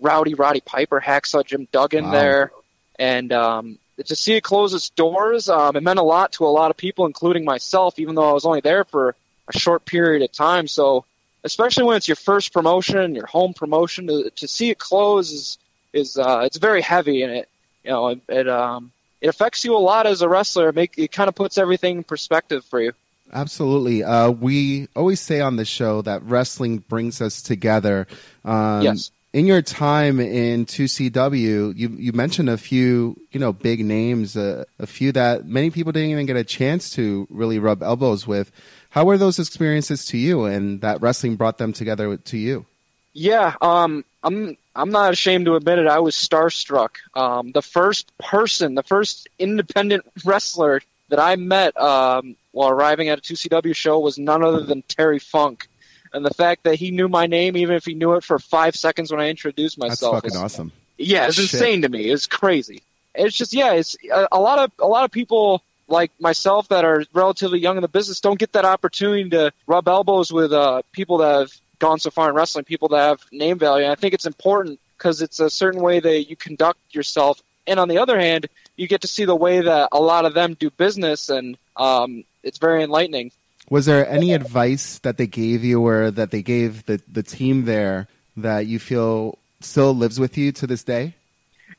Rowdy 0.00 0.32
Roddy 0.32 0.62
Piper, 0.62 1.02
Hacksaw 1.02 1.44
Jim 1.44 1.68
Duggan 1.70 2.06
Wow. 2.06 2.10
there. 2.12 2.52
And 2.98 3.30
um, 3.30 3.78
to 4.06 4.16
see 4.16 4.32
it 4.36 4.40
close 4.42 4.72
its 4.72 4.88
doors, 4.88 5.50
um, 5.50 5.76
it 5.76 5.82
meant 5.82 5.98
a 5.98 6.02
lot 6.02 6.32
to 6.32 6.46
a 6.46 6.48
lot 6.48 6.70
of 6.70 6.78
people, 6.78 7.04
including 7.04 7.44
myself, 7.44 7.98
even 7.98 8.14
though 8.14 8.30
I 8.30 8.32
was 8.32 8.46
only 8.46 8.62
there 8.62 8.84
for 8.84 9.14
a 9.48 9.58
short 9.58 9.84
period 9.84 10.22
of 10.22 10.32
time. 10.32 10.66
So, 10.66 11.04
especially 11.44 11.84
when 11.84 11.98
it's 11.98 12.08
your 12.08 12.16
first 12.16 12.54
promotion, 12.54 13.14
your 13.14 13.26
home 13.26 13.52
promotion, 13.52 14.06
to, 14.06 14.30
to 14.36 14.48
see 14.48 14.70
it 14.70 14.78
close 14.78 15.30
is 15.30 15.58
is 15.92 16.16
uh, 16.16 16.40
it's 16.46 16.56
very 16.56 16.80
heavy, 16.80 17.22
and 17.22 17.32
it 17.32 17.49
you 17.84 17.90
know 17.90 18.08
it, 18.08 18.20
it 18.28 18.48
um 18.48 18.92
it 19.20 19.28
affects 19.28 19.64
you 19.64 19.76
a 19.76 19.78
lot 19.78 20.06
as 20.06 20.22
a 20.22 20.28
wrestler. 20.28 20.68
It 20.70 20.74
make 20.74 20.94
it 20.96 21.12
kind 21.12 21.28
of 21.28 21.34
puts 21.34 21.58
everything 21.58 21.98
in 21.98 22.04
perspective 22.04 22.64
for 22.64 22.80
you. 22.80 22.92
Absolutely. 23.32 24.02
Uh, 24.02 24.30
we 24.30 24.88
always 24.96 25.20
say 25.20 25.40
on 25.40 25.56
the 25.56 25.64
show 25.64 26.02
that 26.02 26.22
wrestling 26.24 26.78
brings 26.78 27.20
us 27.20 27.42
together. 27.42 28.06
Um, 28.44 28.82
Yes. 28.82 29.10
In 29.32 29.46
your 29.46 29.62
time 29.62 30.18
in 30.18 30.66
2CW, 30.66 31.76
you 31.76 31.88
you 31.96 32.12
mentioned 32.12 32.50
a 32.50 32.58
few 32.58 33.16
you 33.30 33.38
know 33.38 33.52
big 33.52 33.84
names, 33.84 34.36
uh, 34.36 34.64
a 34.80 34.88
few 34.88 35.12
that 35.12 35.46
many 35.46 35.70
people 35.70 35.92
didn't 35.92 36.10
even 36.10 36.26
get 36.26 36.34
a 36.34 36.42
chance 36.42 36.90
to 36.90 37.28
really 37.30 37.60
rub 37.60 37.80
elbows 37.80 38.26
with. 38.26 38.50
How 38.88 39.04
were 39.04 39.16
those 39.16 39.38
experiences 39.38 40.04
to 40.06 40.18
you, 40.18 40.46
and 40.46 40.80
that 40.80 41.00
wrestling 41.00 41.36
brought 41.36 41.58
them 41.58 41.72
together 41.72 42.16
to 42.16 42.36
you? 42.36 42.66
Yeah, 43.12 43.54
um, 43.60 44.04
I'm 44.24 44.56
I'm 44.74 44.90
not 44.90 45.12
ashamed 45.12 45.46
to 45.46 45.56
admit 45.56 45.78
it. 45.78 45.86
I 45.88 45.98
was 45.98 46.14
starstruck. 46.14 46.96
Um, 47.14 47.52
the 47.52 47.62
first 47.62 48.16
person, 48.18 48.74
the 48.74 48.82
first 48.82 49.28
independent 49.38 50.04
wrestler 50.24 50.80
that 51.08 51.18
I 51.18 51.36
met 51.36 51.76
um, 51.80 52.36
while 52.52 52.68
arriving 52.70 53.08
at 53.08 53.18
a 53.18 53.22
2CW 53.22 53.74
show 53.74 53.98
was 53.98 54.18
none 54.18 54.44
other 54.44 54.60
than 54.60 54.82
Terry 54.82 55.18
Funk. 55.18 55.66
And 56.12 56.24
the 56.24 56.34
fact 56.34 56.64
that 56.64 56.76
he 56.76 56.90
knew 56.90 57.08
my 57.08 57.26
name, 57.26 57.56
even 57.56 57.74
if 57.74 57.84
he 57.84 57.94
knew 57.94 58.14
it 58.14 58.24
for 58.24 58.38
five 58.38 58.74
seconds 58.76 59.10
when 59.10 59.20
I 59.20 59.28
introduced 59.28 59.78
myself, 59.78 60.22
That's 60.22 60.34
fucking 60.34 60.44
awesome. 60.44 60.72
yeah, 60.98 61.26
it's 61.26 61.36
Shit. 61.36 61.52
insane 61.52 61.82
to 61.82 61.88
me. 61.88 62.10
It's 62.10 62.26
crazy. 62.26 62.82
It's 63.14 63.36
just 63.36 63.52
yeah, 63.52 63.72
it's 63.72 63.96
a, 64.12 64.28
a 64.32 64.40
lot 64.40 64.58
of 64.60 64.70
a 64.78 64.86
lot 64.86 65.04
of 65.04 65.10
people 65.10 65.62
like 65.88 66.12
myself 66.20 66.68
that 66.68 66.84
are 66.84 67.04
relatively 67.12 67.58
young 67.58 67.76
in 67.76 67.82
the 67.82 67.88
business 67.88 68.20
don't 68.20 68.38
get 68.38 68.52
that 68.52 68.64
opportunity 68.64 69.28
to 69.30 69.52
rub 69.66 69.88
elbows 69.88 70.32
with 70.32 70.52
uh, 70.52 70.82
people 70.92 71.18
that 71.18 71.40
have 71.40 71.52
gone 71.80 71.98
so 71.98 72.10
far 72.10 72.28
in 72.28 72.36
wrestling, 72.36 72.64
people 72.64 72.88
that 72.90 73.00
have 73.08 73.24
name 73.32 73.58
value. 73.58 73.84
And 73.84 73.92
I 73.92 73.96
think 73.96 74.14
it's 74.14 74.26
important 74.26 74.78
because 74.96 75.20
it's 75.20 75.40
a 75.40 75.50
certain 75.50 75.82
way 75.82 75.98
that 75.98 76.30
you 76.30 76.36
conduct 76.36 76.78
yourself. 76.92 77.42
And 77.66 77.80
on 77.80 77.88
the 77.88 77.98
other 77.98 78.18
hand, 78.18 78.46
you 78.76 78.86
get 78.86 79.00
to 79.00 79.08
see 79.08 79.24
the 79.24 79.34
way 79.34 79.60
that 79.60 79.88
a 79.90 80.00
lot 80.00 80.24
of 80.24 80.34
them 80.34 80.54
do 80.54 80.70
business, 80.70 81.28
and 81.28 81.58
um, 81.76 82.24
it's 82.42 82.58
very 82.58 82.82
enlightening. 82.82 83.32
Was 83.68 83.86
there 83.86 84.08
any 84.08 84.32
advice 84.32 84.98
that 85.00 85.16
they 85.16 85.26
gave 85.26 85.64
you 85.64 85.84
or 85.86 86.10
that 86.10 86.30
they 86.30 86.42
gave 86.42 86.86
the, 86.86 87.00
the 87.10 87.22
team 87.22 87.64
there 87.64 88.08
that 88.36 88.66
you 88.66 88.78
feel 88.78 89.38
still 89.60 89.94
lives 89.94 90.18
with 90.18 90.36
you 90.38 90.52
to 90.52 90.66
this 90.66 90.82
day? 90.82 91.14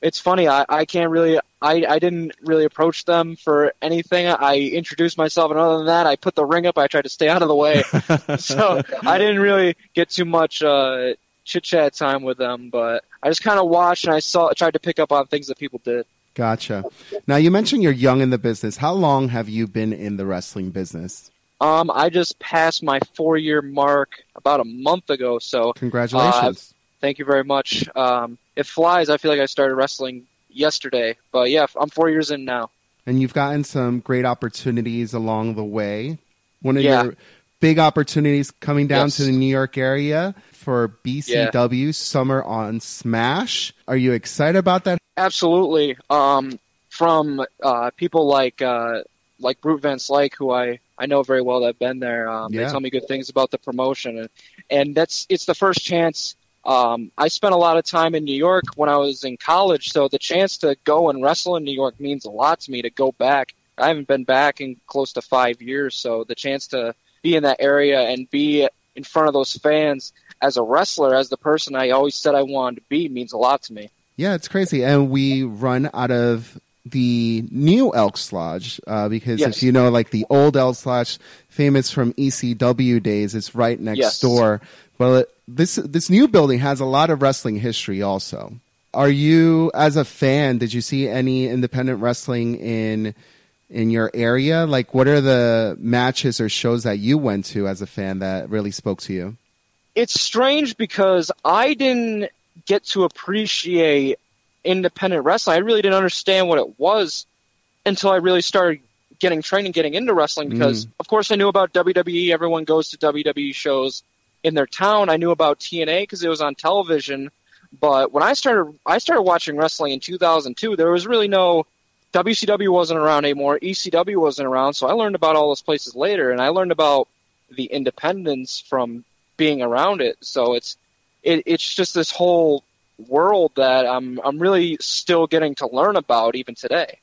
It's 0.02 0.20
funny. 0.20 0.48
I, 0.48 0.66
I 0.68 0.86
can't 0.86 1.12
really. 1.12 1.40
I, 1.62 1.86
I 1.88 2.00
didn't 2.00 2.34
really 2.42 2.66
approach 2.66 3.06
them 3.06 3.36
for 3.36 3.74
anything. 3.82 4.28
I 4.28 4.58
introduced 4.58 5.18
myself, 5.18 5.52
and 5.52 5.60
other 5.60 5.78
than 5.78 5.88
that, 5.88 6.08
I 6.08 6.16
put 6.16 6.36
the 6.36 6.46
ring 6.46 6.66
up. 6.66 6.78
I 6.78 6.88
tried 6.88 7.04
to 7.04 7.10
stay 7.10 7.30
out 7.30 7.44
of 7.44 7.48
the 7.48 7.56
way, 7.56 7.84
so 8.38 8.82
I 9.06 9.18
didn't 9.20 9.40
really 9.40 9.76
get 9.94 10.10
too 10.10 10.26
much 10.26 10.64
uh, 10.64 11.14
chit 11.46 11.64
chat 11.64 11.94
time 11.94 12.24
with 12.24 12.38
them. 12.38 12.70
But 12.72 13.04
I 13.22 13.30
just 13.30 13.44
kind 13.44 13.60
of 13.60 13.68
watched 13.68 14.06
and 14.06 14.14
I 14.14 14.20
saw, 14.20 14.52
tried 14.54 14.74
to 14.74 14.80
pick 14.80 15.00
up 15.00 15.12
on 15.12 15.28
things 15.28 15.48
that 15.48 15.60
people 15.60 15.80
did. 15.84 16.06
Gotcha. 16.34 16.86
Now, 17.28 17.36
you 17.36 17.52
mentioned 17.52 17.84
you're 17.84 17.92
young 17.92 18.22
in 18.22 18.30
the 18.30 18.38
business. 18.38 18.78
How 18.78 18.94
long 18.94 19.30
have 19.30 19.50
you 19.50 19.68
been 19.68 19.94
in 19.94 20.18
the 20.18 20.26
wrestling 20.26 20.72
business? 20.72 21.30
Um, 21.60 21.92
I 21.94 22.10
just 22.10 22.40
passed 22.40 22.82
my 22.82 23.00
four 23.16 23.38
year 23.38 23.62
mark 23.62 24.24
about 24.36 24.62
a 24.62 24.64
month 24.64 25.10
ago, 25.10 25.38
so 25.38 25.74
Congratulations. 25.74 26.74
Thank 27.02 27.20
you 27.20 27.26
very 27.26 27.44
much. 27.44 27.90
Um, 27.96 28.38
it 28.56 28.66
flies. 28.66 29.10
I 29.10 29.18
feel 29.18 29.32
like 29.32 29.42
I 29.42 29.46
started 29.46 29.76
wrestling 29.76 30.26
yesterday, 30.50 31.18
but 31.32 31.50
yeah, 31.50 31.66
I'm 31.80 31.90
four 31.90 32.10
years 32.10 32.32
in 32.32 32.46
now. 32.46 32.70
and 33.08 33.20
you've 33.20 33.34
gotten 33.34 33.64
some 33.64 34.00
great 34.00 34.26
opportunities 34.26 35.14
along 35.16 35.56
the 35.56 35.64
way. 35.64 36.20
One 36.62 36.78
of 36.78 36.84
Yeah. 36.84 37.04
your 37.04 37.16
big 37.60 37.80
opportunities 37.80 38.52
coming 38.52 38.86
down 38.88 39.08
Yes. 39.08 39.18
to 39.18 39.24
the 39.24 39.32
New 39.32 39.48
York 39.48 39.76
area 39.78 40.36
for 40.52 40.90
BCW 41.04 41.94
Summer 41.96 42.44
on 42.44 42.80
Smash. 42.80 43.74
Are 43.88 43.98
you 43.98 44.12
excited 44.12 44.58
about 44.60 44.84
that? 44.84 45.00
Absolutely. 45.18 45.98
Um, 46.12 46.60
from 46.90 47.44
uh, 47.64 47.90
people 47.98 48.28
like 48.28 48.62
uh, 48.62 49.02
like 49.40 49.60
Brute 49.62 49.82
Van 49.82 49.98
Slyke, 49.98 50.36
who 50.36 50.52
I, 50.52 50.80
I 51.00 51.08
know 51.08 51.24
very 51.24 51.42
well 51.42 51.62
that 51.62 51.68
have 51.68 51.80
been 51.80 51.98
there. 52.00 52.30
Um, 52.30 52.54
Yeah. 52.54 52.66
They 52.66 52.72
tell 52.72 52.80
me 52.82 52.92
good 52.92 53.08
things 53.08 53.30
about 53.30 53.50
the 53.50 53.58
promotion, 53.58 54.20
and, 54.20 54.30
and 54.70 54.94
that's 54.94 55.26
it's 55.30 55.46
the 55.46 55.56
first 55.56 55.80
chance. 55.84 56.36
Um, 56.64 57.12
I 57.18 57.28
spent 57.30 57.54
a 57.54 57.58
lot 57.58 57.78
of 57.78 57.86
time 57.86 58.14
in 58.16 58.24
New 58.24 58.36
York 58.36 58.66
when 58.76 58.90
I 58.90 58.98
was 58.98 59.24
in 59.24 59.38
college, 59.38 59.92
so 59.92 60.08
the 60.08 60.20
chance 60.20 60.58
to 60.60 60.78
go 60.84 61.10
and 61.10 61.24
wrestle 61.24 61.56
in 61.56 61.64
New 61.64 61.74
York 61.74 62.00
means 62.00 62.26
a 62.26 62.30
lot 62.30 62.60
to 62.62 62.72
me. 62.72 62.82
To 62.84 62.90
go 62.90 63.12
back, 63.12 63.54
I 63.78 63.88
haven't 63.88 64.08
been 64.08 64.24
back 64.26 64.62
in 64.62 64.78
close 64.86 65.14
to 65.14 65.22
five 65.22 65.62
years, 65.62 65.96
so 65.96 66.24
the 66.24 66.36
chance 66.36 66.68
to 66.68 66.94
be 67.24 67.36
in 67.36 67.44
that 67.44 67.58
area 67.60 68.02
and 68.02 68.30
be 68.30 68.68
in 68.96 69.04
front 69.04 69.28
of 69.28 69.34
those 69.34 69.54
fans 69.58 70.14
as 70.42 70.58
a 70.58 70.64
wrestler, 70.64 71.16
as 71.16 71.30
the 71.30 71.38
person 71.38 71.76
I 71.76 71.92
always 71.92 72.16
said 72.16 72.36
I 72.36 72.44
wanted 72.44 72.78
to 72.78 72.82
be, 72.90 73.10
means 73.10 73.34
a 73.34 73.38
lot 73.38 73.64
to 73.64 73.74
me. 73.74 73.90
Yeah, 74.16 74.36
it's 74.36 74.48
crazy. 74.48 74.84
And 74.84 75.10
we 75.10 75.44
run 75.44 75.90
out 75.94 76.12
of 76.12 76.60
the 76.86 77.44
new 77.52 77.94
Elks 77.94 78.34
Lodge 78.34 78.82
uh, 78.88 79.08
because 79.08 79.40
Yes. 79.40 79.58
if 79.58 79.64
you 79.64 79.72
know, 79.72 79.90
like 79.90 80.10
the 80.10 80.26
old 80.30 80.58
Elks 80.58 80.86
Lodge, 80.86 81.20
famous 81.48 81.92
from 81.92 82.14
ECW 82.14 83.02
days, 83.02 83.36
it's 83.36 83.54
right 83.56 83.80
next 83.80 84.00
Yes. 84.00 84.20
door. 84.20 84.62
Well, 84.98 85.18
it, 85.18 85.30
this 85.56 85.76
this 85.76 86.10
new 86.10 86.28
building 86.28 86.60
has 86.60 86.80
a 86.80 86.86
lot 86.86 87.10
of 87.10 87.22
wrestling 87.22 87.58
history. 87.58 88.02
Also, 88.02 88.54
are 88.94 89.10
you 89.10 89.72
as 89.74 89.98
a 89.98 90.06
fan? 90.06 90.58
Did 90.58 90.74
you 90.74 90.82
see 90.82 91.08
any 91.08 91.48
independent 91.48 92.02
wrestling 92.02 92.56
in 92.56 93.16
in 93.70 93.90
your 93.90 94.12
area? 94.14 94.66
Like, 94.66 94.94
what 94.94 95.08
are 95.08 95.22
the 95.22 95.78
matches 95.80 96.42
or 96.42 96.50
shows 96.50 96.84
that 96.84 97.00
you 97.00 97.18
went 97.18 97.46
to 97.46 97.68
as 97.68 97.82
a 97.82 97.88
fan 97.88 98.20
that 98.20 98.50
really 98.50 98.72
spoke 98.72 99.02
to 99.02 99.14
you? 99.14 99.38
it's 99.96 100.20
strange 100.20 100.78
because 100.78 101.32
I 101.44 101.74
didn't 101.74 102.32
get 102.66 102.84
to 102.86 103.04
appreciate 103.04 104.20
independent 104.64 105.26
wrestling. 105.26 105.56
I 105.56 105.60
really 105.60 105.82
didn't 105.82 105.96
understand 105.96 106.48
what 106.48 106.60
it 106.60 106.80
was 106.80 107.26
until 107.86 108.12
I 108.12 108.18
really 108.18 108.42
started 108.42 108.82
getting 109.20 109.42
training, 109.42 109.72
getting 109.72 109.94
into 109.94 110.14
wrestling 110.14 110.50
because 110.50 110.86
mm. 110.86 110.92
of 111.00 111.08
course 111.08 111.32
I 111.32 111.36
knew 111.36 111.48
about 111.48 111.74
WWE. 111.74 112.32
Everyone 112.32 112.64
goes 112.64 112.90
to 112.92 112.98
WWE 112.98 113.54
shows 113.54 114.04
in 114.44 114.54
their 114.54 114.68
town. 114.68 115.10
I 115.10 115.18
knew 115.18 115.32
about 115.32 115.60
TNA 115.60 116.04
because 116.04 116.24
it 116.24 116.30
was 116.30 116.42
on 116.42 116.56
television. 116.56 117.32
But 117.80 118.12
when 118.12 118.24
I 118.24 118.34
started 118.34 118.78
I 118.86 118.98
started 118.98 119.22
watching 119.22 119.56
wrestling 119.56 119.94
in 119.94 120.00
2002, 120.00 120.76
there 120.76 120.92
was 120.92 121.08
really 121.08 121.28
no 121.28 121.66
WCW 122.14 122.70
wasn't 122.70 123.00
around 123.00 123.26
anymore. 123.26 123.58
ECW 123.62 124.18
wasn't 124.18 124.48
around, 124.48 124.74
so 124.74 124.88
I 124.88 124.94
learned 124.94 125.16
about 125.16 125.36
all 125.36 125.48
those 125.48 125.62
places 125.62 125.96
later, 125.96 126.32
and 126.32 126.42
I 126.42 126.50
learned 126.50 126.74
about 126.74 127.08
the 127.50 127.66
independence 127.66 128.60
from 128.60 129.06
being 129.38 129.62
around 129.62 130.02
it. 130.02 130.18
So 130.22 130.54
it's 130.56 130.76
it, 131.24 131.44
it's 131.46 131.74
just 131.74 131.94
this 131.94 132.12
whole 132.12 132.64
world 133.08 133.54
that 133.56 133.86
I'm 133.86 134.20
I'm 134.24 134.40
really 134.40 134.78
still 134.82 135.28
getting 135.28 135.56
to 135.56 135.68
learn 135.68 135.96
about 135.96 136.36
even 136.36 136.56
today. 136.56 137.00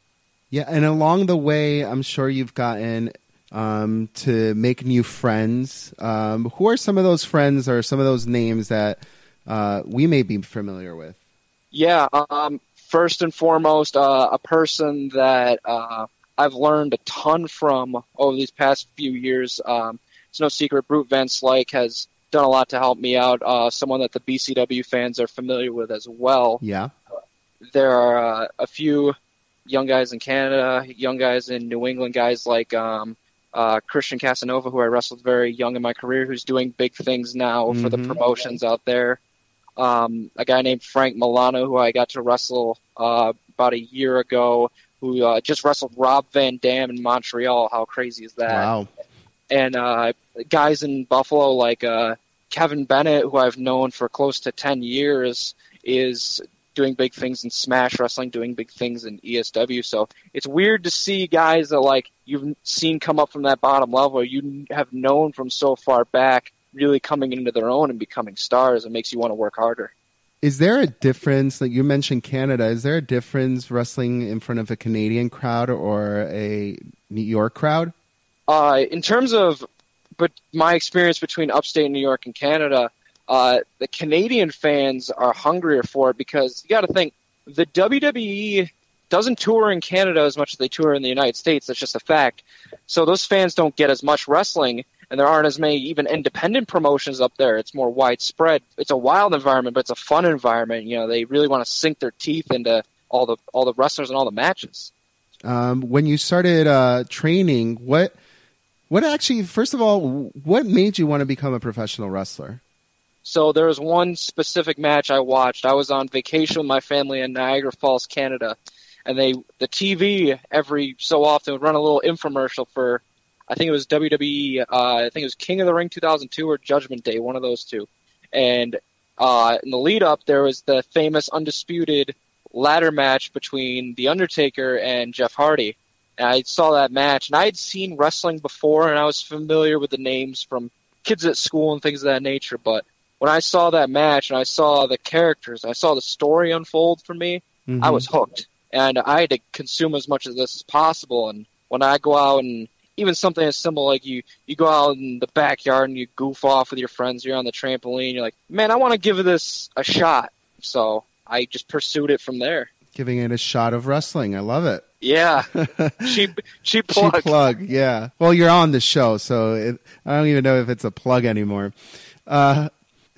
Yeah, 0.51 0.65
and 0.67 0.85
along 0.85 1.27
the 1.27 1.37
way, 1.37 1.85
I'm 1.85 2.03
sure 2.03 2.29
you've 2.29 2.55
gotten 2.55 3.13
um, 3.53 4.09
to 4.15 4.55
make 4.55 4.85
new 4.85 5.03
friends. 5.03 5.95
Um, 5.99 6.51
who 6.51 6.69
are 6.69 6.77
some 6.77 6.99
of 6.99 7.05
those 7.05 7.25
friends 7.25 7.69
or 7.69 7.83
some 7.83 7.99
of 7.99 8.05
those 8.05 8.27
names 8.27 8.69
that 8.69 9.01
uh, 9.47 9.83
we 9.85 10.07
may 10.07 10.23
be 10.23 10.39
familiar 10.43 10.95
with? 10.95 11.17
Yeah, 11.71 12.09
um, 12.31 12.61
first 12.77 13.23
and 13.23 13.33
foremost, 13.33 13.97
uh, 13.97 14.31
a 14.33 14.39
person 14.39 15.11
that 15.11 15.61
uh, 15.65 16.07
I've 16.37 16.55
learned 16.55 16.95
a 16.95 16.99
ton 16.99 17.47
from 17.47 18.03
over 18.17 18.37
these 18.37 18.51
past 18.51 18.89
few 18.97 19.11
years. 19.13 19.61
Um, 19.65 19.99
it's 20.31 20.41
no 20.41 20.49
secret, 20.49 20.87
Brute 20.87 21.09
Van 21.09 21.27
Slyke 21.27 21.71
has 21.73 22.09
done 22.31 22.45
a 22.45 22.49
lot 22.49 22.71
to 22.71 22.79
help 22.79 22.99
me 22.99 23.17
out. 23.17 23.43
Uh, 23.45 23.71
someone 23.71 24.01
that 24.01 24.13
the 24.13 24.21
BCW 24.21 24.85
fans 24.85 25.19
are 25.21 25.29
familiar 25.29 25.73
with 25.73 25.91
as 25.91 26.07
well. 26.09 26.59
Yeah. 26.63 26.91
there 27.73 27.93
are 27.93 28.45
uh, 28.45 28.49
a 28.59 28.67
few 28.67 29.15
young 29.65 29.87
guys 29.87 30.13
in 30.13 30.19
Canada, 30.19 30.85
young 30.87 31.19
guys 31.19 31.49
in 31.49 31.69
New 31.69 31.87
England, 31.87 32.15
guys 32.15 32.47
like 32.47 32.75
um, 32.75 33.17
uh, 33.55 33.81
Christian 33.81 34.19
Casanova, 34.19 34.71
who 34.71 34.81
I 34.81 34.85
wrestled 34.87 35.23
very 35.23 35.51
young 35.53 35.77
in 35.77 35.83
my 35.83 35.95
career, 35.95 36.27
who's 36.27 36.45
doing 36.45 36.71
big 36.71 36.95
things 36.95 37.35
now 37.35 37.73
for 37.73 37.89
the 37.89 37.97
Mhm. 37.99 38.07
promotions 38.09 38.63
out 38.63 38.85
there. 38.85 39.21
Um, 39.77 40.31
a 40.37 40.45
guy 40.45 40.63
named 40.63 40.83
Frank 40.83 41.17
Milano, 41.17 41.67
who 41.67 41.77
I 41.77 41.93
got 41.93 42.11
to 42.11 42.23
wrestle 42.23 42.79
uh, 42.97 43.33
about 43.55 43.73
a 43.75 43.79
year 43.79 44.19
ago, 44.19 44.71
who 45.01 45.25
uh, 45.25 45.41
just 45.41 45.63
wrestled 45.65 45.93
Rob 45.97 46.27
Van 46.33 46.57
Dam 46.57 46.91
in 46.91 47.01
Montreal. 47.03 47.69
How 47.71 47.85
crazy 47.85 48.25
is 48.25 48.33
that? 48.35 48.53
Wow. 48.53 48.89
and 49.51 49.77
uh, 49.77 50.13
guys 50.51 50.83
in 50.83 51.05
Buffalo 51.05 51.53
like 51.53 51.85
uh, 51.85 52.17
Kevin 52.51 52.85
Bennett, 52.85 53.23
who 53.23 53.37
I've 53.37 53.57
known 53.57 53.93
for 53.93 54.09
close 54.09 54.41
to 54.41 54.53
ten 54.53 54.83
years, 54.83 55.55
is 55.85 56.43
doing 56.79 56.95
big 56.95 57.13
things 57.13 57.43
in 57.43 57.51
Smash 57.51 57.99
Wrestling, 57.99 58.31
doing 58.31 58.55
big 58.55 58.71
things 58.71 59.05
in 59.05 59.19
ESW. 59.19 59.85
So 59.85 60.09
it's 60.33 60.47
weird 60.47 60.85
to 60.85 60.91
see 60.91 61.27
guys 61.27 61.71
that 61.71 61.81
like 61.81 62.09
you've 62.25 62.57
seen 62.63 63.01
come 63.01 63.19
up 63.19 63.33
from 63.33 63.43
that 63.43 63.61
bottom 63.61 63.91
level, 63.91 64.23
you 64.23 64.65
have 64.71 64.93
known 64.93 65.33
from 65.33 65.51
so 65.51 65.75
far 65.75 66.05
back, 66.05 66.53
really 66.73 67.01
coming 67.01 67.33
into 67.33 67.51
their 67.51 67.69
own 67.69 67.91
and 67.91 67.99
becoming 67.99 68.37
stars. 68.37 68.85
It 68.85 68.93
makes 68.93 69.13
you 69.13 69.19
want 69.19 69.33
to 69.33 69.35
work 69.35 69.57
harder. 69.57 69.93
Is 70.41 70.59
there 70.59 70.81
a 70.81 70.87
difference? 70.87 71.61
Like 71.61 71.73
you 71.73 71.83
mentioned 71.83 72.23
Canada, 72.23 72.67
is 72.67 72.85
there 72.85 72.99
a 72.99 73.03
difference 73.03 73.73
wrestling 73.73 74.23
in 74.23 74.39
front 74.39 74.61
of 74.61 74.71
a 74.71 74.77
Canadian 74.77 75.31
crowd 75.31 75.71
or 75.71 76.29
a 76.31 76.79
New 77.11 77.23
York 77.23 77.55
crowd? 77.55 77.93
Uh, 78.47 78.85
in 78.89 79.03
terms 79.03 79.33
of, 79.35 79.67
but 80.17 80.31
my 80.55 80.75
experience 80.75 81.19
between 81.19 81.51
upstate 81.51 81.91
New 81.91 81.99
York 81.99 82.27
and 82.27 82.37
Canada, 82.37 82.93
uh, 83.29 83.61
the 83.79 83.89
Canadian 83.89 84.51
fans 84.51 85.11
are 85.11 85.33
hungrier 85.33 85.83
for 85.83 86.11
it 86.11 86.17
because 86.17 86.65
you 86.65 86.71
got 86.71 86.81
to 86.81 86.93
think 86.93 87.13
the 87.47 87.67
WWE 87.67 88.71
doesn't 89.11 89.39
tour 89.39 89.71
in 89.71 89.81
Canada 89.81 90.23
as 90.23 90.37
much 90.37 90.55
as 90.55 90.59
they 90.59 90.69
tour 90.69 90.95
in 90.95 91.03
the 91.03 91.09
United 91.09 91.37
States. 91.37 91.67
That's 91.67 91.79
just 91.79 91.97
a 91.97 92.01
fact. 92.01 92.43
So 92.87 93.05
those 93.05 93.25
fans 93.25 93.55
don't 93.55 93.77
get 93.77 93.91
as 93.91 94.03
much 94.03 94.29
wrestling, 94.29 94.85
and 95.11 95.19
there 95.19 95.27
aren't 95.27 95.47
as 95.47 95.59
many 95.59 95.77
even 95.77 96.07
independent 96.07 96.69
promotions 96.69 97.21
up 97.21 97.37
there. 97.37 97.59
It's 97.59 97.75
more 97.75 97.91
widespread. 97.91 98.63
It's 98.77 98.91
a 98.91 98.97
wild 98.97 99.35
environment, 99.35 99.75
but 99.75 99.81
it's 99.81 99.91
a 99.91 99.95
fun 99.95 100.25
environment. 100.25 100.85
You 100.85 100.99
know, 100.99 101.07
they 101.07 101.25
really 101.25 101.49
want 101.49 101.65
to 101.65 101.71
sink 101.71 101.99
their 101.99 102.13
teeth 102.13 102.51
into 102.51 102.83
all 103.09 103.27
the 103.27 103.37
all 103.53 103.65
the 103.65 103.75
wrestlers 103.75 104.11
and 104.11 104.17
all 104.17 104.25
the 104.25 104.31
matches. 104.31 104.93
Um, 105.45 105.83
when 105.83 106.07
you 106.07 106.17
started 106.17 106.67
uh, 106.67 107.05
training, 107.09 107.77
what 107.77 108.15
what 108.89 109.05
actually? 109.05 109.43
First 109.45 109.73
of 109.75 109.81
all, 109.81 110.31
what 110.45 110.67
made 110.67 110.99
you 110.99 111.07
want 111.07 111.21
to 111.21 111.27
become 111.27 111.55
a 111.55 111.61
professional 111.61 112.11
wrestler? 112.11 112.61
So 113.29 113.53
there 113.53 113.67
was 113.67 113.79
one 113.79 114.17
specific 114.17 114.79
match 114.79 115.11
I 115.11 115.21
watched. 115.21 115.67
I 115.67 115.75
was 115.75 115.91
on 115.91 116.09
vacation 116.09 116.61
with 116.61 116.67
my 116.67 116.81
family 116.81 117.21
in 117.21 117.35
Niagara 117.35 117.73
Falls, 117.73 118.07
Canada, 118.07 118.57
and 119.05 119.19
they 119.19 119.35
the 119.59 119.69
TV 119.69 120.41
every 120.51 120.97
so 120.99 121.27
often 121.27 121.53
would 121.53 121.61
run 121.61 121.75
a 121.75 121.81
little 121.81 122.01
infomercial 122.03 122.67
for 122.69 123.03
I 123.47 123.55
think 123.55 123.69
it 123.69 123.73
was 123.73 123.87
WWE. 123.87 124.65
Uh, 124.67 124.95
I 124.95 125.11
think 125.11 125.25
it 125.25 125.27
was 125.27 125.35
King 125.35 125.61
of 125.61 125.67
the 125.67 125.75
Ring 125.75 125.91
2002 125.91 126.49
or 126.49 126.57
Judgment 126.57 127.05
Day, 127.05 127.19
one 127.19 127.37
of 127.37 127.43
those 127.43 127.65
two. 127.65 127.87
And 128.33 128.79
uh, 129.19 129.59
in 129.63 129.73
the 129.73 129.77
lead 129.77 130.03
up, 130.03 130.25
there 130.25 130.43
was 130.43 130.63
the 130.63 130.83
famous 130.95 131.29
undisputed 131.29 132.15
ladder 132.55 132.91
match 132.91 133.35
between 133.35 133.95
The 133.95 134.09
Undertaker 134.09 134.79
and 134.79 135.13
Jeff 135.13 135.35
Hardy. 135.35 135.77
And 136.17 136.27
I 136.27 136.43
saw 136.47 136.73
that 136.73 136.93
match, 136.93 137.29
and 137.29 137.37
I 137.37 137.45
had 137.45 137.59
seen 137.59 137.97
wrestling 137.97 138.39
before, 138.39 138.89
and 138.89 138.99
I 138.99 139.05
was 139.05 139.21
familiar 139.21 139.79
with 139.79 139.91
the 139.91 139.99
names 139.99 140.43
from 140.43 140.71
kids 141.05 141.27
at 141.27 141.37
school 141.37 141.75
and 141.75 141.83
things 141.83 142.03
of 142.03 142.07
that 142.07 142.23
nature. 142.23 142.57
But 142.57 142.87
when 143.19 143.31
I 143.31 143.41
saw 143.41 143.71
that 143.71 143.91
match 143.91 144.31
and 144.31 144.39
I 144.39 144.45
saw 144.45 144.87
the 144.87 144.99
characters, 144.99 145.65
I 145.65 145.73
saw 145.73 145.95
the 145.95 146.01
story 146.03 146.53
unfold 146.53 147.03
for 147.05 147.15
me, 147.15 147.43
Mhm. 147.69 147.83
I 147.83 147.91
was 147.91 148.07
hooked. 148.07 148.47
And 148.73 148.99
I 148.99 149.23
had 149.23 149.31
to 149.31 149.39
consume 149.53 149.95
as 149.95 150.09
much 150.09 150.27
of 150.27 150.37
this 150.37 150.57
as 150.57 150.63
possible. 150.63 151.29
And 151.31 151.47
when 151.69 151.83
I 151.83 151.99
go 151.99 152.17
out 152.17 152.41
and 152.45 152.69
even 152.97 153.15
something 153.15 153.45
as 153.45 153.57
simple 153.57 153.87
like 153.87 154.05
you, 154.05 154.23
you 154.47 154.57
go 154.57 154.69
out 154.69 154.97
in 154.97 155.19
the 155.21 155.27
backyard 155.29 155.89
and 155.89 155.97
you 155.99 156.07
goof 156.17 156.45
off 156.45 156.71
with 156.71 156.79
your 156.79 156.89
friends, 156.89 157.25
you're 157.25 157.37
on 157.37 157.45
the 157.45 157.53
trampoline, 157.53 158.13
you're 158.13 158.23
like, 158.23 158.35
man, 158.51 158.71
I 158.71 158.77
want 158.77 158.93
to 158.93 158.99
give 158.99 159.17
this 159.25 159.71
a 159.77 159.83
shot. 159.85 160.33
So 160.61 161.05
I 161.27 161.45
just 161.47 161.69
pursued 161.69 162.11
it 162.11 162.21
from 162.21 162.39
there. 162.39 162.71
giving 162.95 163.19
it 163.19 163.31
a 163.31 163.39
shot 163.39 163.75
of 163.75 163.87
wrestling. 163.87 164.35
I 164.35 164.41
love 164.41 164.65
it. 164.67 164.83
Yeah, 165.01 165.45
cheap, 166.13 166.41
cheap 166.65 166.89
plug. 166.89 167.15
Cheap 167.15 167.23
plug, 167.23 167.61
yeah. 167.63 168.09
Well, 168.19 168.35
you're 168.35 168.51
on 168.51 168.73
the 168.73 168.81
show, 168.81 169.17
so 169.19 169.55
it, 169.55 169.81
I 170.05 170.17
don't 170.17 170.27
even 170.27 170.43
know 170.43 170.61
if 170.61 170.69
it's 170.69 170.83
a 170.85 170.91
plug 170.91 171.25
anymore. 171.25 171.73
Uh, 172.27 172.69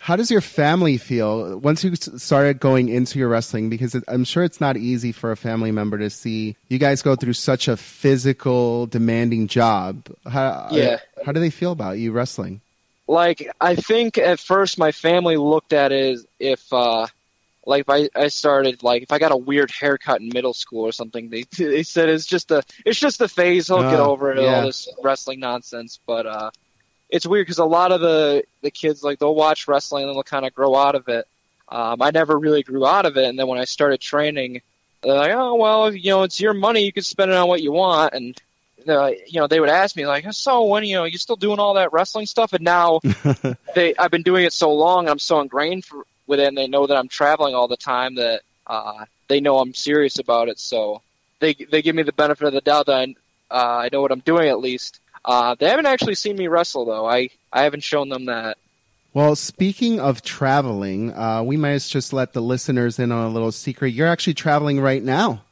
how 0.01 0.17
does 0.17 0.31
your 0.31 0.41
family 0.41 0.97
feel 0.99 1.59
once 1.59 1.85
you 1.85 1.95
started 1.95 2.59
going 2.59 2.89
into 2.89 3.19
your 3.19 3.29
wrestling? 3.29 3.69
Because 3.71 3.95
I'm 4.09 4.25
sure 4.25 4.43
it's 4.43 4.61
not 4.61 4.77
easy 4.77 5.13
for 5.13 5.31
a 5.31 5.37
family 5.37 5.71
member 5.73 5.99
to 5.99 6.11
see 6.11 6.57
you 6.69 6.79
guys 6.79 7.03
go 7.03 7.15
through 7.17 7.35
such 7.35 7.69
a 7.69 7.77
physical, 7.77 8.87
demanding 8.87 9.47
job. 9.47 10.09
How, 10.27 10.69
Yeah. 10.73 10.99
how 11.25 11.33
do 11.33 11.41
they 11.41 11.51
feel 11.51 11.73
about 11.73 11.99
you 11.99 12.13
wrestling? 12.13 12.61
like 13.07 13.51
I 13.61 13.75
think 13.75 14.19
at 14.19 14.39
first 14.39 14.79
my 14.79 14.93
family 14.93 15.37
looked 15.37 15.73
at 15.73 15.91
it 15.91 16.13
as 16.15 16.27
if 16.39 16.73
uh 16.73 17.09
like 17.67 17.81
if 17.81 17.91
I, 17.91 18.09
I 18.15 18.29
started 18.29 18.85
like 18.85 19.03
if 19.03 19.11
I 19.11 19.19
got 19.19 19.33
a 19.33 19.37
weird 19.37 19.71
haircut 19.73 20.21
in 20.21 20.29
middle 20.33 20.55
school 20.55 20.83
or 20.87 20.93
something 20.93 21.29
they 21.29 21.43
they 21.59 21.83
said 21.83 22.09
it's 22.09 22.25
just 22.25 22.53
a 22.53 22.63
it's 22.87 23.01
just 23.01 23.21
a 23.21 23.27
phase 23.27 23.67
he'll 23.67 23.83
get 23.83 23.99
Oh, 23.99 24.13
over 24.13 24.31
it 24.33 24.41
yeah. 24.41 24.61
all 24.61 24.67
this 24.67 24.89
wrestling 25.03 25.41
nonsense 25.41 25.99
but 26.07 26.25
uh 26.25 26.51
it's 27.11 27.27
weird 27.27 27.47
because 27.47 27.59
a 27.59 27.65
lot 27.65 27.93
of 27.93 28.01
the 28.01 28.45
the 28.63 28.71
kids 28.71 29.03
like 29.03 29.19
they'll 29.19 29.35
watch 29.35 29.69
wrestling 29.69 30.05
and 30.05 30.15
they'll 30.15 30.23
kind 30.23 30.47
of 30.47 30.55
grow 30.55 30.75
out 30.77 30.95
of 30.95 31.09
it 31.09 31.27
um 31.69 32.01
I 32.01 32.11
never 32.11 32.39
really 32.39 32.63
grew 32.63 32.87
out 32.87 33.07
of 33.07 33.17
it 33.17 33.25
and 33.25 33.39
then 33.39 33.47
when 33.47 33.59
I 33.59 33.65
started 33.65 34.01
training 34.01 34.63
they're 35.03 35.15
like 35.15 35.33
oh 35.33 35.55
well 35.55 35.93
you 35.93 36.11
know 36.11 36.23
it's 36.23 36.41
your 36.41 36.55
money 36.55 36.85
you 36.85 36.93
can 36.93 37.03
spend 37.03 37.31
it 37.31 37.37
on 37.37 37.49
what 37.49 37.63
you 37.63 37.73
want 37.73 38.15
and 38.15 38.41
uh, 38.89 39.11
you 39.27 39.41
know, 39.41 39.47
they 39.47 39.61
would 39.61 39.69
ask 39.69 39.97
me 39.97 40.07
like, 40.07 40.31
"So 40.33 40.65
when 40.65 40.85
you 40.85 40.97
know 40.97 41.05
you're 41.05 41.19
still 41.19 41.37
doing 41.37 41.59
all 41.59 41.75
that 41.75 41.93
wrestling 41.93 42.27
stuff?" 42.27 42.53
And 42.53 42.65
now 42.65 43.01
they, 43.75 43.95
I've 43.97 44.11
been 44.11 44.23
doing 44.23 44.45
it 44.45 44.53
so 44.53 44.73
long, 44.73 45.01
and 45.01 45.11
I'm 45.11 45.19
so 45.19 45.41
ingrained 45.41 45.85
for, 45.85 46.05
with 46.27 46.41
it, 46.41 46.49
and 46.49 46.57
they 46.57 46.67
know 46.67 46.87
that 46.87 46.97
I'm 46.97 47.09
traveling 47.09 47.55
all 47.55 47.69
the 47.69 47.77
time 47.77 48.17
that 48.17 48.43
uh, 48.67 49.05
they 49.29 49.41
know 49.41 49.59
I'm 49.59 49.75
serious 49.75 50.19
about 50.19 50.49
it. 50.49 50.59
So 50.59 51.03
they 51.41 51.55
they 51.55 51.83
give 51.83 51.95
me 51.95 52.03
the 52.03 52.13
benefit 52.13 52.47
of 52.47 52.53
the 52.53 52.61
doubt 52.61 52.87
that 52.87 52.97
I, 52.97 53.15
uh, 53.51 53.79
I 53.79 53.89
know 53.93 54.01
what 54.01 54.13
I'm 54.13 54.21
doing 54.21 54.49
at 54.49 54.61
least. 54.61 55.01
Uh, 55.25 55.55
they 55.59 55.69
haven't 55.69 55.87
actually 55.87 56.15
seen 56.15 56.37
me 56.37 56.49
wrestle 56.49 56.85
though. 56.85 57.07
I 57.07 57.31
I 57.53 57.63
haven't 57.63 57.83
shown 57.83 58.09
them 58.09 58.27
that. 58.27 58.59
Well, 59.13 59.35
speaking 59.35 59.99
of 59.99 60.23
traveling, 60.23 61.13
uh, 61.13 61.43
we 61.43 61.57
might 61.57 61.81
just 61.83 62.13
let 62.13 62.33
the 62.33 62.41
listeners 62.41 62.99
in 62.99 63.11
on 63.11 63.27
a 63.27 63.31
little 63.31 63.51
secret. 63.51 63.89
You're 63.89 64.07
actually 64.07 64.35
traveling 64.35 64.81
right 64.81 65.03
now. 65.03 65.43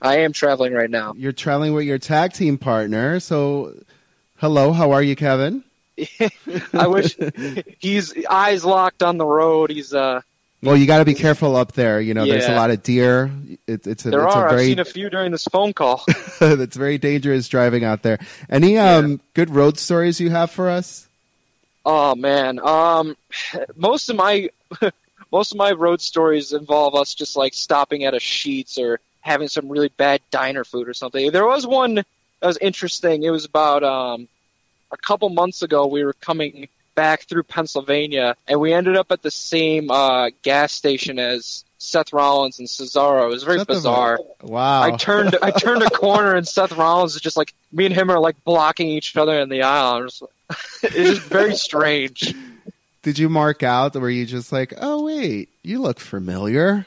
I 0.00 0.18
am 0.18 0.32
traveling 0.32 0.72
right 0.72 0.90
now. 0.90 1.14
You're 1.16 1.32
traveling 1.32 1.74
with 1.74 1.84
your 1.84 1.98
tag 1.98 2.32
team 2.32 2.58
partner. 2.58 3.18
So, 3.18 3.74
hello, 4.36 4.72
how 4.72 4.92
are 4.92 5.02
you, 5.02 5.16
Kevin? 5.16 5.64
I 6.72 6.86
wish 6.86 7.16
he's 7.78 8.14
eyes 8.26 8.64
locked 8.64 9.02
on 9.02 9.18
the 9.18 9.26
road. 9.26 9.70
He's 9.70 9.92
uh 9.92 10.22
Well, 10.62 10.76
you 10.76 10.86
got 10.86 10.98
to 10.98 11.04
be 11.04 11.14
careful 11.14 11.56
up 11.56 11.72
there. 11.72 12.00
You 12.00 12.14
know, 12.14 12.24
there's 12.24 12.46
a 12.46 12.54
lot 12.54 12.70
of 12.70 12.84
deer. 12.84 13.32
It, 13.66 13.86
it's 13.86 14.06
a, 14.06 14.10
there 14.10 14.24
it's 14.24 14.34
are. 14.36 14.46
a 14.46 14.50
I've 14.50 14.56
very 14.56 14.66
seen 14.66 14.78
a 14.78 14.84
few 14.84 15.10
during 15.10 15.32
this 15.32 15.44
phone 15.44 15.72
call. 15.72 16.04
it's 16.40 16.76
very 16.76 16.98
dangerous 16.98 17.48
driving 17.48 17.82
out 17.84 18.02
there. 18.02 18.20
Any 18.48 18.78
um 18.78 19.20
good 19.34 19.50
road 19.50 19.78
stories 19.78 20.20
you 20.20 20.30
have 20.30 20.52
for 20.52 20.70
us? 20.70 21.08
Oh 21.84 22.14
man, 22.14 22.60
um, 22.60 23.16
most 23.74 24.08
of 24.08 24.14
my 24.14 24.50
most 25.32 25.50
of 25.50 25.58
my 25.58 25.72
road 25.72 26.00
stories 26.00 26.52
involve 26.52 26.94
us 26.94 27.14
just 27.14 27.36
like 27.36 27.54
stopping 27.54 28.04
at 28.04 28.14
a 28.14 28.18
Sheetz 28.18 28.78
or 28.78 29.00
having 29.20 29.48
some 29.48 29.68
really 29.68 29.88
bad 29.88 30.20
diner 30.30 30.62
food 30.62 30.88
or 30.88 30.94
something. 30.94 31.32
There 31.32 31.46
was 31.46 31.66
one 31.66 31.94
that 31.96 32.06
was 32.40 32.58
interesting. 32.58 33.24
It 33.24 33.30
was 33.30 33.44
about 33.44 33.82
um, 33.82 34.28
a 34.92 34.96
couple 34.96 35.28
months 35.28 35.62
ago. 35.62 35.86
We 35.86 36.04
were 36.04 36.12
coming 36.12 36.68
back 36.94 37.22
through 37.22 37.44
Pennsylvania, 37.44 38.36
and 38.46 38.60
we 38.60 38.72
ended 38.72 38.96
up 38.96 39.12
at 39.12 39.22
the 39.22 39.30
same 39.30 39.90
uh, 39.90 40.30
gas 40.42 40.72
station 40.72 41.18
as 41.18 41.64
Seth 41.78 42.12
Rollins 42.12 42.58
and 42.58 42.68
Cesaro. 42.68 43.24
It 43.24 43.28
was 43.28 43.42
very 43.42 43.64
bizarre. 43.64 44.18
Wow. 44.40 44.82
I 44.82 44.96
turned 44.96 45.36
I 45.42 45.50
turned 45.50 45.82
a 45.82 45.90
corner 45.90 46.34
and 46.36 46.46
Seth 46.46 46.72
Rollins 46.72 47.16
is 47.16 47.20
just 47.20 47.36
like 47.36 47.52
me 47.72 47.86
and 47.86 47.94
him 47.94 48.08
are 48.10 48.20
like 48.20 48.42
blocking 48.44 48.88
each 48.88 49.16
other 49.16 49.38
in 49.40 49.48
the 49.48 49.62
aisle. 49.62 50.04
Just- 50.04 50.22
it's 50.82 50.94
just 50.94 51.22
very 51.22 51.56
strange. 51.56 52.34
Did 53.02 53.18
you 53.18 53.28
mark 53.28 53.64
out? 53.64 53.96
Were 53.96 54.10
you 54.10 54.26
just 54.26 54.52
like, 54.52 54.74
oh 54.80 55.06
wait, 55.06 55.48
you 55.62 55.80
look 55.80 55.98
familiar? 55.98 56.86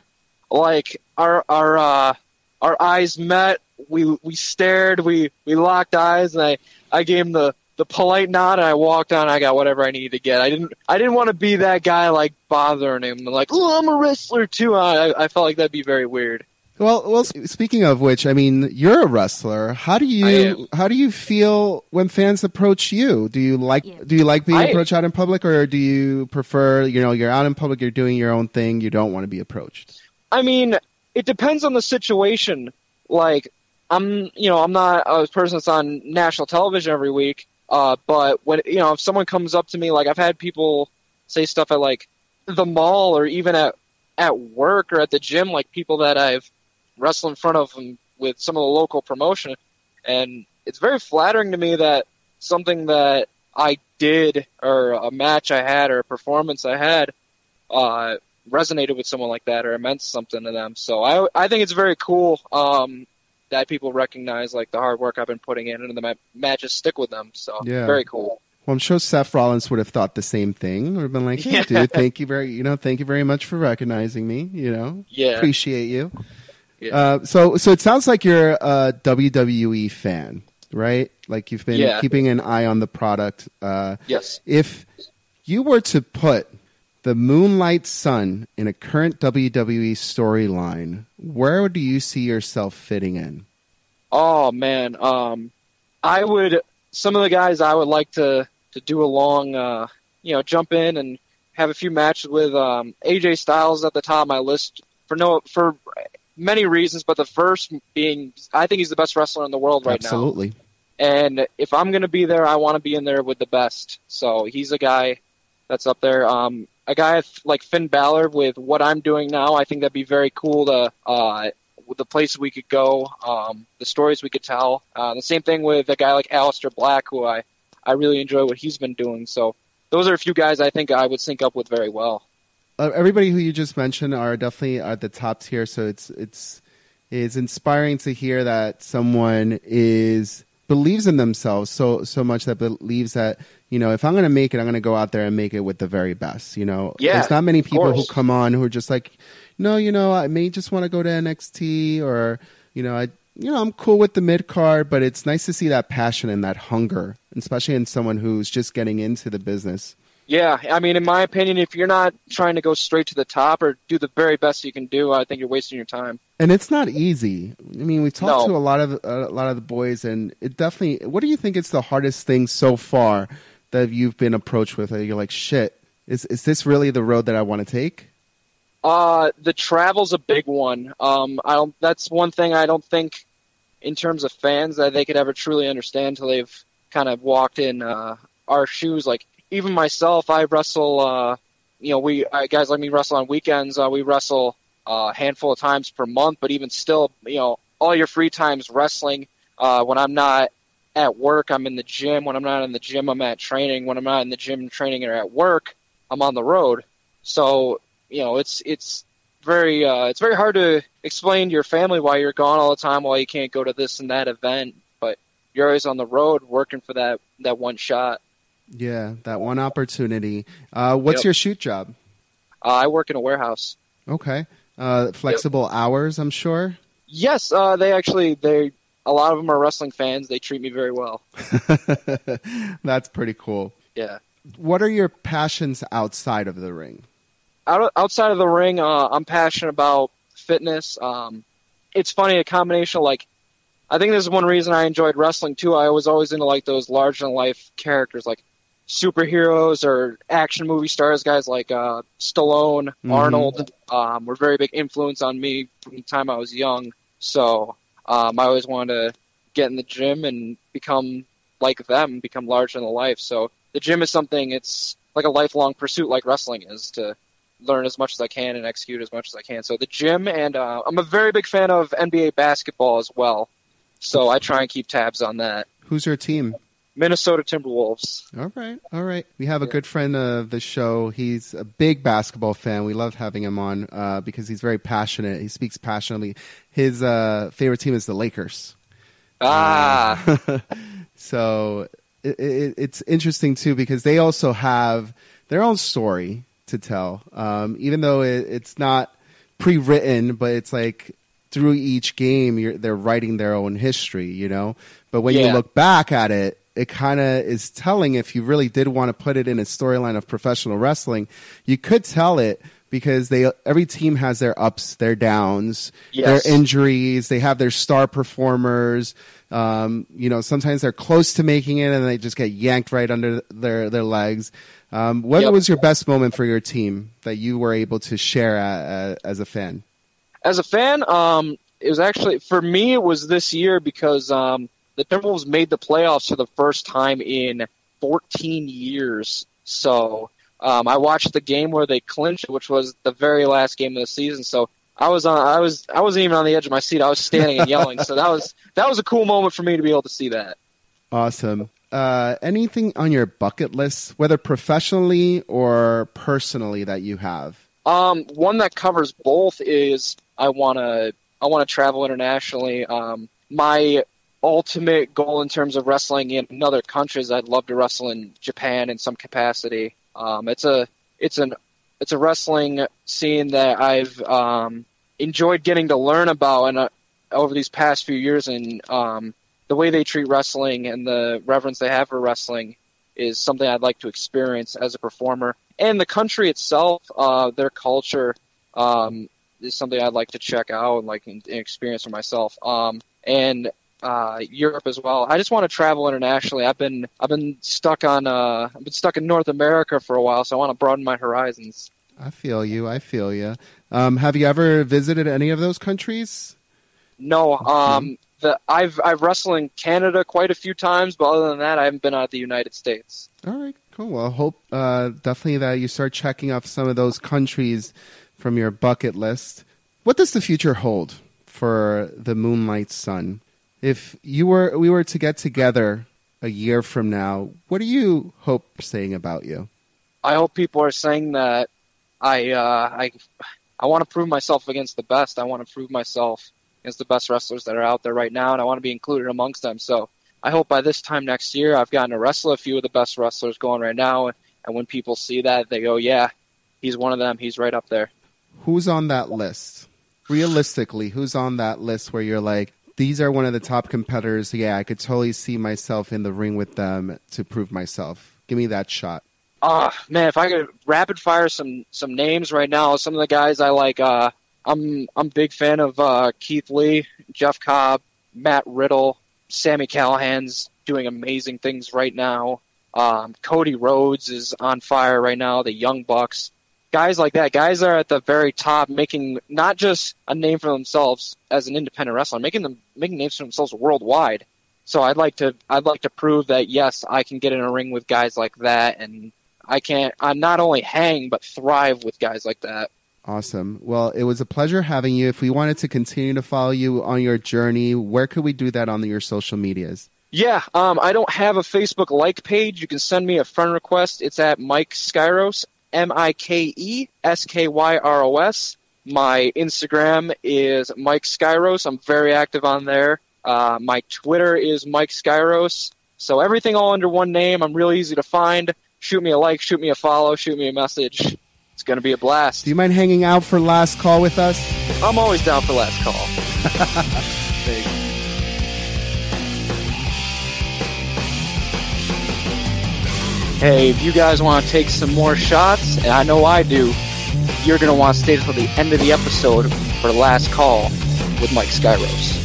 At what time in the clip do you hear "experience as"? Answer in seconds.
384.08-384.93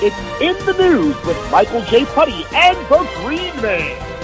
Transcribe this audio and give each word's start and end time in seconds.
It's 0.00 0.16
in 0.40 0.54
the 0.64 0.74
news 0.80 1.16
with 1.24 1.50
Michael 1.50 1.82
J. 1.82 2.04
Putty 2.04 2.44
and 2.54 2.76
the 2.88 3.08
Green 3.20 3.60
Man. 3.60 4.17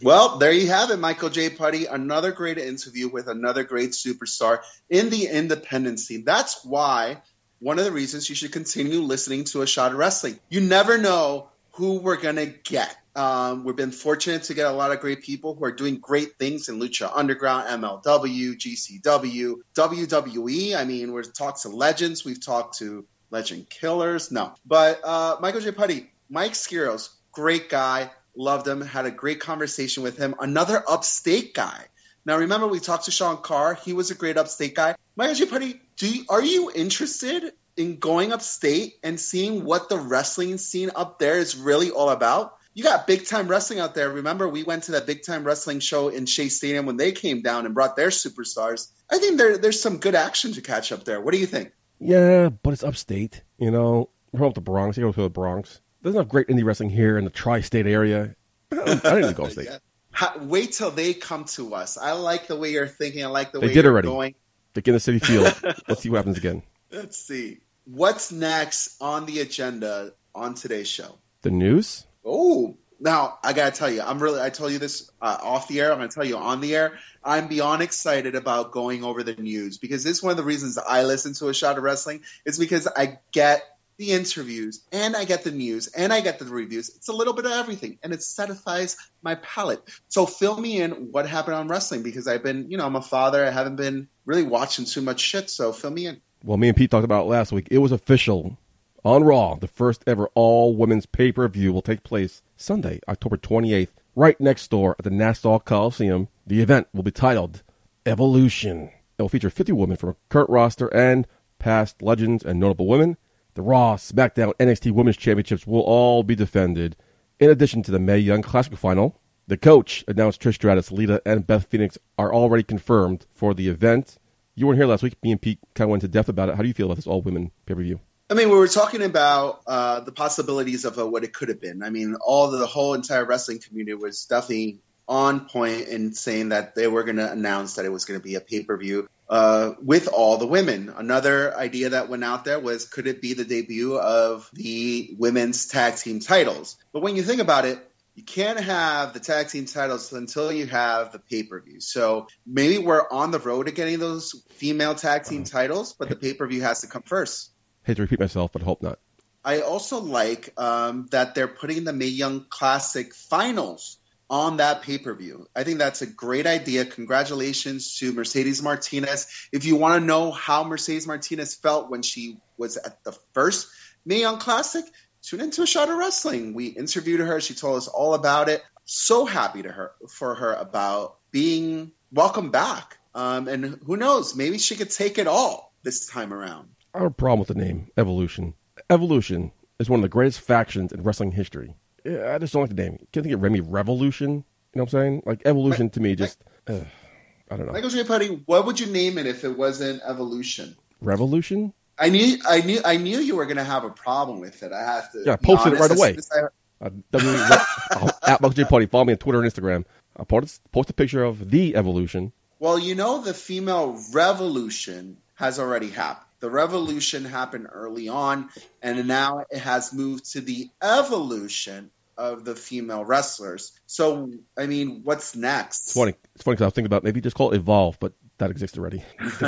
Well, 0.00 0.38
there 0.38 0.52
you 0.52 0.68
have 0.68 0.90
it, 0.90 0.98
Michael 0.98 1.30
J. 1.30 1.50
Putty. 1.50 1.86
Another 1.86 2.30
great 2.30 2.58
interview 2.58 3.08
with 3.08 3.26
another 3.26 3.64
great 3.64 3.90
superstar 3.90 4.60
in 4.88 5.10
the 5.10 5.26
independent 5.26 5.98
scene. 5.98 6.24
That's 6.24 6.64
why 6.64 7.22
one 7.58 7.78
of 7.78 7.84
the 7.84 7.92
reasons 7.92 8.28
you 8.28 8.36
should 8.36 8.52
continue 8.52 9.00
listening 9.00 9.44
to 9.44 9.62
A 9.62 9.66
Shot 9.66 9.92
of 9.92 9.98
Wrestling. 9.98 10.38
You 10.48 10.60
never 10.60 10.98
know 10.98 11.48
who 11.72 11.98
we're 11.98 12.20
going 12.20 12.36
to 12.36 12.46
get. 12.46 12.96
Um, 13.16 13.64
we've 13.64 13.74
been 13.74 13.90
fortunate 13.90 14.44
to 14.44 14.54
get 14.54 14.66
a 14.66 14.72
lot 14.72 14.92
of 14.92 15.00
great 15.00 15.22
people 15.22 15.54
who 15.54 15.64
are 15.64 15.72
doing 15.72 15.98
great 15.98 16.38
things 16.38 16.68
in 16.68 16.78
Lucha 16.78 17.10
Underground, 17.12 17.66
MLW, 17.68 18.54
GCW, 18.56 19.54
WWE. 19.74 20.76
I 20.76 20.84
mean, 20.84 21.12
we've 21.12 21.32
talked 21.32 21.62
to 21.62 21.68
legends, 21.68 22.24
we've 22.24 22.44
talked 22.44 22.78
to 22.78 23.04
legend 23.30 23.68
killers. 23.68 24.30
No, 24.30 24.54
but 24.64 25.00
uh, 25.02 25.36
Michael 25.40 25.60
J. 25.60 25.72
Putty, 25.72 26.10
Mike 26.30 26.52
Skyros, 26.52 27.10
great 27.32 27.68
guy, 27.68 28.10
loved 28.38 28.66
him, 28.66 28.80
had 28.80 29.04
a 29.04 29.10
great 29.10 29.40
conversation 29.40 30.02
with 30.02 30.16
him. 30.16 30.34
Another 30.40 30.82
upstate 30.88 31.52
guy. 31.54 31.84
Now, 32.24 32.38
remember, 32.38 32.66
we 32.66 32.80
talked 32.80 33.06
to 33.06 33.10
Sean 33.10 33.38
Carr. 33.38 33.74
He 33.74 33.92
was 33.92 34.10
a 34.10 34.14
great 34.14 34.36
upstate 34.36 34.74
guy. 34.74 34.94
J. 35.18 35.46
Putty, 35.46 35.80
do 35.96 36.08
you, 36.08 36.24
are 36.28 36.42
you 36.42 36.70
interested 36.74 37.52
in 37.76 37.96
going 37.96 38.32
upstate 38.32 38.94
and 39.02 39.18
seeing 39.18 39.64
what 39.64 39.88
the 39.88 39.98
wrestling 39.98 40.58
scene 40.58 40.90
up 40.94 41.18
there 41.18 41.38
is 41.38 41.56
really 41.56 41.90
all 41.90 42.10
about? 42.10 42.54
You 42.74 42.84
got 42.84 43.06
big 43.06 43.26
time 43.26 43.48
wrestling 43.48 43.80
out 43.80 43.94
there. 43.94 44.08
Remember, 44.10 44.48
we 44.48 44.62
went 44.62 44.84
to 44.84 44.92
that 44.92 45.06
big 45.06 45.24
time 45.24 45.42
wrestling 45.42 45.80
show 45.80 46.08
in 46.08 46.26
Shea 46.26 46.48
Stadium 46.48 46.86
when 46.86 46.96
they 46.96 47.12
came 47.12 47.42
down 47.42 47.66
and 47.66 47.74
brought 47.74 47.96
their 47.96 48.08
superstars. 48.08 48.88
I 49.10 49.18
think 49.18 49.38
there, 49.38 49.58
there's 49.58 49.80
some 49.80 49.98
good 49.98 50.14
action 50.14 50.52
to 50.52 50.60
catch 50.60 50.92
up 50.92 51.04
there. 51.04 51.20
What 51.20 51.32
do 51.32 51.40
you 51.40 51.46
think? 51.46 51.72
Yeah, 51.98 52.50
but 52.50 52.72
it's 52.72 52.84
upstate. 52.84 53.42
You 53.58 53.72
know, 53.72 54.10
we're 54.30 54.40
from 54.40 54.52
the 54.52 54.60
Bronx. 54.60 54.96
You 54.96 55.04
go 55.04 55.12
to 55.12 55.22
the 55.22 55.30
Bronx. 55.30 55.80
There's 56.02 56.14
enough 56.14 56.28
great 56.28 56.48
indie 56.48 56.64
wrestling 56.64 56.90
here 56.90 57.18
in 57.18 57.24
the 57.24 57.30
tri-state 57.30 57.86
area. 57.86 58.34
I 58.70 58.76
don't 58.76 59.20
need 59.20 59.28
to 59.28 59.34
go 59.34 59.44
upstate. 59.44 59.68
yeah. 60.20 60.38
Wait 60.42 60.72
till 60.72 60.90
they 60.90 61.14
come 61.14 61.44
to 61.46 61.74
us. 61.74 61.98
I 61.98 62.12
like 62.12 62.46
the 62.46 62.56
way 62.56 62.72
you're 62.72 62.86
thinking. 62.86 63.24
I 63.24 63.28
like 63.28 63.52
the 63.52 63.60
they 63.60 63.68
way 63.68 63.74
did 63.74 63.84
you're 63.84 63.92
already. 63.92 64.08
going. 64.08 64.34
They 64.74 64.82
get 64.82 64.94
in 64.94 64.94
the 64.94 65.20
Citi 65.20 65.24
Field. 65.24 65.76
Let's 65.88 66.02
see 66.02 66.10
what 66.10 66.18
happens 66.18 66.38
again. 66.38 66.62
Let's 66.90 67.18
see. 67.18 67.60
What's 67.84 68.30
next 68.30 69.00
on 69.00 69.26
the 69.26 69.40
agenda 69.40 70.12
on 70.34 70.54
today's 70.54 70.88
show? 70.88 71.18
The 71.42 71.50
news? 71.50 72.06
Oh, 72.24 72.76
now 73.00 73.38
I 73.42 73.52
gotta 73.52 73.74
tell 73.74 73.90
you, 73.90 74.02
I'm 74.02 74.18
really. 74.18 74.40
I 74.40 74.50
told 74.50 74.72
you 74.72 74.78
this 74.78 75.10
uh, 75.22 75.38
off 75.40 75.68
the 75.68 75.80
air. 75.80 75.92
I'm 75.92 75.98
gonna 75.98 76.08
tell 76.08 76.24
you 76.24 76.36
on 76.36 76.60
the 76.60 76.74
air. 76.74 76.98
I'm 77.24 77.48
beyond 77.48 77.82
excited 77.82 78.34
about 78.34 78.72
going 78.72 79.04
over 79.04 79.22
the 79.22 79.34
news 79.34 79.78
because 79.78 80.04
this 80.04 80.18
is 80.18 80.22
one 80.22 80.32
of 80.32 80.36
the 80.36 80.44
reasons 80.44 80.78
I 80.78 81.04
listen 81.04 81.32
to 81.34 81.48
a 81.48 81.54
shot 81.54 81.78
of 81.78 81.84
wrestling. 81.84 82.22
Is 82.44 82.58
because 82.58 82.86
I 82.88 83.18
get 83.32 83.62
the 83.98 84.12
interviews 84.12 84.80
and 84.92 85.16
I 85.16 85.24
get 85.24 85.42
the 85.42 85.50
news 85.50 85.88
and 85.88 86.12
I 86.12 86.20
get 86.20 86.38
the 86.38 86.44
reviews. 86.44 86.88
It's 86.88 87.08
a 87.08 87.12
little 87.12 87.34
bit 87.34 87.46
of 87.46 87.52
everything 87.52 87.98
and 88.02 88.12
it 88.12 88.22
satisfies 88.22 88.96
my 89.22 89.34
palate. 89.36 89.82
So 90.06 90.24
fill 90.24 90.56
me 90.56 90.80
in 90.80 91.10
what 91.10 91.28
happened 91.28 91.56
on 91.56 91.68
wrestling 91.68 92.04
because 92.04 92.28
I've 92.28 92.44
been, 92.44 92.70
you 92.70 92.78
know, 92.78 92.86
I'm 92.86 92.96
a 92.96 93.02
father. 93.02 93.44
I 93.44 93.50
haven't 93.50 93.76
been 93.76 94.08
really 94.24 94.44
watching 94.44 94.84
too 94.84 95.02
much 95.02 95.20
shit. 95.20 95.50
So 95.50 95.72
fill 95.72 95.90
me 95.90 96.06
in. 96.06 96.20
Well, 96.44 96.56
me 96.56 96.68
and 96.68 96.76
Pete 96.76 96.92
talked 96.92 97.04
about 97.04 97.26
last 97.26 97.50
week. 97.50 97.66
It 97.72 97.78
was 97.78 97.90
official 97.90 98.56
on 99.04 99.24
Raw. 99.24 99.56
The 99.56 99.66
first 99.66 100.04
ever 100.06 100.28
all 100.34 100.76
women's 100.76 101.06
pay 101.06 101.32
per 101.32 101.48
view 101.48 101.72
will 101.72 101.82
take 101.82 102.04
place 102.04 102.42
Sunday, 102.56 103.00
October 103.08 103.36
28th, 103.36 103.88
right 104.14 104.40
next 104.40 104.70
door 104.70 104.94
at 104.96 105.04
the 105.04 105.10
Nassau 105.10 105.58
Coliseum. 105.58 106.28
The 106.46 106.60
event 106.62 106.86
will 106.94 107.02
be 107.02 107.10
titled 107.10 107.62
Evolution. 108.06 108.90
It 109.18 109.22
will 109.22 109.28
feature 109.28 109.50
50 109.50 109.72
women 109.72 109.96
from 109.96 110.14
current 110.28 110.50
roster 110.50 110.86
and 110.94 111.26
past 111.58 112.00
legends 112.00 112.44
and 112.44 112.60
notable 112.60 112.86
women. 112.86 113.16
The 113.58 113.64
Raw, 113.64 113.96
SmackDown, 113.96 114.54
NXT 114.60 114.92
Women's 114.92 115.16
Championships 115.16 115.66
will 115.66 115.80
all 115.80 116.22
be 116.22 116.36
defended. 116.36 116.94
In 117.40 117.50
addition 117.50 117.82
to 117.82 117.90
the 117.90 117.98
Mae 117.98 118.18
Young 118.18 118.40
Classic 118.40 118.76
final, 118.76 119.20
the 119.48 119.56
coach 119.56 120.04
announced 120.06 120.40
Trish 120.40 120.54
Stratus, 120.54 120.92
Lita, 120.92 121.20
and 121.26 121.44
Beth 121.44 121.66
Phoenix 121.66 121.98
are 122.16 122.32
already 122.32 122.62
confirmed 122.62 123.26
for 123.34 123.54
the 123.54 123.66
event. 123.66 124.16
You 124.54 124.68
weren't 124.68 124.78
here 124.78 124.86
last 124.86 125.02
week. 125.02 125.16
Me 125.24 125.32
and 125.32 125.42
Pete 125.42 125.58
kind 125.74 125.86
of 125.86 125.90
went 125.90 126.04
into 126.04 126.12
depth 126.12 126.28
about 126.28 126.50
it. 126.50 126.54
How 126.54 126.62
do 126.62 126.68
you 126.68 126.72
feel 126.72 126.86
about 126.86 126.98
this 126.98 127.08
all 127.08 127.20
women 127.20 127.50
pay 127.66 127.74
per 127.74 127.82
view? 127.82 127.98
I 128.30 128.34
mean, 128.34 128.48
we 128.48 128.56
were 128.56 128.68
talking 128.68 129.02
about 129.02 129.62
uh, 129.66 129.98
the 130.02 130.12
possibilities 130.12 130.84
of 130.84 130.96
uh, 130.96 131.08
what 131.08 131.24
it 131.24 131.32
could 131.32 131.48
have 131.48 131.60
been. 131.60 131.82
I 131.82 131.90
mean, 131.90 132.14
all 132.24 132.52
the, 132.52 132.58
the 132.58 132.66
whole 132.66 132.94
entire 132.94 133.24
wrestling 133.24 133.58
community 133.58 133.94
was 133.94 134.24
definitely 134.26 134.78
on 135.08 135.48
point 135.48 135.88
in 135.88 136.12
saying 136.12 136.50
that 136.50 136.74
they 136.74 136.86
were 136.86 137.02
going 137.02 137.16
to 137.16 137.30
announce 137.30 137.74
that 137.74 137.86
it 137.86 137.92
was 137.92 138.04
going 138.04 138.20
to 138.20 138.24
be 138.24 138.34
a 138.34 138.40
pay 138.40 138.62
per 138.62 138.76
view 138.76 139.08
uh, 139.28 139.72
with 139.82 140.08
all 140.08 140.36
the 140.36 140.46
women. 140.46 140.92
Another 140.96 141.56
idea 141.56 141.90
that 141.90 142.08
went 142.08 142.24
out 142.24 142.44
there 142.44 142.60
was 142.60 142.86
could 142.86 143.06
it 143.06 143.22
be 143.22 143.34
the 143.34 143.44
debut 143.44 143.98
of 143.98 144.48
the 144.52 145.14
women's 145.18 145.66
tag 145.66 145.96
team 145.96 146.20
titles? 146.20 146.76
But 146.92 147.02
when 147.02 147.16
you 147.16 147.22
think 147.22 147.40
about 147.40 147.64
it, 147.64 147.84
you 148.14 148.24
can't 148.24 148.58
have 148.58 149.12
the 149.12 149.20
tag 149.20 149.48
team 149.48 149.64
titles 149.64 150.12
until 150.12 150.50
you 150.50 150.66
have 150.66 151.12
the 151.12 151.20
pay 151.20 151.44
per 151.44 151.60
view. 151.60 151.80
So 151.80 152.26
maybe 152.44 152.78
we're 152.78 153.08
on 153.10 153.30
the 153.30 153.38
road 153.38 153.66
to 153.66 153.72
getting 153.72 153.98
those 153.98 154.42
female 154.50 154.94
tag 154.94 155.24
team 155.24 155.44
titles, 155.44 155.92
but 155.92 156.08
the 156.08 156.16
pay 156.16 156.34
per 156.34 156.46
view 156.46 156.62
has 156.62 156.80
to 156.80 156.88
come 156.88 157.02
first. 157.02 157.50
I 157.84 157.88
Hate 157.88 157.96
to 157.96 158.02
repeat 158.02 158.20
myself, 158.20 158.52
but 158.52 158.62
hope 158.62 158.82
not. 158.82 158.98
I 159.44 159.60
also 159.60 160.00
like 160.00 160.52
um, 160.58 161.06
that 161.12 161.34
they're 161.34 161.48
putting 161.48 161.84
the 161.84 161.92
Mae 161.92 162.06
Young 162.06 162.44
Classic 162.50 163.14
finals 163.14 163.98
on 164.30 164.58
that 164.58 164.82
pay 164.82 164.98
per 164.98 165.14
view. 165.14 165.46
I 165.56 165.64
think 165.64 165.78
that's 165.78 166.02
a 166.02 166.06
great 166.06 166.46
idea. 166.46 166.84
Congratulations 166.84 167.96
to 167.98 168.12
Mercedes 168.12 168.62
Martinez. 168.62 169.48
If 169.52 169.64
you 169.64 169.76
want 169.76 170.00
to 170.00 170.06
know 170.06 170.30
how 170.30 170.64
Mercedes 170.64 171.06
Martinez 171.06 171.54
felt 171.54 171.90
when 171.90 172.02
she 172.02 172.38
was 172.56 172.76
at 172.76 173.02
the 173.04 173.12
first 173.32 173.68
Mae 174.04 174.20
Young 174.20 174.38
Classic, 174.38 174.84
tune 175.22 175.40
into 175.40 175.62
a 175.62 175.66
shot 175.66 175.88
of 175.88 175.96
wrestling. 175.96 176.54
We 176.54 176.66
interviewed 176.66 177.20
her. 177.20 177.40
She 177.40 177.54
told 177.54 177.76
us 177.78 177.88
all 177.88 178.14
about 178.14 178.48
it. 178.48 178.62
So 178.84 179.24
happy 179.26 179.62
to 179.62 179.70
her 179.70 179.92
for 180.08 180.34
her 180.34 180.54
about 180.54 181.16
being 181.30 181.92
welcome 182.12 182.50
back. 182.50 182.98
Um, 183.14 183.48
and 183.48 183.80
who 183.84 183.96
knows, 183.96 184.36
maybe 184.36 184.58
she 184.58 184.76
could 184.76 184.90
take 184.90 185.18
it 185.18 185.26
all 185.26 185.72
this 185.82 186.06
time 186.06 186.32
around. 186.32 186.68
I 186.94 186.98
have 186.98 187.08
a 187.08 187.10
problem 187.10 187.40
with 187.40 187.48
the 187.48 187.54
name 187.54 187.88
Evolution. 187.96 188.54
Evolution 188.88 189.52
is 189.78 189.90
one 189.90 190.00
of 190.00 190.02
the 190.02 190.08
greatest 190.08 190.40
factions 190.40 190.92
in 190.92 191.02
wrestling 191.02 191.32
history. 191.32 191.74
I 192.08 192.38
just 192.38 192.52
don't 192.52 192.62
like 192.62 192.74
the 192.74 192.82
name. 192.82 192.98
Can't 193.12 193.24
think 193.24 193.34
of 193.34 193.42
Remy 193.42 193.60
Revolution. 193.60 194.30
You 194.30 194.44
know 194.74 194.84
what 194.84 194.94
I'm 194.94 195.00
saying? 195.00 195.22
Like 195.26 195.42
Evolution 195.44 195.90
to 195.90 196.00
me, 196.00 196.14
just 196.14 196.38
uh, 196.68 196.80
I 197.50 197.56
don't 197.56 197.66
know. 197.66 197.72
Michael 197.72 197.90
J. 197.90 198.04
Putty, 198.04 198.42
what 198.46 198.66
would 198.66 198.78
you 198.80 198.86
name 198.86 199.18
it 199.18 199.26
if 199.26 199.44
it 199.44 199.56
wasn't 199.56 200.02
Evolution? 200.06 200.76
Revolution? 201.00 201.72
I 201.98 202.10
knew, 202.10 202.36
I 202.48 202.60
knew, 202.60 202.80
I 202.84 202.96
knew 202.96 203.18
you 203.18 203.34
were 203.36 203.46
going 203.46 203.56
to 203.56 203.64
have 203.64 203.84
a 203.84 203.90
problem 203.90 204.38
with 204.40 204.62
it. 204.62 204.72
I 204.72 204.80
have 204.82 205.10
to. 205.12 205.22
Yeah, 205.26 205.36
be 205.36 205.46
posted 205.46 205.72
it 205.74 205.80
right 205.80 205.90
away. 205.90 206.16
I- 206.42 206.48
Uh, 206.80 206.90
at 208.22 208.40
Michael 208.40 208.50
J. 208.50 208.64
Putty. 208.64 208.86
Follow 208.86 209.04
me 209.04 209.14
on 209.14 209.18
Twitter 209.18 209.42
and 209.42 209.52
Instagram. 209.52 209.84
I'll 210.16 210.24
post, 210.24 210.60
post 210.70 210.90
a 210.90 210.92
picture 210.92 211.24
of 211.24 211.50
the 211.50 211.74
Evolution. 211.74 212.30
Well, 212.60 212.78
you 212.78 212.94
know, 212.94 213.20
the 213.20 213.34
female 213.34 213.98
revolution 214.12 215.16
has 215.34 215.58
already 215.58 215.90
happened. 215.90 216.24
The 216.40 216.50
revolution 216.50 217.24
happened 217.24 217.66
early 217.72 218.08
on, 218.08 218.48
and 218.80 219.08
now 219.08 219.44
it 219.50 219.58
has 219.58 219.92
moved 219.92 220.30
to 220.34 220.40
the 220.40 220.68
evolution 220.80 221.90
of 222.18 222.44
the 222.44 222.54
female 222.54 223.04
wrestlers. 223.04 223.72
So, 223.86 224.30
I 224.58 224.66
mean, 224.66 225.00
what's 225.04 225.34
next? 225.34 225.84
It's 225.84 225.92
funny. 225.94 226.14
It's 226.34 226.42
funny 226.44 226.56
because 226.56 226.62
I 226.62 226.66
was 226.66 226.74
thinking 226.74 226.86
about 226.86 227.04
maybe 227.04 227.20
just 227.20 227.36
call 227.36 227.52
it 227.52 227.56
Evolve, 227.56 227.98
but 228.00 228.12
that 228.38 228.50
exists 228.50 228.76
already. 228.76 229.02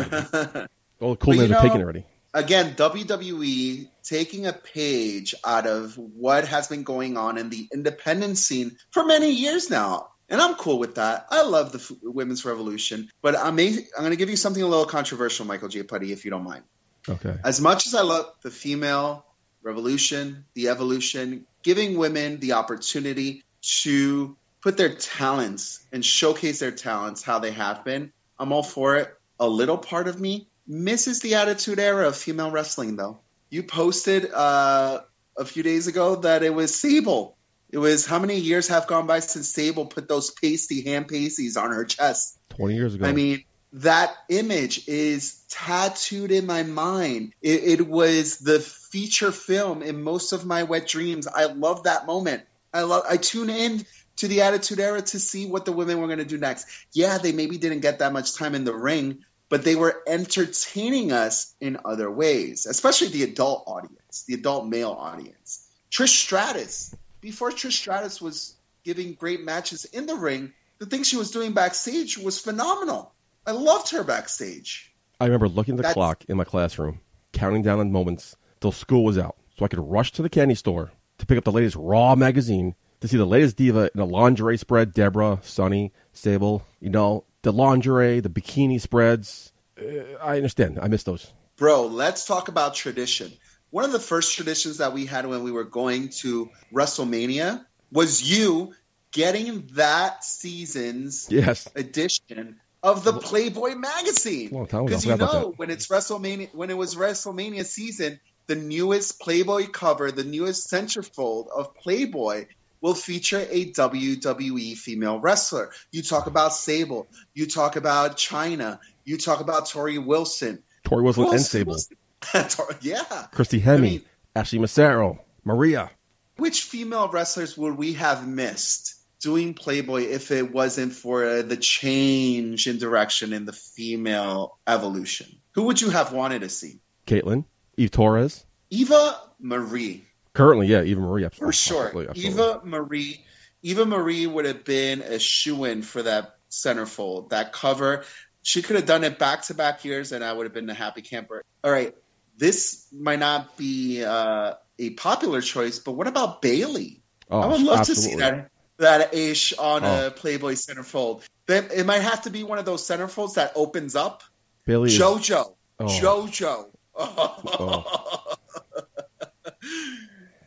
All 1.00 1.10
the 1.10 1.16
cool 1.16 1.34
names 1.34 1.50
are 1.50 1.62
taken 1.62 1.82
already. 1.82 2.06
Again, 2.32 2.74
WWE 2.76 3.88
taking 4.04 4.46
a 4.46 4.52
page 4.52 5.34
out 5.44 5.66
of 5.66 5.98
what 5.98 6.46
has 6.46 6.68
been 6.68 6.84
going 6.84 7.16
on 7.16 7.38
in 7.38 7.50
the 7.50 7.68
independent 7.74 8.38
scene 8.38 8.76
for 8.92 9.04
many 9.04 9.32
years 9.32 9.68
now. 9.68 10.08
And 10.28 10.40
I'm 10.40 10.54
cool 10.54 10.78
with 10.78 10.94
that. 10.94 11.26
I 11.30 11.42
love 11.42 11.72
the 11.72 11.96
women's 12.02 12.44
revolution, 12.44 13.10
but 13.20 13.36
I 13.36 13.50
may, 13.50 13.70
I'm 13.70 13.98
going 13.98 14.10
to 14.10 14.16
give 14.16 14.30
you 14.30 14.36
something 14.36 14.62
a 14.62 14.66
little 14.66 14.86
controversial, 14.86 15.44
Michael 15.44 15.68
J. 15.68 15.82
Putty, 15.82 16.12
if 16.12 16.24
you 16.24 16.30
don't 16.30 16.44
mind. 16.44 16.62
Okay. 17.08 17.34
as 17.44 17.62
much 17.62 17.86
as 17.86 17.94
I 17.94 18.02
love 18.02 18.26
the 18.42 18.50
female 18.50 19.24
revolution, 19.62 20.44
the 20.54 20.68
evolution, 20.68 21.46
giving 21.62 21.98
women 21.98 22.40
the 22.40 22.52
opportunity 22.52 23.42
to 23.82 24.36
put 24.62 24.76
their 24.76 24.94
talents 24.94 25.86
and 25.92 26.04
showcase 26.04 26.60
their 26.60 26.70
talents 26.70 27.22
how 27.22 27.38
they 27.38 27.52
have 27.52 27.84
been, 27.84 28.12
I'm 28.38 28.52
all 28.52 28.62
for 28.62 28.96
it. 28.96 29.14
A 29.38 29.48
little 29.48 29.78
part 29.78 30.08
of 30.08 30.20
me 30.20 30.48
misses 30.66 31.20
the 31.20 31.34
attitude 31.34 31.78
era 31.78 32.08
of 32.08 32.16
female 32.16 32.50
wrestling, 32.50 32.96
though. 32.96 33.20
You 33.48 33.62
posted 33.62 34.30
uh, 34.32 35.00
a 35.36 35.44
few 35.44 35.62
days 35.62 35.86
ago 35.86 36.16
that 36.16 36.42
it 36.42 36.54
was 36.54 36.74
Sable. 36.74 37.36
It 37.70 37.78
was 37.78 38.04
how 38.04 38.18
many 38.18 38.36
years 38.36 38.68
have 38.68 38.86
gone 38.86 39.06
by 39.06 39.20
since 39.20 39.48
Sable 39.48 39.86
put 39.86 40.08
those 40.08 40.30
pasty 40.30 40.82
hand 40.82 41.08
pasties 41.08 41.56
on 41.56 41.70
her 41.70 41.84
chest? 41.84 42.38
20 42.50 42.74
years 42.74 42.94
ago. 42.94 43.06
I 43.06 43.12
mean, 43.12 43.44
that 43.72 44.14
image 44.28 44.88
is 44.88 45.44
tattooed 45.48 46.30
in 46.30 46.46
my 46.46 46.62
mind. 46.62 47.32
It, 47.42 47.80
it 47.80 47.86
was 47.86 48.38
the 48.38 48.60
feature 48.60 49.32
film 49.32 49.82
in 49.82 50.02
most 50.02 50.32
of 50.32 50.44
my 50.44 50.64
wet 50.64 50.88
dreams. 50.88 51.26
I 51.26 51.46
love 51.46 51.84
that 51.84 52.06
moment. 52.06 52.42
I 52.72 52.82
love. 52.82 53.04
I 53.08 53.16
tune 53.16 53.50
in 53.50 53.84
to 54.16 54.28
the 54.28 54.42
Attitude 54.42 54.80
Era 54.80 55.00
to 55.00 55.18
see 55.18 55.46
what 55.46 55.64
the 55.64 55.72
women 55.72 56.00
were 56.00 56.06
going 56.06 56.18
to 56.18 56.24
do 56.24 56.38
next. 56.38 56.66
Yeah, 56.92 57.18
they 57.18 57.32
maybe 57.32 57.58
didn't 57.58 57.80
get 57.80 58.00
that 58.00 58.12
much 58.12 58.34
time 58.34 58.54
in 58.54 58.64
the 58.64 58.74
ring, 58.74 59.24
but 59.48 59.64
they 59.64 59.76
were 59.76 60.02
entertaining 60.06 61.12
us 61.12 61.54
in 61.60 61.78
other 61.84 62.10
ways, 62.10 62.66
especially 62.66 63.08
the 63.08 63.24
adult 63.24 63.64
audience, 63.66 64.24
the 64.24 64.34
adult 64.34 64.66
male 64.66 64.92
audience. 64.92 65.66
Trish 65.90 66.08
Stratus, 66.08 66.94
before 67.20 67.50
Trish 67.50 67.72
Stratus 67.72 68.20
was 68.20 68.54
giving 68.84 69.14
great 69.14 69.42
matches 69.42 69.84
in 69.86 70.06
the 70.06 70.14
ring, 70.14 70.52
the 70.78 70.86
thing 70.86 71.02
she 71.02 71.16
was 71.16 71.30
doing 71.30 71.52
backstage 71.52 72.16
was 72.16 72.38
phenomenal. 72.38 73.12
I 73.50 73.52
loved 73.52 73.90
her 73.90 74.04
backstage. 74.04 74.94
I 75.20 75.24
remember 75.24 75.48
looking 75.48 75.74
at 75.74 75.78
the 75.78 75.82
That's- 75.82 75.94
clock 75.94 76.24
in 76.28 76.36
my 76.36 76.44
classroom, 76.44 77.00
counting 77.32 77.62
down 77.62 77.80
the 77.80 77.84
moments 77.84 78.36
till 78.60 78.70
school 78.70 79.02
was 79.02 79.18
out, 79.18 79.34
so 79.58 79.64
I 79.64 79.68
could 79.68 79.80
rush 79.80 80.12
to 80.12 80.22
the 80.22 80.28
candy 80.28 80.54
store 80.54 80.92
to 81.18 81.26
pick 81.26 81.36
up 81.36 81.42
the 81.42 81.50
latest 81.50 81.74
Raw 81.74 82.14
magazine 82.14 82.76
to 83.00 83.08
see 83.08 83.16
the 83.16 83.24
latest 83.26 83.56
diva 83.56 83.90
in 83.92 84.00
a 84.00 84.04
lingerie 84.04 84.56
spread. 84.56 84.94
Deborah, 84.94 85.40
Sunny, 85.42 85.92
Sable, 86.12 86.64
you 86.78 86.90
know, 86.90 87.24
the 87.42 87.52
lingerie, 87.52 88.20
the 88.20 88.28
bikini 88.28 88.80
spreads. 88.80 89.52
Uh, 89.76 90.14
I 90.22 90.36
understand. 90.36 90.78
I 90.80 90.86
miss 90.86 91.02
those. 91.02 91.32
Bro, 91.56 91.86
let's 91.88 92.26
talk 92.26 92.46
about 92.46 92.74
tradition. 92.76 93.32
One 93.70 93.84
of 93.84 93.90
the 93.90 93.98
first 93.98 94.36
traditions 94.36 94.78
that 94.78 94.92
we 94.92 95.06
had 95.06 95.26
when 95.26 95.42
we 95.42 95.50
were 95.50 95.64
going 95.64 96.10
to 96.20 96.50
WrestleMania 96.72 97.64
was 97.90 98.22
you 98.22 98.74
getting 99.10 99.66
that 99.72 100.22
season's 100.22 101.26
Yes. 101.30 101.66
edition 101.74 102.60
of 102.82 103.04
the 103.04 103.12
Playboy 103.12 103.74
magazine. 103.74 104.50
a 104.50 104.54
long 104.54 104.66
time 104.66 104.86
ago. 104.86 104.94
I 104.94 105.00
Because 105.00 105.06
you 105.06 105.16
know 105.16 105.52
when 105.56 105.70
it's 105.70 105.88
WrestleMania, 105.88 106.54
when 106.54 106.70
it 106.70 106.76
was 106.76 106.94
WrestleMania 106.94 107.64
season, 107.64 108.20
the 108.46 108.56
newest 108.56 109.20
Playboy 109.20 109.68
cover, 109.68 110.10
the 110.10 110.24
newest 110.24 110.70
centerfold 110.70 111.48
of 111.48 111.74
Playboy 111.76 112.46
will 112.80 112.94
feature 112.94 113.46
a 113.48 113.70
WWE 113.70 114.76
female 114.76 115.20
wrestler. 115.20 115.70
You 115.92 116.02
talk 116.02 116.26
about 116.26 116.52
Sable, 116.54 117.06
you 117.34 117.46
talk 117.46 117.76
about 117.76 118.16
Chyna, 118.16 118.78
you 119.04 119.18
talk 119.18 119.40
about 119.40 119.66
Torrie 119.66 120.04
Wilson. 120.04 120.62
Torrie 120.84 121.04
Wilson 121.04 121.26
and 121.26 121.40
Sable, 121.40 121.76
yeah. 122.80 123.26
Christy 123.32 123.60
Hemme, 123.60 123.74
I 123.74 123.80
mean- 123.80 124.04
Ashley 124.34 124.58
Massaro, 124.58 125.20
Maria. 125.44 125.90
Which 126.36 126.62
female 126.62 127.08
wrestlers 127.08 127.58
would 127.58 127.76
we 127.76 127.94
have 127.94 128.26
missed 128.26 128.94
doing 129.20 129.54
Playboy 129.54 130.02
if 130.04 130.30
it 130.30 130.52
wasn't 130.52 130.92
for 130.92 131.24
uh, 131.24 131.42
the 131.42 131.56
change 131.56 132.66
in 132.66 132.78
direction 132.78 133.32
in 133.32 133.44
the 133.44 133.52
female 133.52 134.58
evolution? 134.66 135.28
Who 135.54 135.64
would 135.64 135.80
you 135.80 135.90
have 135.90 136.12
wanted 136.12 136.40
to 136.40 136.48
see? 136.48 136.80
Kaitlyn, 137.06 137.44
Eve 137.76 137.90
Torres. 137.90 138.44
Eva 138.70 139.18
Marie, 139.40 140.04
Currently, 140.32 140.68
yeah, 140.68 140.82
Eva 140.82 141.00
Marie. 141.00 141.28
for 141.28 141.52
sure. 141.52 141.86
absolutely, 141.86 142.08
absolutely. 142.08 142.42
Eva 142.42 142.60
Marie, 142.64 143.24
Eva 143.62 143.84
Marie 143.84 144.26
would 144.26 144.44
have 144.44 144.64
been 144.64 145.00
a 145.02 145.18
shoe 145.18 145.64
in 145.64 145.82
for 145.82 146.02
that 146.02 146.36
centerfold, 146.50 147.30
that 147.30 147.52
cover. 147.52 148.04
She 148.42 148.62
could 148.62 148.76
have 148.76 148.86
done 148.86 149.04
it 149.04 149.18
back 149.18 149.42
to 149.42 149.54
back 149.54 149.84
years, 149.84 150.12
and 150.12 150.24
I 150.24 150.32
would 150.32 150.46
have 150.46 150.54
been 150.54 150.70
a 150.70 150.74
happy 150.74 151.02
camper. 151.02 151.42
All 151.64 151.70
right, 151.70 151.94
this 152.36 152.86
might 152.92 153.18
not 153.18 153.56
be 153.56 154.04
uh, 154.04 154.54
a 154.78 154.90
popular 154.90 155.40
choice, 155.40 155.80
but 155.80 155.92
what 155.92 156.06
about 156.06 156.40
Bayley? 156.40 157.02
Oh, 157.28 157.40
I 157.40 157.46
would 157.46 157.60
love 157.60 157.80
absolutely. 157.80 158.04
to 158.04 158.10
see 158.10 158.16
that 158.16 158.50
that 158.80 159.12
Aish 159.12 159.52
on 159.58 159.84
Oh. 159.84 160.06
a 160.06 160.10
Playboy 160.10 160.54
centerfold. 160.54 161.22
Then 161.46 161.68
it 161.74 161.86
might 161.86 162.00
have 162.02 162.22
to 162.22 162.30
be 162.30 162.42
one 162.44 162.58
of 162.58 162.64
those 162.64 162.82
centerfolds 162.86 163.34
that 163.34 163.52
opens 163.54 163.94
up. 163.96 164.22
Bayley 164.66 164.90
is, 164.92 164.98
JoJo, 164.98 165.54
Oh. 165.78 165.84
JoJo. 165.86 166.66
Oh. 166.94 168.36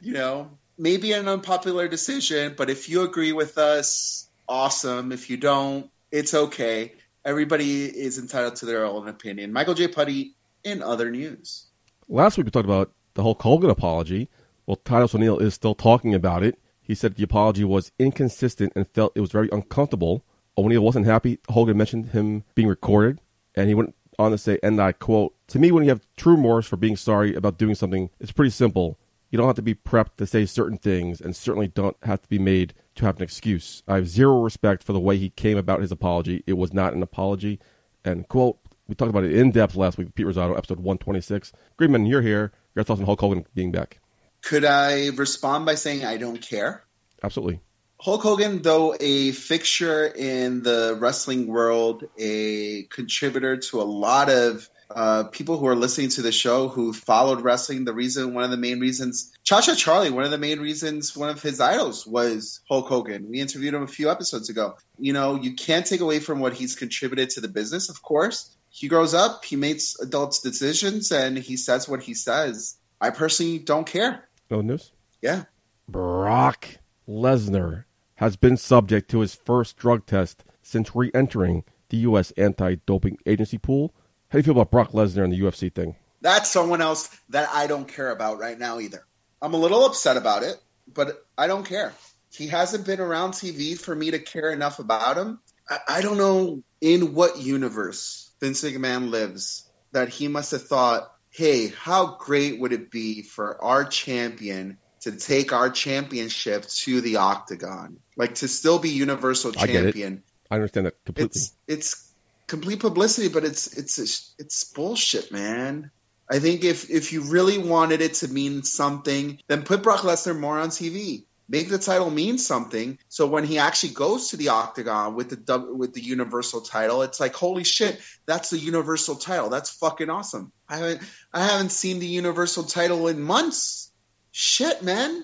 you 0.02 0.14
know, 0.14 0.52
maybe 0.78 1.14
an 1.14 1.28
unpopular 1.28 1.88
decision, 1.88 2.54
but 2.58 2.70
if 2.70 2.90
you 2.90 3.04
agree 3.04 3.32
with 3.32 3.58
us, 3.58 4.30
awesome. 4.48 5.12
If 5.12 5.30
you 5.30 5.38
don't, 5.38 5.90
it's 6.12 6.34
okay. 6.34 6.94
Everybody 7.26 7.86
is 7.86 8.18
entitled 8.20 8.58
to 8.58 8.66
their 8.66 8.86
own 8.86 9.08
opinion. 9.08 9.54
Michael 9.54 9.74
J. 9.74 9.88
Putty 9.88 10.36
in 10.64 10.82
other 10.84 11.10
news. 11.10 11.68
Last 12.10 12.38
week 12.38 12.46
we 12.46 12.52
talked 12.52 12.66
about 12.66 12.92
the 13.14 13.24
Hulk 13.24 13.42
Hogan 13.42 13.70
apology. 13.70 14.30
Well, 14.66 14.78
Titus 14.78 15.16
O'Neil 15.16 15.40
is 15.40 15.54
still 15.54 15.76
talking 15.76 16.14
about 16.14 16.44
it. 16.44 16.58
He 16.84 16.94
said 16.94 17.16
the 17.16 17.24
apology 17.24 17.64
was 17.64 17.92
inconsistent 17.98 18.74
and 18.76 18.88
felt 18.88 19.14
it 19.16 19.22
was 19.22 19.32
very 19.32 19.50
uncomfortable. 19.52 20.24
O'Neil 20.58 20.84
wasn't 20.84 21.06
happy. 21.06 21.40
Hogan 21.50 21.78
mentioned 21.78 22.10
him 22.10 22.44
being 22.54 22.68
recorded, 22.68 23.22
and 23.56 23.70
he 23.70 23.74
went 23.74 23.96
on 24.20 24.32
to 24.32 24.38
say, 24.38 24.60
and 24.62 24.80
I 24.80 24.92
quote, 24.92 25.34
To 25.48 25.60
me, 25.60 25.72
when 25.72 25.84
you 25.84 25.90
have 25.90 26.06
true 26.18 26.34
remorse 26.36 26.68
for 26.68 26.78
being 26.78 26.98
sorry 26.98 27.34
about 27.34 27.58
doing 27.58 27.74
something, 27.74 28.10
it's 28.20 28.34
pretty 28.34 28.52
simple. 28.52 29.00
You 29.32 29.38
don't 29.38 29.48
have 29.48 29.56
to 29.56 29.64
be 29.64 29.74
prepped 29.74 30.18
to 30.18 30.28
say 30.28 30.46
certain 30.46 30.78
things, 30.78 31.20
and 31.20 31.36
certainly 31.36 31.68
don't 31.68 31.98
have 32.04 32.22
to 32.22 32.30
be 32.30 32.38
made 32.38 32.74
to 32.96 33.06
have 33.06 33.18
an 33.18 33.24
excuse. 33.24 33.82
I 33.88 33.96
have 33.96 34.08
zero 34.08 34.42
respect 34.42 34.84
for 34.84 34.94
the 34.94 35.00
way 35.00 35.18
he 35.18 35.30
came 35.32 35.58
about 35.58 35.82
his 35.82 35.92
apology. 35.92 36.44
It 36.46 36.54
was 36.54 36.74
not 36.74 36.94
an 36.94 37.02
apology. 37.02 37.60
And 38.06 38.28
quote, 38.28 38.60
we 38.88 38.94
talked 38.94 39.10
about 39.10 39.24
it 39.24 39.34
in 39.34 39.52
depth 39.52 39.76
last 39.76 39.98
week, 39.98 40.14
Pete 40.14 40.28
Rosado, 40.28 40.56
episode 40.58 40.80
126. 40.80 41.54
Greenman, 41.78 42.06
you're 42.06 42.22
here. 42.22 42.52
Your 42.76 42.84
thoughts 42.84 43.00
on 43.00 43.06
Hulk 43.06 43.22
Hogan 43.22 43.48
being 43.56 43.72
back? 43.72 44.00
Could 44.44 44.66
I 44.66 45.10
respond 45.10 45.66
by 45.66 45.76
saying 45.76 46.06
I 46.06 46.18
don't 46.18 46.42
care? 46.42 46.84
Absolutely. 47.24 47.62
Hulk 48.00 48.22
Hogan, 48.22 48.62
though 48.62 48.96
a 49.00 49.32
fixture 49.32 50.06
in 50.06 50.62
the 50.62 50.98
wrestling 51.00 51.48
world, 51.48 52.04
a 52.18 52.84
contributor 52.84 53.58
to 53.58 53.82
a 53.82 53.84
lot 53.84 54.30
of 54.30 54.70
uh, 54.94 55.24
people 55.32 55.58
who 55.58 55.68
are 55.68 55.76
listening 55.76 56.10
to 56.10 56.22
the 56.22 56.34
show 56.34 56.68
who 56.68 56.92
followed 56.92 57.42
wrestling. 57.42 57.86
The 57.86 57.94
reason, 57.94 58.34
one 58.34 58.44
of 58.44 58.52
the 58.52 58.58
main 58.58 58.82
reasons, 58.82 59.32
Cha 59.46 59.62
Cha 59.62 59.76
Charlie, 59.76 60.10
one 60.10 60.26
of 60.26 60.32
the 60.32 60.38
main 60.38 60.60
reasons, 60.60 61.16
one 61.16 61.30
of 61.30 61.42
his 61.42 61.62
idols 61.62 62.06
was 62.06 62.60
Hulk 62.68 62.90
Hogan. 62.90 63.30
We 63.30 63.40
interviewed 63.40 63.74
him 63.74 63.84
a 63.84 63.88
few 63.88 64.12
episodes 64.12 64.50
ago. 64.50 64.76
You 65.00 65.14
know, 65.14 65.36
you 65.36 65.56
can't 65.56 65.86
take 65.86 66.02
away 66.02 66.20
from 66.20 66.42
what 66.42 66.54
he's 66.54 66.76
contributed 66.76 67.30
to 67.32 67.42
the 67.42 67.48
business, 67.48 67.90
of 67.90 68.02
course. 68.02 68.54
He 68.70 68.90
grows 68.90 69.14
up, 69.14 69.46
he 69.46 69.56
makes 69.56 69.98
adult 70.00 70.40
decisions, 70.44 71.14
and 71.14 71.38
he 71.38 71.56
says 71.56 71.88
what 71.88 72.04
he 72.04 72.14
says. 72.16 72.76
I 73.00 73.12
personally 73.12 73.60
don't 73.60 73.88
care. 73.88 74.28
No 74.50 74.62
news. 74.62 74.92
Yeah. 75.22 75.44
Brock 75.88 76.78
Lesnar 77.08 77.86
has 78.16 78.36
been 78.36 78.58
subject 78.58 79.10
to 79.12 79.20
his 79.20 79.36
first 79.36 79.78
drug 79.78 80.06
test 80.06 80.44
since 80.62 80.96
re-entering 80.96 81.64
the 81.90 81.98
U.S. 81.98 82.32
anti-doping 82.32 83.18
agency 83.26 83.58
pool. 83.58 83.94
How 84.30 84.38
do 84.38 84.40
you 84.40 84.44
feel 84.44 84.54
about 84.54 84.72
Brock 84.72 84.92
Lesnar 84.92 85.24
and 85.24 85.34
the 85.34 85.40
UFC 85.40 85.74
thing? 85.74 85.96
That's 86.22 86.50
someone 86.50 86.82
else 86.82 87.10
that 87.30 87.50
I 87.54 87.68
don't 87.68 87.88
care 87.88 88.10
about 88.10 88.40
right 88.40 88.58
now 88.58 88.80
either. 88.80 89.06
I'm 89.42 89.54
a 89.54 89.58
little 89.58 89.86
upset 89.86 90.16
about 90.16 90.44
it, 90.44 90.56
but 90.92 91.26
I 91.38 91.48
don't 91.48 91.66
care. 91.66 91.94
He 92.34 92.48
hasn't 92.48 92.86
been 92.86 93.00
around 93.00 93.32
TV 93.34 93.78
for 93.78 93.94
me 93.94 94.12
to 94.12 94.20
care 94.20 94.50
enough 94.52 94.80
about 94.80 95.18
him. 95.18 95.40
I, 95.70 95.80
I 95.88 96.02
don't 96.02 96.18
know 96.18 96.64
in 96.82 97.14
what 97.14 97.40
universe 97.40 98.32
Vince 98.40 98.64
McMahon 98.64 99.10
lives 99.10 99.70
that 99.92 100.10
he 100.10 100.28
must 100.28 100.52
have 100.52 100.68
thought, 100.68 101.14
hey, 101.34 101.68
how 101.68 102.16
great 102.20 102.60
would 102.60 102.74
it 102.74 102.92
be 102.92 103.24
for 103.24 103.62
our 103.62 103.84
champion 103.84 104.78
to 105.02 105.12
take 105.12 105.52
our 105.52 105.70
championship 105.70 106.66
to 106.68 107.02
the 107.02 107.18
octagon? 107.18 107.98
Like 108.16 108.36
to 108.36 108.48
still 108.48 108.80
be 108.80 108.90
Universal 108.90 109.54
champion. 109.54 109.70
I 109.70 109.74
get 109.74 109.84
it. 109.84 109.92
Champion. 109.94 110.24
I 110.52 110.56
understand 110.56 110.86
that 110.86 111.04
completely. 111.06 111.30
It's 111.30 111.54
it's 111.68 112.14
complete 112.48 112.80
publicity, 112.80 113.28
but 113.28 113.44
it's 113.44 113.76
it's 113.76 114.36
it's 114.38 114.64
bullshit, 114.66 115.32
man. 115.32 115.90
I 116.30 116.40
think 116.40 116.64
if 116.64 116.90
if 116.90 117.12
you 117.12 117.22
really 117.22 117.58
wanted 117.58 118.02
it 118.02 118.16
to 118.16 118.28
mean 118.28 118.64
something, 118.64 119.40
then 119.48 119.64
put 119.64 119.84
Brock 119.84 120.02
Lesnar 120.02 120.38
more 120.40 120.60
on 120.60 120.70
TV. 120.70 121.26
Make 121.50 121.70
the 121.70 121.78
title 121.78 122.10
mean 122.10 122.38
something. 122.38 122.98
So 123.10 123.28
when 123.28 123.44
he 123.44 123.58
actually 123.60 123.94
goes 123.94 124.30
to 124.30 124.38
the 124.38 124.50
octagon 124.50 125.16
with 125.16 125.30
the 125.46 125.60
with 125.76 125.94
the 125.94 126.02
Universal 126.02 126.62
title, 126.62 127.02
it's 127.02 127.20
like 127.20 127.34
holy 127.34 127.64
shit, 127.64 128.00
that's 128.26 128.50
the 128.50 128.58
Universal 128.58 129.16
title. 129.16 129.50
That's 129.50 129.70
fucking 129.70 130.10
awesome. 130.10 130.52
I 130.70 130.78
haven't 130.78 131.02
I 131.34 131.46
haven't 131.46 131.72
seen 131.72 132.00
the 132.00 132.08
Universal 132.08 132.64
title 132.64 133.08
in 133.08 133.22
months. 133.22 133.92
Shit, 134.32 134.82
man. 134.84 135.24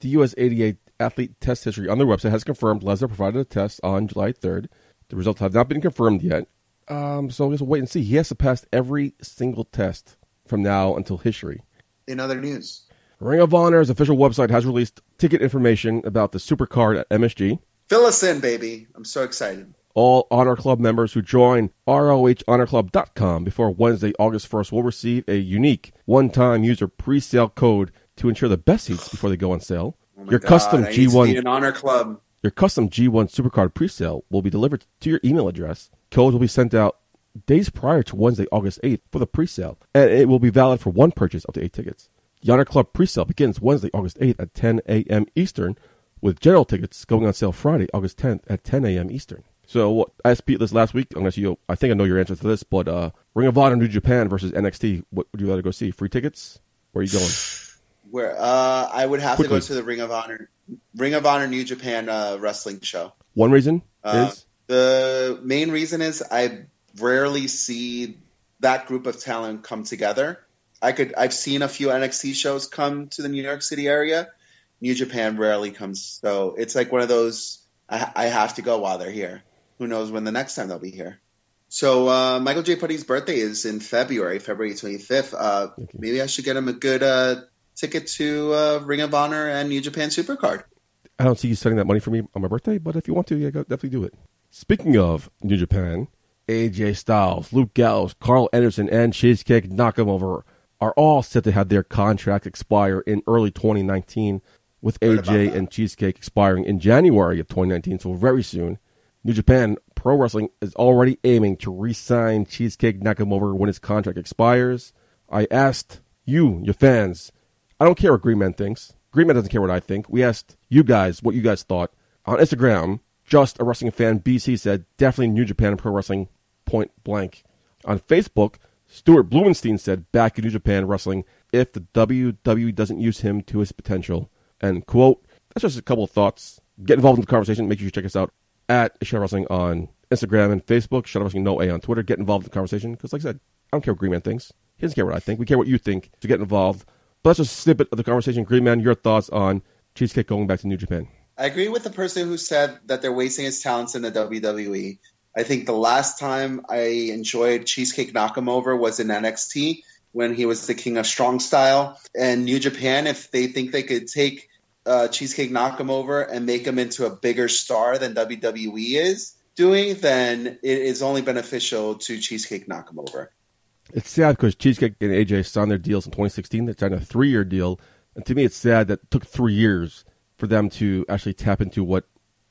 the 0.00 0.14
USADA 0.14 0.76
athlete 1.00 1.40
test 1.40 1.64
history 1.64 1.88
on 1.88 1.98
their 1.98 2.06
website 2.06 2.30
has 2.30 2.44
confirmed 2.44 2.82
Lesnar 2.82 3.08
provided 3.08 3.40
a 3.40 3.44
test 3.44 3.80
on 3.82 4.08
July 4.08 4.32
3rd. 4.32 4.68
The 5.08 5.16
results 5.16 5.40
have 5.40 5.54
not 5.54 5.68
been 5.68 5.80
confirmed 5.80 6.22
yet. 6.22 6.48
Um, 6.88 7.30
so 7.30 7.46
we'll 7.46 7.58
wait 7.58 7.80
and 7.80 7.88
see. 7.88 8.02
He 8.02 8.16
has 8.16 8.28
to 8.28 8.34
pass 8.34 8.64
every 8.72 9.14
single 9.22 9.64
test 9.64 10.16
from 10.46 10.62
now 10.62 10.96
until 10.96 11.18
history. 11.18 11.62
In 12.06 12.20
other 12.20 12.40
news, 12.40 12.84
Ring 13.22 13.40
of 13.40 13.54
Honor's 13.54 13.88
official 13.88 14.16
website 14.16 14.50
has 14.50 14.66
released 14.66 15.00
ticket 15.16 15.42
information 15.42 16.02
about 16.04 16.32
the 16.32 16.38
Supercard 16.38 16.98
at 16.98 17.08
MSG. 17.08 17.60
fill 17.88 18.04
us 18.04 18.20
in, 18.24 18.40
baby. 18.40 18.88
I'm 18.96 19.04
so 19.04 19.22
excited. 19.22 19.72
All 19.94 20.26
Honor 20.32 20.56
Club 20.56 20.80
members 20.80 21.12
who 21.12 21.22
join 21.22 21.70
ROHHonorClub.com 21.86 23.44
before 23.44 23.70
Wednesday, 23.70 24.12
August 24.18 24.50
1st 24.50 24.72
will 24.72 24.82
receive 24.82 25.28
a 25.28 25.36
unique 25.36 25.92
one-time 26.06 26.64
user 26.64 26.88
pre-sale 26.88 27.50
code 27.50 27.92
to 28.16 28.28
ensure 28.28 28.48
the 28.48 28.56
best 28.56 28.86
seats 28.86 29.08
before 29.08 29.30
they 29.30 29.36
go 29.36 29.52
on 29.52 29.60
sale. 29.60 29.96
Oh 30.18 30.28
Your 30.28 30.40
God, 30.40 30.48
custom 30.48 30.84
I 30.84 30.88
need 30.88 30.94
to 30.96 31.08
G1 31.08 31.26
be 31.26 31.36
an 31.36 31.46
honor 31.46 31.70
club. 31.70 32.20
Your 32.42 32.50
custom 32.50 32.88
G1 32.88 33.30
Supercard 33.32 33.72
presale 33.72 34.22
will 34.30 34.42
be 34.42 34.50
delivered 34.50 34.84
to 35.00 35.10
your 35.10 35.20
email 35.24 35.46
address. 35.46 35.90
Codes 36.10 36.32
will 36.32 36.40
be 36.40 36.48
sent 36.48 36.74
out 36.74 36.98
days 37.46 37.68
prior 37.70 38.02
to 38.02 38.16
Wednesday, 38.16 38.46
August 38.50 38.80
8th 38.82 39.02
for 39.12 39.20
the 39.20 39.28
presale, 39.28 39.76
and 39.94 40.10
it 40.10 40.26
will 40.26 40.40
be 40.40 40.50
valid 40.50 40.80
for 40.80 40.90
one 40.90 41.12
purchase 41.12 41.44
up 41.48 41.54
to 41.54 41.62
eight 41.62 41.72
tickets. 41.72 42.08
Honor 42.50 42.64
Club 42.64 42.92
presale 42.92 43.26
begins 43.26 43.60
Wednesday, 43.60 43.90
August 43.94 44.18
8th 44.18 44.40
at 44.40 44.54
10 44.54 44.80
a.m. 44.88 45.26
Eastern, 45.36 45.76
with 46.20 46.40
general 46.40 46.64
tickets 46.64 47.04
going 47.04 47.26
on 47.26 47.34
sale 47.34 47.52
Friday, 47.52 47.88
August 47.94 48.18
10th 48.18 48.40
at 48.48 48.64
10 48.64 48.84
a.m. 48.84 49.10
Eastern. 49.10 49.44
So, 49.66 49.90
what 49.90 50.10
I 50.24 50.32
asked 50.32 50.46
Pete 50.46 50.58
this 50.58 50.72
last 50.72 50.92
week, 50.92 51.08
unless 51.14 51.36
you, 51.36 51.58
I 51.68 51.76
think 51.76 51.92
I 51.92 51.94
know 51.94 52.04
your 52.04 52.18
answer 52.18 52.36
to 52.36 52.46
this, 52.46 52.62
but 52.62 52.88
uh, 52.88 53.10
Ring 53.34 53.46
of 53.46 53.56
Honor 53.56 53.76
New 53.76 53.88
Japan 53.88 54.28
versus 54.28 54.52
NXT, 54.52 55.04
what 55.10 55.26
would 55.32 55.40
you 55.40 55.48
rather 55.48 55.62
go 55.62 55.70
see? 55.70 55.90
Free 55.90 56.08
tickets? 56.08 56.60
Where 56.92 57.00
are 57.00 57.04
you 57.04 57.12
going? 57.12 57.30
Where 58.10 58.36
uh, 58.38 58.88
I 58.92 59.06
would 59.06 59.20
have 59.20 59.38
to 59.38 59.48
go 59.48 59.58
to 59.58 59.74
the 59.74 59.82
Ring 59.82 60.00
of 60.00 60.10
Honor, 60.10 60.50
Ring 60.96 61.14
of 61.14 61.24
Honor 61.24 61.46
New 61.46 61.64
Japan 61.64 62.08
uh, 62.10 62.36
wrestling 62.38 62.80
show. 62.80 63.12
One 63.34 63.50
reason 63.50 63.82
Uh, 64.04 64.28
is 64.30 64.44
The 64.66 65.40
main 65.42 65.70
reason 65.70 66.02
is 66.02 66.22
I 66.30 66.66
rarely 66.98 67.48
see 67.48 68.18
that 68.60 68.86
group 68.86 69.06
of 69.06 69.18
talent 69.18 69.62
come 69.64 69.84
together. 69.84 70.40
I 70.82 70.92
could 70.92 71.14
I've 71.16 71.32
seen 71.32 71.62
a 71.62 71.68
few 71.68 71.88
NXT 71.88 72.34
shows 72.34 72.66
come 72.66 73.08
to 73.10 73.22
the 73.22 73.28
New 73.28 73.42
York 73.42 73.62
City 73.62 73.88
area. 73.88 74.28
New 74.80 74.94
Japan 74.94 75.36
rarely 75.36 75.70
comes, 75.70 76.02
so 76.22 76.56
it's 76.58 76.74
like 76.74 76.90
one 76.90 77.02
of 77.02 77.08
those 77.08 77.64
I, 77.88 78.10
I 78.14 78.26
have 78.26 78.54
to 78.54 78.62
go 78.62 78.78
while 78.78 78.98
they're 78.98 79.10
here. 79.10 79.42
Who 79.78 79.86
knows 79.86 80.10
when 80.10 80.24
the 80.24 80.32
next 80.32 80.56
time 80.56 80.68
they'll 80.68 80.78
be 80.78 80.90
here? 80.90 81.20
So 81.68 82.08
uh, 82.08 82.40
Michael 82.40 82.62
J. 82.62 82.76
Putty's 82.76 83.04
birthday 83.04 83.38
is 83.38 83.64
in 83.64 83.80
February, 83.80 84.40
February 84.40 84.74
25th. 84.74 85.34
Uh, 85.38 85.68
maybe 85.94 86.20
I 86.20 86.26
should 86.26 86.44
get 86.44 86.56
him 86.56 86.68
a 86.68 86.72
good 86.72 87.02
uh, 87.02 87.36
ticket 87.76 88.08
to 88.08 88.52
uh, 88.52 88.80
Ring 88.84 89.00
of 89.00 89.14
Honor 89.14 89.48
and 89.48 89.68
New 89.68 89.80
Japan 89.80 90.10
Supercard. 90.10 90.64
I 91.18 91.24
don't 91.24 91.38
see 91.38 91.48
you 91.48 91.54
sending 91.54 91.78
that 91.78 91.86
money 91.86 92.00
for 92.00 92.10
me 92.10 92.22
on 92.34 92.42
my 92.42 92.48
birthday, 92.48 92.78
but 92.78 92.96
if 92.96 93.08
you 93.08 93.14
want 93.14 93.28
to, 93.28 93.36
yeah, 93.36 93.50
go, 93.50 93.62
definitely 93.62 93.90
do 93.90 94.04
it. 94.04 94.14
Speaking 94.50 94.98
of 94.98 95.30
New 95.42 95.56
Japan, 95.56 96.08
AJ 96.48 96.96
Styles, 96.96 97.52
Luke 97.52 97.72
Gallows, 97.72 98.14
Karl 98.20 98.50
Anderson, 98.52 98.90
and 98.90 99.12
Shinsuke 99.12 99.70
Nakamura 99.70 100.42
are 100.82 100.92
all 100.96 101.22
set 101.22 101.44
to 101.44 101.52
have 101.52 101.68
their 101.68 101.84
contract 101.84 102.44
expire 102.44 103.04
in 103.06 103.22
early 103.28 103.52
2019, 103.52 104.42
with 104.80 104.98
AJ 104.98 105.54
and 105.54 105.70
Shinsuke 105.70 106.08
expiring 106.08 106.64
in 106.64 106.80
January 106.80 107.38
of 107.38 107.46
2019, 107.46 108.00
so 108.00 108.14
very 108.14 108.42
soon. 108.42 108.78
New 109.22 109.32
Japan 109.32 109.76
Pro 109.94 110.16
Wrestling 110.16 110.48
is 110.60 110.74
already 110.74 111.20
aiming 111.22 111.56
to 111.58 111.70
re-sign 111.70 112.46
Shinsuke 112.46 113.00
Nakamura 113.00 113.54
when 113.54 113.68
his 113.68 113.78
contract 113.78 114.18
expires. 114.18 114.92
I 115.30 115.46
asked 115.52 116.00
you, 116.24 116.60
your 116.64 116.74
fans, 116.74 117.30
I 117.78 117.84
don't 117.84 117.96
care 117.96 118.10
what 118.10 118.22
Green 118.22 118.40
Man 118.40 118.52
thinks. 118.52 118.94
Green 119.12 119.28
Man 119.28 119.36
doesn't 119.36 119.52
care 119.52 119.60
what 119.60 119.70
I 119.70 119.78
think. 119.78 120.08
We 120.08 120.24
asked 120.24 120.56
you 120.68 120.82
guys 120.82 121.22
what 121.22 121.36
you 121.36 121.42
guys 121.42 121.62
thought. 121.62 121.92
On 122.26 122.38
Instagram, 122.38 122.98
just 123.24 123.60
a 123.60 123.64
wrestling 123.64 123.92
fan 123.92 124.18
BC 124.18 124.58
said 124.58 124.84
definitely 124.96 125.28
New 125.28 125.44
Japan 125.44 125.76
Pro 125.76 125.92
Wrestling 125.92 126.28
point 126.64 126.90
blank. 127.04 127.44
On 127.84 128.00
Facebook, 128.00 128.56
Stuart 128.92 129.30
Blumenstein 129.30 129.80
said 129.80 130.12
back 130.12 130.38
in 130.38 130.44
New 130.44 130.50
Japan 130.50 130.86
Wrestling 130.86 131.24
if 131.50 131.72
the 131.72 131.80
WWE 131.80 132.74
doesn't 132.74 133.00
use 133.00 133.20
him 133.20 133.40
to 133.44 133.60
his 133.60 133.72
potential. 133.72 134.30
And 134.60 134.84
quote, 134.86 135.24
that's 135.54 135.62
just 135.62 135.78
a 135.78 135.82
couple 135.82 136.04
of 136.04 136.10
thoughts. 136.10 136.60
Get 136.84 136.96
involved 136.98 137.16
in 137.16 137.22
the 137.22 137.26
conversation. 137.26 137.68
Make 137.68 137.78
sure 137.78 137.86
you 137.86 137.90
check 137.90 138.04
us 138.04 138.16
out 138.16 138.34
at 138.68 138.98
Shadow 139.02 139.22
Wrestling 139.22 139.46
on 139.48 139.88
Instagram 140.10 140.52
and 140.52 140.66
Facebook. 140.66 141.06
Shadow 141.06 141.24
Wrestling 141.24 141.42
No 141.42 141.62
A 141.62 141.70
on 141.70 141.80
Twitter. 141.80 142.02
Get 142.02 142.18
involved 142.18 142.44
in 142.44 142.50
the 142.50 142.54
conversation 142.54 142.92
because, 142.92 143.14
like 143.14 143.22
I 143.22 143.24
said, 143.24 143.40
I 143.72 143.76
don't 143.76 143.82
care 143.82 143.94
what 143.94 144.00
Green 144.00 144.12
Man 144.12 144.20
thinks. 144.20 144.52
He 144.76 144.82
doesn't 144.82 144.94
care 144.94 145.06
what 145.06 145.14
I 145.14 145.20
think. 145.20 145.40
We 145.40 145.46
care 145.46 145.56
what 145.58 145.68
you 145.68 145.78
think 145.78 146.10
to 146.20 146.28
get 146.28 146.40
involved. 146.40 146.84
But 147.22 147.30
that's 147.30 147.38
just 147.38 147.58
a 147.58 147.62
snippet 147.62 147.88
of 147.92 147.96
the 147.96 148.04
conversation. 148.04 148.44
Green 148.44 148.64
Man, 148.64 148.78
your 148.78 148.94
thoughts 148.94 149.30
on 149.30 149.62
Shinsuke 149.94 150.26
going 150.26 150.46
back 150.46 150.60
to 150.60 150.68
New 150.68 150.76
Japan? 150.76 151.08
I 151.38 151.46
agree 151.46 151.68
with 151.68 151.82
the 151.82 151.90
person 151.90 152.28
who 152.28 152.36
said 152.36 152.78
that 152.86 153.00
they're 153.00 153.10
wasting 153.10 153.46
his 153.46 153.62
talents 153.62 153.94
in 153.94 154.02
the 154.02 154.12
WWE. 154.12 154.98
I 155.36 155.42
think 155.44 155.66
the 155.66 155.72
last 155.72 156.18
time 156.18 156.64
I 156.68 157.10
enjoyed 157.12 157.62
Shinsuke 157.62 158.12
Nakamura 158.12 158.78
was 158.78 159.00
in 159.00 159.08
NXT 159.08 159.82
when 160.12 160.34
he 160.34 160.44
was 160.44 160.66
the 160.66 160.74
king 160.74 160.98
of 160.98 161.06
strong 161.06 161.40
style. 161.40 161.98
And 162.14 162.44
New 162.44 162.58
Japan, 162.58 163.06
if 163.06 163.30
they 163.30 163.46
think 163.46 163.72
they 163.72 163.82
could 163.82 164.08
take 164.08 164.50
uh, 164.84 165.08
Shinsuke 165.10 165.50
Nakamura 165.50 166.30
and 166.30 166.44
make 166.44 166.66
him 166.66 166.78
into 166.78 167.06
a 167.06 167.10
bigger 167.10 167.48
star 167.48 167.98
than 167.98 168.14
WWE 168.14 168.96
is 168.96 169.34
doing, 169.54 169.94
then 169.94 170.58
it 170.62 170.78
is 170.78 171.02
only 171.02 171.22
beneficial 171.22 171.96
to 171.96 172.18
Shinsuke 172.18 172.66
Nakamura. 172.66 173.28
It's 173.92 174.10
sad 174.10 174.36
because 174.36 174.54
Shinsuke 174.54 174.96
and 175.00 175.10
AJ 175.10 175.46
signed 175.46 175.70
their 175.70 175.78
deals 175.78 176.06
in 176.06 176.12
2016. 176.12 176.66
They 176.66 176.74
signed 176.74 176.94
a 176.94 177.00
three-year 177.00 177.44
deal, 177.44 177.80
and 178.14 178.24
to 178.26 178.34
me, 178.34 178.44
it's 178.44 178.56
sad 178.56 178.88
that 178.88 179.00
it 179.00 179.10
took 179.10 179.26
three 179.26 179.54
years 179.54 180.04
for 180.36 180.46
them 180.46 180.70
to 180.70 181.04
actually 181.08 181.34
tap 181.34 181.60
into 181.60 181.84
what 181.84 182.08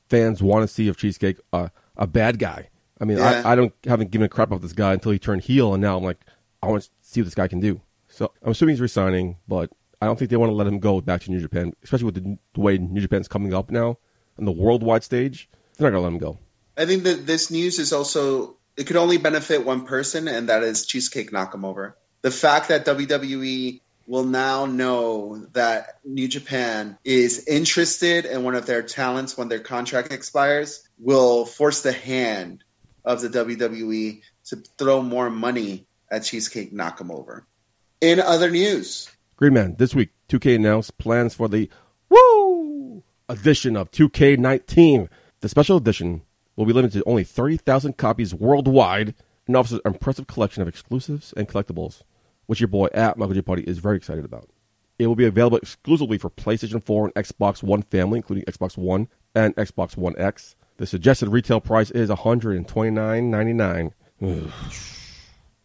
fans 0.08 0.42
want 0.42 0.62
to 0.62 0.72
see 0.72 0.88
of 0.88 0.96
Shinsuke, 0.96 1.38
uh, 1.52 1.68
a 1.96 2.06
bad 2.06 2.38
guy. 2.38 2.68
I 3.02 3.04
mean, 3.04 3.18
Yeah. 3.18 3.42
I, 3.44 3.52
I 3.52 3.54
don't 3.56 3.74
haven't 3.84 4.12
given 4.12 4.24
a 4.24 4.28
crap 4.28 4.48
about 4.48 4.62
this 4.62 4.72
guy 4.72 4.92
until 4.92 5.10
he 5.10 5.18
turned 5.18 5.42
heel, 5.42 5.74
and 5.74 5.82
now 5.82 5.96
I'm 5.98 6.04
like, 6.04 6.20
I 6.62 6.68
want 6.68 6.84
to 6.84 6.90
see 7.00 7.20
what 7.20 7.24
this 7.24 7.34
guy 7.34 7.48
can 7.48 7.58
do. 7.58 7.80
So 8.08 8.30
I'm 8.42 8.52
assuming 8.52 8.74
he's 8.74 8.80
resigning, 8.80 9.38
but 9.48 9.70
I 10.00 10.06
don't 10.06 10.16
think 10.18 10.30
they 10.30 10.36
want 10.36 10.50
to 10.50 10.54
let 10.54 10.68
him 10.68 10.78
go 10.78 11.00
back 11.00 11.22
to 11.22 11.30
New 11.30 11.40
Japan, 11.40 11.72
especially 11.82 12.04
with 12.04 12.14
the, 12.14 12.38
the 12.54 12.60
way 12.60 12.78
New 12.78 13.00
Japan's 13.00 13.26
coming 13.26 13.52
up 13.52 13.70
now 13.70 13.98
on 14.38 14.44
the 14.44 14.52
worldwide 14.52 15.02
stage. 15.02 15.48
They're 15.76 15.90
not 15.90 15.96
gonna 15.96 16.04
let 16.04 16.12
him 16.12 16.18
go. 16.18 16.38
I 16.76 16.86
think 16.86 17.02
that 17.02 17.26
this 17.26 17.50
news 17.50 17.80
is 17.80 17.92
also 17.92 18.56
it 18.76 18.86
could 18.86 18.96
only 18.96 19.18
benefit 19.18 19.66
one 19.66 19.84
person, 19.84 20.28
and 20.28 20.48
that 20.48 20.62
is 20.62 20.86
Shinsuke 20.86 21.30
Nakamura. 21.30 21.94
The 22.22 22.30
fact 22.30 22.68
that 22.68 22.86
WWE 22.86 23.80
will 24.06 24.24
now 24.24 24.66
know 24.66 25.46
that 25.52 25.98
New 26.04 26.28
Japan 26.28 26.98
is 27.04 27.46
interested 27.48 28.26
in 28.26 28.44
one 28.44 28.54
of 28.54 28.66
their 28.66 28.82
talents 28.82 29.36
when 29.36 29.48
their 29.48 29.60
contract 29.60 30.12
expires, 30.12 30.88
will 30.98 31.44
force 31.44 31.82
the 31.82 31.92
hand 31.92 32.62
of 33.04 33.20
the 33.20 33.28
WWE 33.28 34.22
to 34.46 34.56
throw 34.78 35.02
more 35.02 35.30
money 35.30 35.86
at 36.10 36.22
Shinsuke 36.22 36.72
Nakamura. 36.72 37.42
In 38.00 38.20
other 38.20 38.50
news, 38.50 39.08
Green 39.36 39.54
Man, 39.54 39.76
this 39.78 39.94
week, 39.94 40.10
2K 40.28 40.56
announced 40.56 40.98
plans 40.98 41.34
for 41.34 41.48
the 41.48 41.68
Woo 42.08 43.02
edition 43.28 43.76
of 43.76 43.90
2K19. 43.90 45.08
The 45.40 45.48
special 45.48 45.76
edition 45.76 46.22
will 46.54 46.66
be 46.66 46.72
limited 46.72 46.98
to 46.98 47.08
only 47.08 47.24
30,000 47.24 47.96
copies 47.96 48.34
worldwide 48.34 49.14
and 49.46 49.56
offers 49.56 49.72
an 49.72 49.80
impressive 49.84 50.26
collection 50.26 50.62
of 50.62 50.68
exclusives 50.68 51.32
and 51.36 51.48
collectibles, 51.48 52.02
which 52.46 52.60
your 52.60 52.68
boy 52.68 52.88
at 52.94 53.16
Michael 53.16 53.34
J. 53.34 53.42
Putty 53.42 53.62
is 53.62 53.78
very 53.78 53.96
excited 53.96 54.24
about. 54.24 54.48
It 54.98 55.06
will 55.06 55.16
be 55.16 55.26
available 55.26 55.58
exclusively 55.58 56.18
for 56.18 56.30
PlayStation 56.30 56.82
4 56.84 57.06
and 57.06 57.14
Xbox 57.14 57.62
One 57.62 57.82
family, 57.82 58.18
including 58.18 58.44
Xbox 58.44 58.76
One 58.76 59.08
and 59.34 59.56
Xbox 59.56 59.96
One 59.96 60.14
X. 60.16 60.54
The 60.78 60.86
suggested 60.86 61.28
retail 61.28 61.60
price 61.60 61.90
is 61.90 62.08
$129.99. 62.10 63.92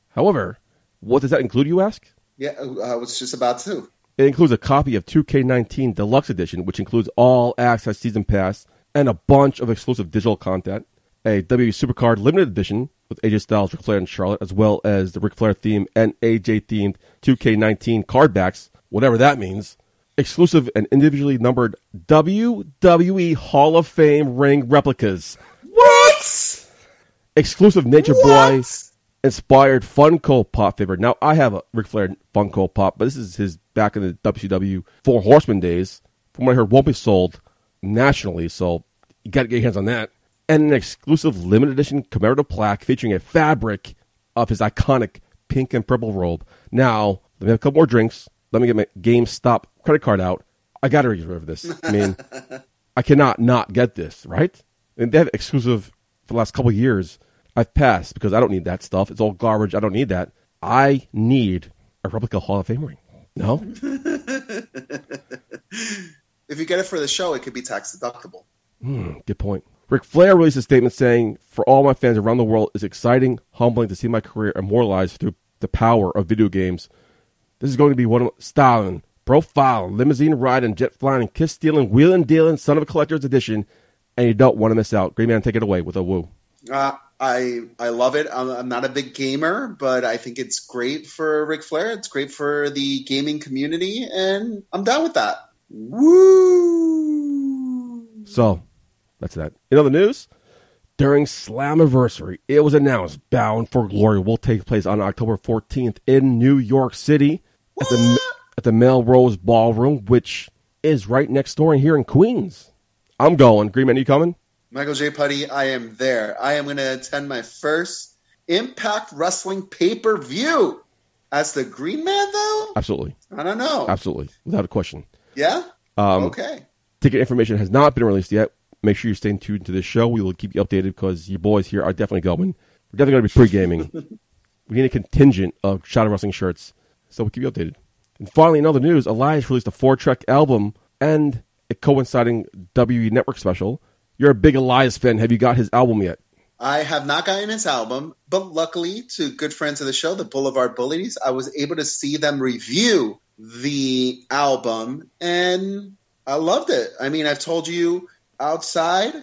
However, 0.09 0.57
what 0.99 1.21
does 1.21 1.31
that 1.31 1.41
include, 1.41 1.67
you 1.67 1.81
ask? 1.81 2.07
yeah, 2.37 2.51
uh, 2.59 2.79
I 2.81 2.95
was 2.95 3.17
just 3.19 3.33
about 3.33 3.59
to. 3.59 3.89
It 4.17 4.25
includes 4.25 4.51
a 4.51 4.57
copy 4.57 4.95
of 4.95 5.05
2K19 5.05 5.93
Deluxe 5.93 6.29
Edition, 6.29 6.65
which 6.65 6.79
includes 6.79 7.09
all 7.15 7.53
access 7.57 7.99
season 7.99 8.23
pass 8.23 8.65
and 8.95 9.07
a 9.07 9.13
bunch 9.13 9.59
of 9.59 9.69
exclusive 9.69 10.09
digital 10.09 10.35
content. 10.35 10.87
A 11.25 11.41
WWE 11.43 11.69
Supercard 11.69 12.17
Limited 12.17 12.47
Edition 12.47 12.89
with 13.09 13.21
AJ 13.21 13.41
Styles, 13.41 13.73
Ric 13.73 13.83
Flair, 13.83 13.97
and 13.97 14.09
Charlotte, 14.09 14.41
as 14.41 14.53
well 14.53 14.81
as 14.83 15.11
the 15.11 15.19
Ric 15.19 15.35
Flair 15.35 15.53
theme 15.53 15.85
and 15.95 16.19
AJ 16.21 16.65
themed 16.65 16.95
2K19 17.21 18.07
card 18.07 18.33
backs, 18.33 18.71
whatever 18.89 19.17
that 19.17 19.37
means. 19.37 19.77
Exclusive 20.17 20.69
and 20.75 20.87
individually 20.91 21.37
numbered 21.37 21.75
WWE 22.07 23.35
Hall 23.35 23.77
of 23.77 23.85
Fame 23.85 24.35
ring 24.35 24.67
replicas. 24.67 25.37
What? 25.63 26.67
Exclusive 27.35 27.85
Nature 27.85 28.15
Boy 28.23 28.63
inspired 29.23 29.83
Funko 29.83 30.51
Pop 30.51 30.77
figure. 30.77 30.97
Now 30.97 31.15
I 31.21 31.35
have 31.35 31.53
a 31.53 31.61
Ric 31.73 31.85
Flair 31.85 32.15
Funko 32.33 32.73
Pop, 32.73 32.97
but 32.97 33.05
this 33.05 33.15
is 33.15 33.35
his 33.35 33.57
back 33.75 33.95
in 33.95 34.01
the 34.01 34.13
WCW 34.23 34.83
Four 35.03 35.21
Horsemen 35.21 35.59
days. 35.59 36.01
From 36.33 36.45
what 36.45 36.53
I 36.53 36.55
heard, 36.55 36.71
won't 36.71 36.87
be 36.87 36.93
sold 36.93 37.39
nationally, 37.83 38.47
so 38.47 38.83
you 39.23 39.31
got 39.31 39.43
to 39.43 39.47
get 39.47 39.57
your 39.57 39.63
hands 39.63 39.77
on 39.77 39.85
that. 39.85 40.09
And 40.49 40.63
an 40.63 40.73
exclusive 40.73 41.45
limited 41.45 41.73
edition 41.73 42.03
commemorative 42.03 42.47
plaque 42.47 42.83
featuring 42.83 43.13
a 43.13 43.19
fabric 43.19 43.93
of 44.35 44.49
his 44.49 44.61
iconic 44.61 45.17
pink 45.47 45.73
and 45.73 45.85
purple 45.85 46.13
robe. 46.13 46.45
Now 46.71 47.21
let 47.39 47.45
me 47.45 47.47
have 47.49 47.55
a 47.55 47.59
couple 47.59 47.79
more 47.79 47.85
drinks. 47.85 48.27
Let 48.51 48.61
me 48.61 48.67
get 48.67 48.75
my 48.75 48.87
GameStop 48.99 49.65
credit 49.87 50.01
card 50.01 50.19
out. 50.19 50.43
I 50.83 50.89
got 50.89 51.03
to 51.03 51.15
get 51.15 51.25
rid 51.25 51.37
of 51.37 51.45
this. 51.45 51.71
I 51.83 51.91
mean, 51.91 52.17
I 52.97 53.01
cannot 53.01 53.39
not 53.39 53.71
get 53.71 53.95
this, 53.95 54.25
right? 54.25 54.61
And 54.97 55.11
they 55.11 55.17
have 55.17 55.29
exclusive 55.33 55.85
for 56.25 56.33
the 56.33 56.37
last 56.37 56.53
couple 56.53 56.71
years. 56.71 57.19
I've 57.55 57.73
passed 57.73 58.13
because 58.13 58.33
I 58.33 58.39
don't 58.41 58.51
need 58.51 58.65
that 58.65 58.83
stuff. 58.83 59.09
It's 59.09 59.21
all 59.21 59.31
garbage. 59.31 59.73
I 59.73 59.79
don't 59.79 59.93
need 59.93 60.09
that. 60.09 60.31
I 60.61 61.07
need 61.13 61.71
a 62.03 62.09
replica 62.09 62.39
Hall 62.39 62.59
of 62.59 62.67
Fame 62.67 62.83
ring. 62.83 62.97
No? 63.35 63.63
If 66.49 66.59
you 66.59 66.65
get 66.65 66.79
it 66.79 66.85
for 66.85 66.97
the 66.97 67.09
show, 67.09 67.33
it 67.33 67.41
could 67.41 67.53
be 67.53 67.61
tax 67.61 67.93
deductible. 67.93 68.45
Hmm, 68.81 69.15
good 69.25 69.37
point. 69.37 69.65
Ric 69.89 70.05
Flair 70.05 70.35
released 70.35 70.55
a 70.55 70.61
statement 70.61 70.93
saying, 70.93 71.39
For 71.41 71.67
all 71.67 71.83
my 71.83 71.93
fans 71.93 72.17
around 72.17 72.37
the 72.37 72.45
world, 72.45 72.71
it's 72.73 72.85
exciting, 72.85 73.39
humbling 73.51 73.89
to 73.89 73.95
see 73.95 74.07
my 74.07 74.21
career 74.21 74.53
immortalized 74.55 75.17
through 75.19 75.35
the 75.59 75.67
power 75.67 76.15
of 76.17 76.27
video 76.27 76.47
games. 76.47 76.87
This 77.59 77.69
is 77.69 77.75
going 77.75 77.91
to 77.91 77.97
be 77.97 78.05
one 78.05 78.21
of 78.21 78.31
styling, 78.39 79.03
profile, 79.27 79.91
limousine 79.91 80.33
riding, 80.33 80.73
jet 80.73 80.95
flying, 80.95 81.27
kiss 81.27 81.51
stealing, 81.51 81.89
wheeling 81.91 82.23
dealing, 82.23 82.57
son 82.57 82.77
of 82.77 82.83
a 82.83 82.85
collector's 82.85 83.25
edition, 83.25 83.67
and 84.15 84.25
you 84.27 84.33
don't 84.33 84.55
want 84.57 84.71
to 84.71 84.75
miss 84.75 84.93
out. 84.93 85.13
Great 85.13 85.27
man, 85.27 85.43
take 85.43 85.57
it 85.57 85.61
away 85.61 85.81
with 85.81 85.95
a 85.97 86.01
woo. 86.01 86.29
Uh, 86.71 86.93
I 87.19 87.59
I 87.77 87.89
love 87.89 88.15
it. 88.15 88.27
I'm, 88.31 88.49
I'm 88.49 88.69
not 88.69 88.85
a 88.85 88.89
big 88.89 89.13
gamer, 89.13 89.67
but 89.67 90.05
I 90.05 90.17
think 90.17 90.39
it's 90.39 90.59
great 90.61 91.05
for 91.05 91.45
Ric 91.45 91.61
Flair. 91.63 91.91
It's 91.91 92.07
great 92.07 92.31
for 92.31 92.71
the 92.71 93.03
gaming 93.03 93.39
community, 93.39 94.07
and 94.11 94.63
I'm 94.71 94.83
down 94.83 95.03
with 95.03 95.13
that. 95.15 95.37
Woo! 95.69 96.87
So, 98.25 98.63
that's 99.19 99.35
that. 99.35 99.53
In 99.69 99.77
other 99.77 99.89
news, 99.89 100.29
during 100.97 101.25
Slammiversary, 101.25 102.39
it 102.47 102.61
was 102.61 102.73
announced 102.73 103.19
Bound 103.29 103.69
for 103.69 103.87
Glory 103.87 104.19
will 104.19 104.37
take 104.37 104.65
place 104.65 104.85
on 104.85 105.01
October 105.01 105.37
14th 105.37 105.97
in 106.07 106.39
New 106.39 106.57
York 106.57 106.95
City 106.95 107.43
at 107.79 107.89
the 107.89 108.19
at 108.57 108.63
the 108.63 108.71
Melrose 108.71 109.37
Ballroom, 109.37 110.05
which 110.05 110.49
is 110.83 111.07
right 111.07 111.29
next 111.29 111.55
door 111.55 111.73
and 111.73 111.81
here 111.81 111.95
in 111.95 112.03
Queens. 112.03 112.71
I'm 113.19 113.35
going. 113.35 113.69
Green 113.69 113.87
Man, 113.87 113.97
you 113.97 114.05
coming? 114.05 114.35
Michael 114.71 114.93
J. 114.93 115.11
Putty, 115.11 115.49
I 115.49 115.65
am 115.65 115.95
there. 115.95 116.41
I 116.41 116.53
am 116.53 116.65
going 116.65 116.77
to 116.77 116.93
attend 116.95 117.29
my 117.29 117.41
first 117.41 118.17
Impact 118.47 119.11
Wrestling 119.13 119.63
pay 119.63 119.95
per 119.95 120.17
view. 120.17 120.83
As 121.29 121.53
the 121.53 121.65
Green 121.65 122.05
Man, 122.05 122.31
though, 122.31 122.71
Absolutely, 122.77 123.13
I 123.35 123.43
don't 123.43 123.57
know. 123.57 123.85
absolutely, 123.89 124.29
without 124.45 124.63
a 124.63 124.67
question. 124.69 125.03
Yeah. 125.35 125.61
Um, 125.97 126.23
okay. 126.23 126.59
Ticket 127.01 127.19
information 127.19 127.57
has 127.57 127.69
not 127.69 127.95
been 127.95 128.05
released 128.05 128.31
yet. 128.31 128.53
Make 128.81 128.95
sure 128.95 129.09
you 129.09 129.15
stay 129.15 129.35
tuned 129.35 129.65
to 129.65 129.73
this 129.73 129.83
show. 129.83 130.07
We 130.07 130.21
will 130.21 130.31
keep 130.31 130.55
you 130.55 130.63
updated 130.63 130.83
because 130.83 131.27
your 131.29 131.39
boys 131.39 131.67
here 131.67 131.83
are 131.83 131.91
definitely 131.91 132.21
going. 132.21 132.55
We're 132.93 132.97
definitely 132.97 133.11
going 133.11 133.23
to 133.23 133.33
be 133.33 133.39
pre-gaming. 133.39 133.91
we 134.69 134.75
need 134.77 134.85
a 134.85 134.89
contingent 134.89 135.53
of 135.65 135.85
Shadow 135.85 136.11
Wrestling 136.11 136.31
shirts, 136.31 136.73
so 137.09 137.25
we'll 137.25 137.31
keep 137.31 137.43
you 137.43 137.51
updated. 137.51 137.75
And 138.19 138.31
finally, 138.31 138.59
in 138.59 138.65
other 138.65 138.79
news, 138.79 139.05
Elias 139.05 139.49
released 139.49 139.67
a 139.67 139.71
four-track 139.71 140.25
album 140.27 140.73
and 140.99 141.43
a 141.69 141.75
coinciding 141.75 142.45
WE 142.75 143.09
Network 143.09 143.37
special. 143.37 143.81
You're 144.17 144.31
a 144.31 144.35
big 144.35 144.55
Elias 144.55 144.97
fan. 144.97 145.19
Have 145.19 145.31
you 145.31 145.37
got 145.37 145.57
his 145.57 145.69
album 145.71 146.01
yet? 146.01 146.19
I 146.59 146.79
have 146.79 147.05
not 147.05 147.25
gotten 147.25 147.49
his 147.49 147.67
album, 147.67 148.15
but 148.27 148.51
luckily, 148.51 149.03
to 149.15 149.29
good 149.29 149.53
friends 149.53 149.79
of 149.79 149.85
the 149.87 149.93
show, 149.93 150.15
the 150.15 150.25
Boulevard 150.25 150.75
Bullies, 150.75 151.17
I 151.23 151.31
was 151.31 151.55
able 151.55 151.75
to 151.75 151.85
see 151.85 152.17
them 152.17 152.41
review 152.41 153.19
the 153.37 154.23
album, 154.31 155.11
and 155.21 155.97
I 156.25 156.35
loved 156.35 156.71
it. 156.71 156.89
I 156.99 157.09
mean, 157.09 157.27
I've 157.27 157.37
told 157.37 157.67
you 157.67 158.09
outside 158.39 159.13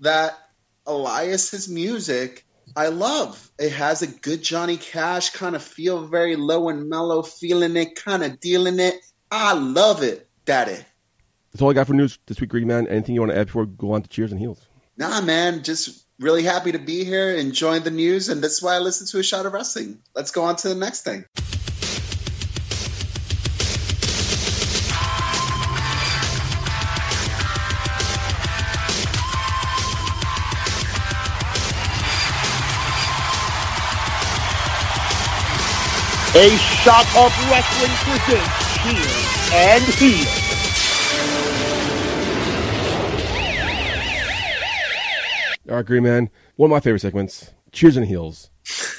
that 0.00 0.36
Elias's 0.84 1.68
music 1.68 2.44
I 2.74 2.88
love. 2.88 3.50
It 3.58 3.72
has 3.72 4.02
a 4.02 4.06
good 4.06 4.42
Johnny 4.42 4.76
Cash 4.76 5.30
kind 5.30 5.54
of 5.54 5.62
feel, 5.62 6.06
very 6.06 6.36
low 6.36 6.68
and 6.68 6.88
mellow, 6.88 7.22
feeling 7.22 7.76
it, 7.76 7.96
kind 7.96 8.22
of 8.22 8.40
dealing 8.40 8.80
it. 8.80 8.94
I 9.30 9.52
love 9.52 10.02
it, 10.02 10.28
Daddy. 10.44 10.78
That's 11.52 11.60
all 11.60 11.70
I 11.70 11.74
got 11.74 11.86
for 11.86 11.92
news 11.92 12.18
this 12.26 12.40
week, 12.40 12.50
Green 12.50 12.66
Man. 12.66 12.86
Anything 12.88 13.14
you 13.14 13.20
want 13.20 13.32
to 13.32 13.38
add 13.38 13.48
before 13.48 13.64
we 13.64 13.72
go 13.76 13.92
on 13.92 14.02
to 14.02 14.08
Cheers 14.08 14.32
and 14.32 14.40
Heels? 14.40 14.66
Nah, 14.96 15.20
man, 15.20 15.62
just 15.62 16.06
really 16.18 16.42
happy 16.42 16.72
to 16.72 16.78
be 16.78 17.04
here, 17.04 17.34
enjoying 17.34 17.82
the 17.82 17.90
news, 17.90 18.30
and 18.30 18.42
that's 18.42 18.62
why 18.62 18.74
I 18.74 18.78
listen 18.78 19.06
to 19.08 19.18
a 19.18 19.22
shot 19.22 19.44
of 19.44 19.52
wrestling. 19.52 19.98
Let's 20.14 20.30
go 20.30 20.44
on 20.44 20.56
to 20.56 20.68
the 20.68 20.74
next 20.74 21.02
thing. 21.02 21.24
A 36.34 36.48
shot 36.56 37.06
of 37.14 37.30
wrestling 37.50 37.92
presents 38.04 38.48
Cheers 38.82 39.52
and 39.52 39.84
Heels. 39.94 40.38
All 45.68 45.76
right, 45.76 45.86
Green 45.86 46.02
Man. 46.02 46.30
One 46.56 46.70
of 46.70 46.70
my 46.70 46.80
favorite 46.80 47.00
segments: 47.00 47.52
Cheers 47.70 47.96
and 47.96 48.06
Heels. 48.06 48.50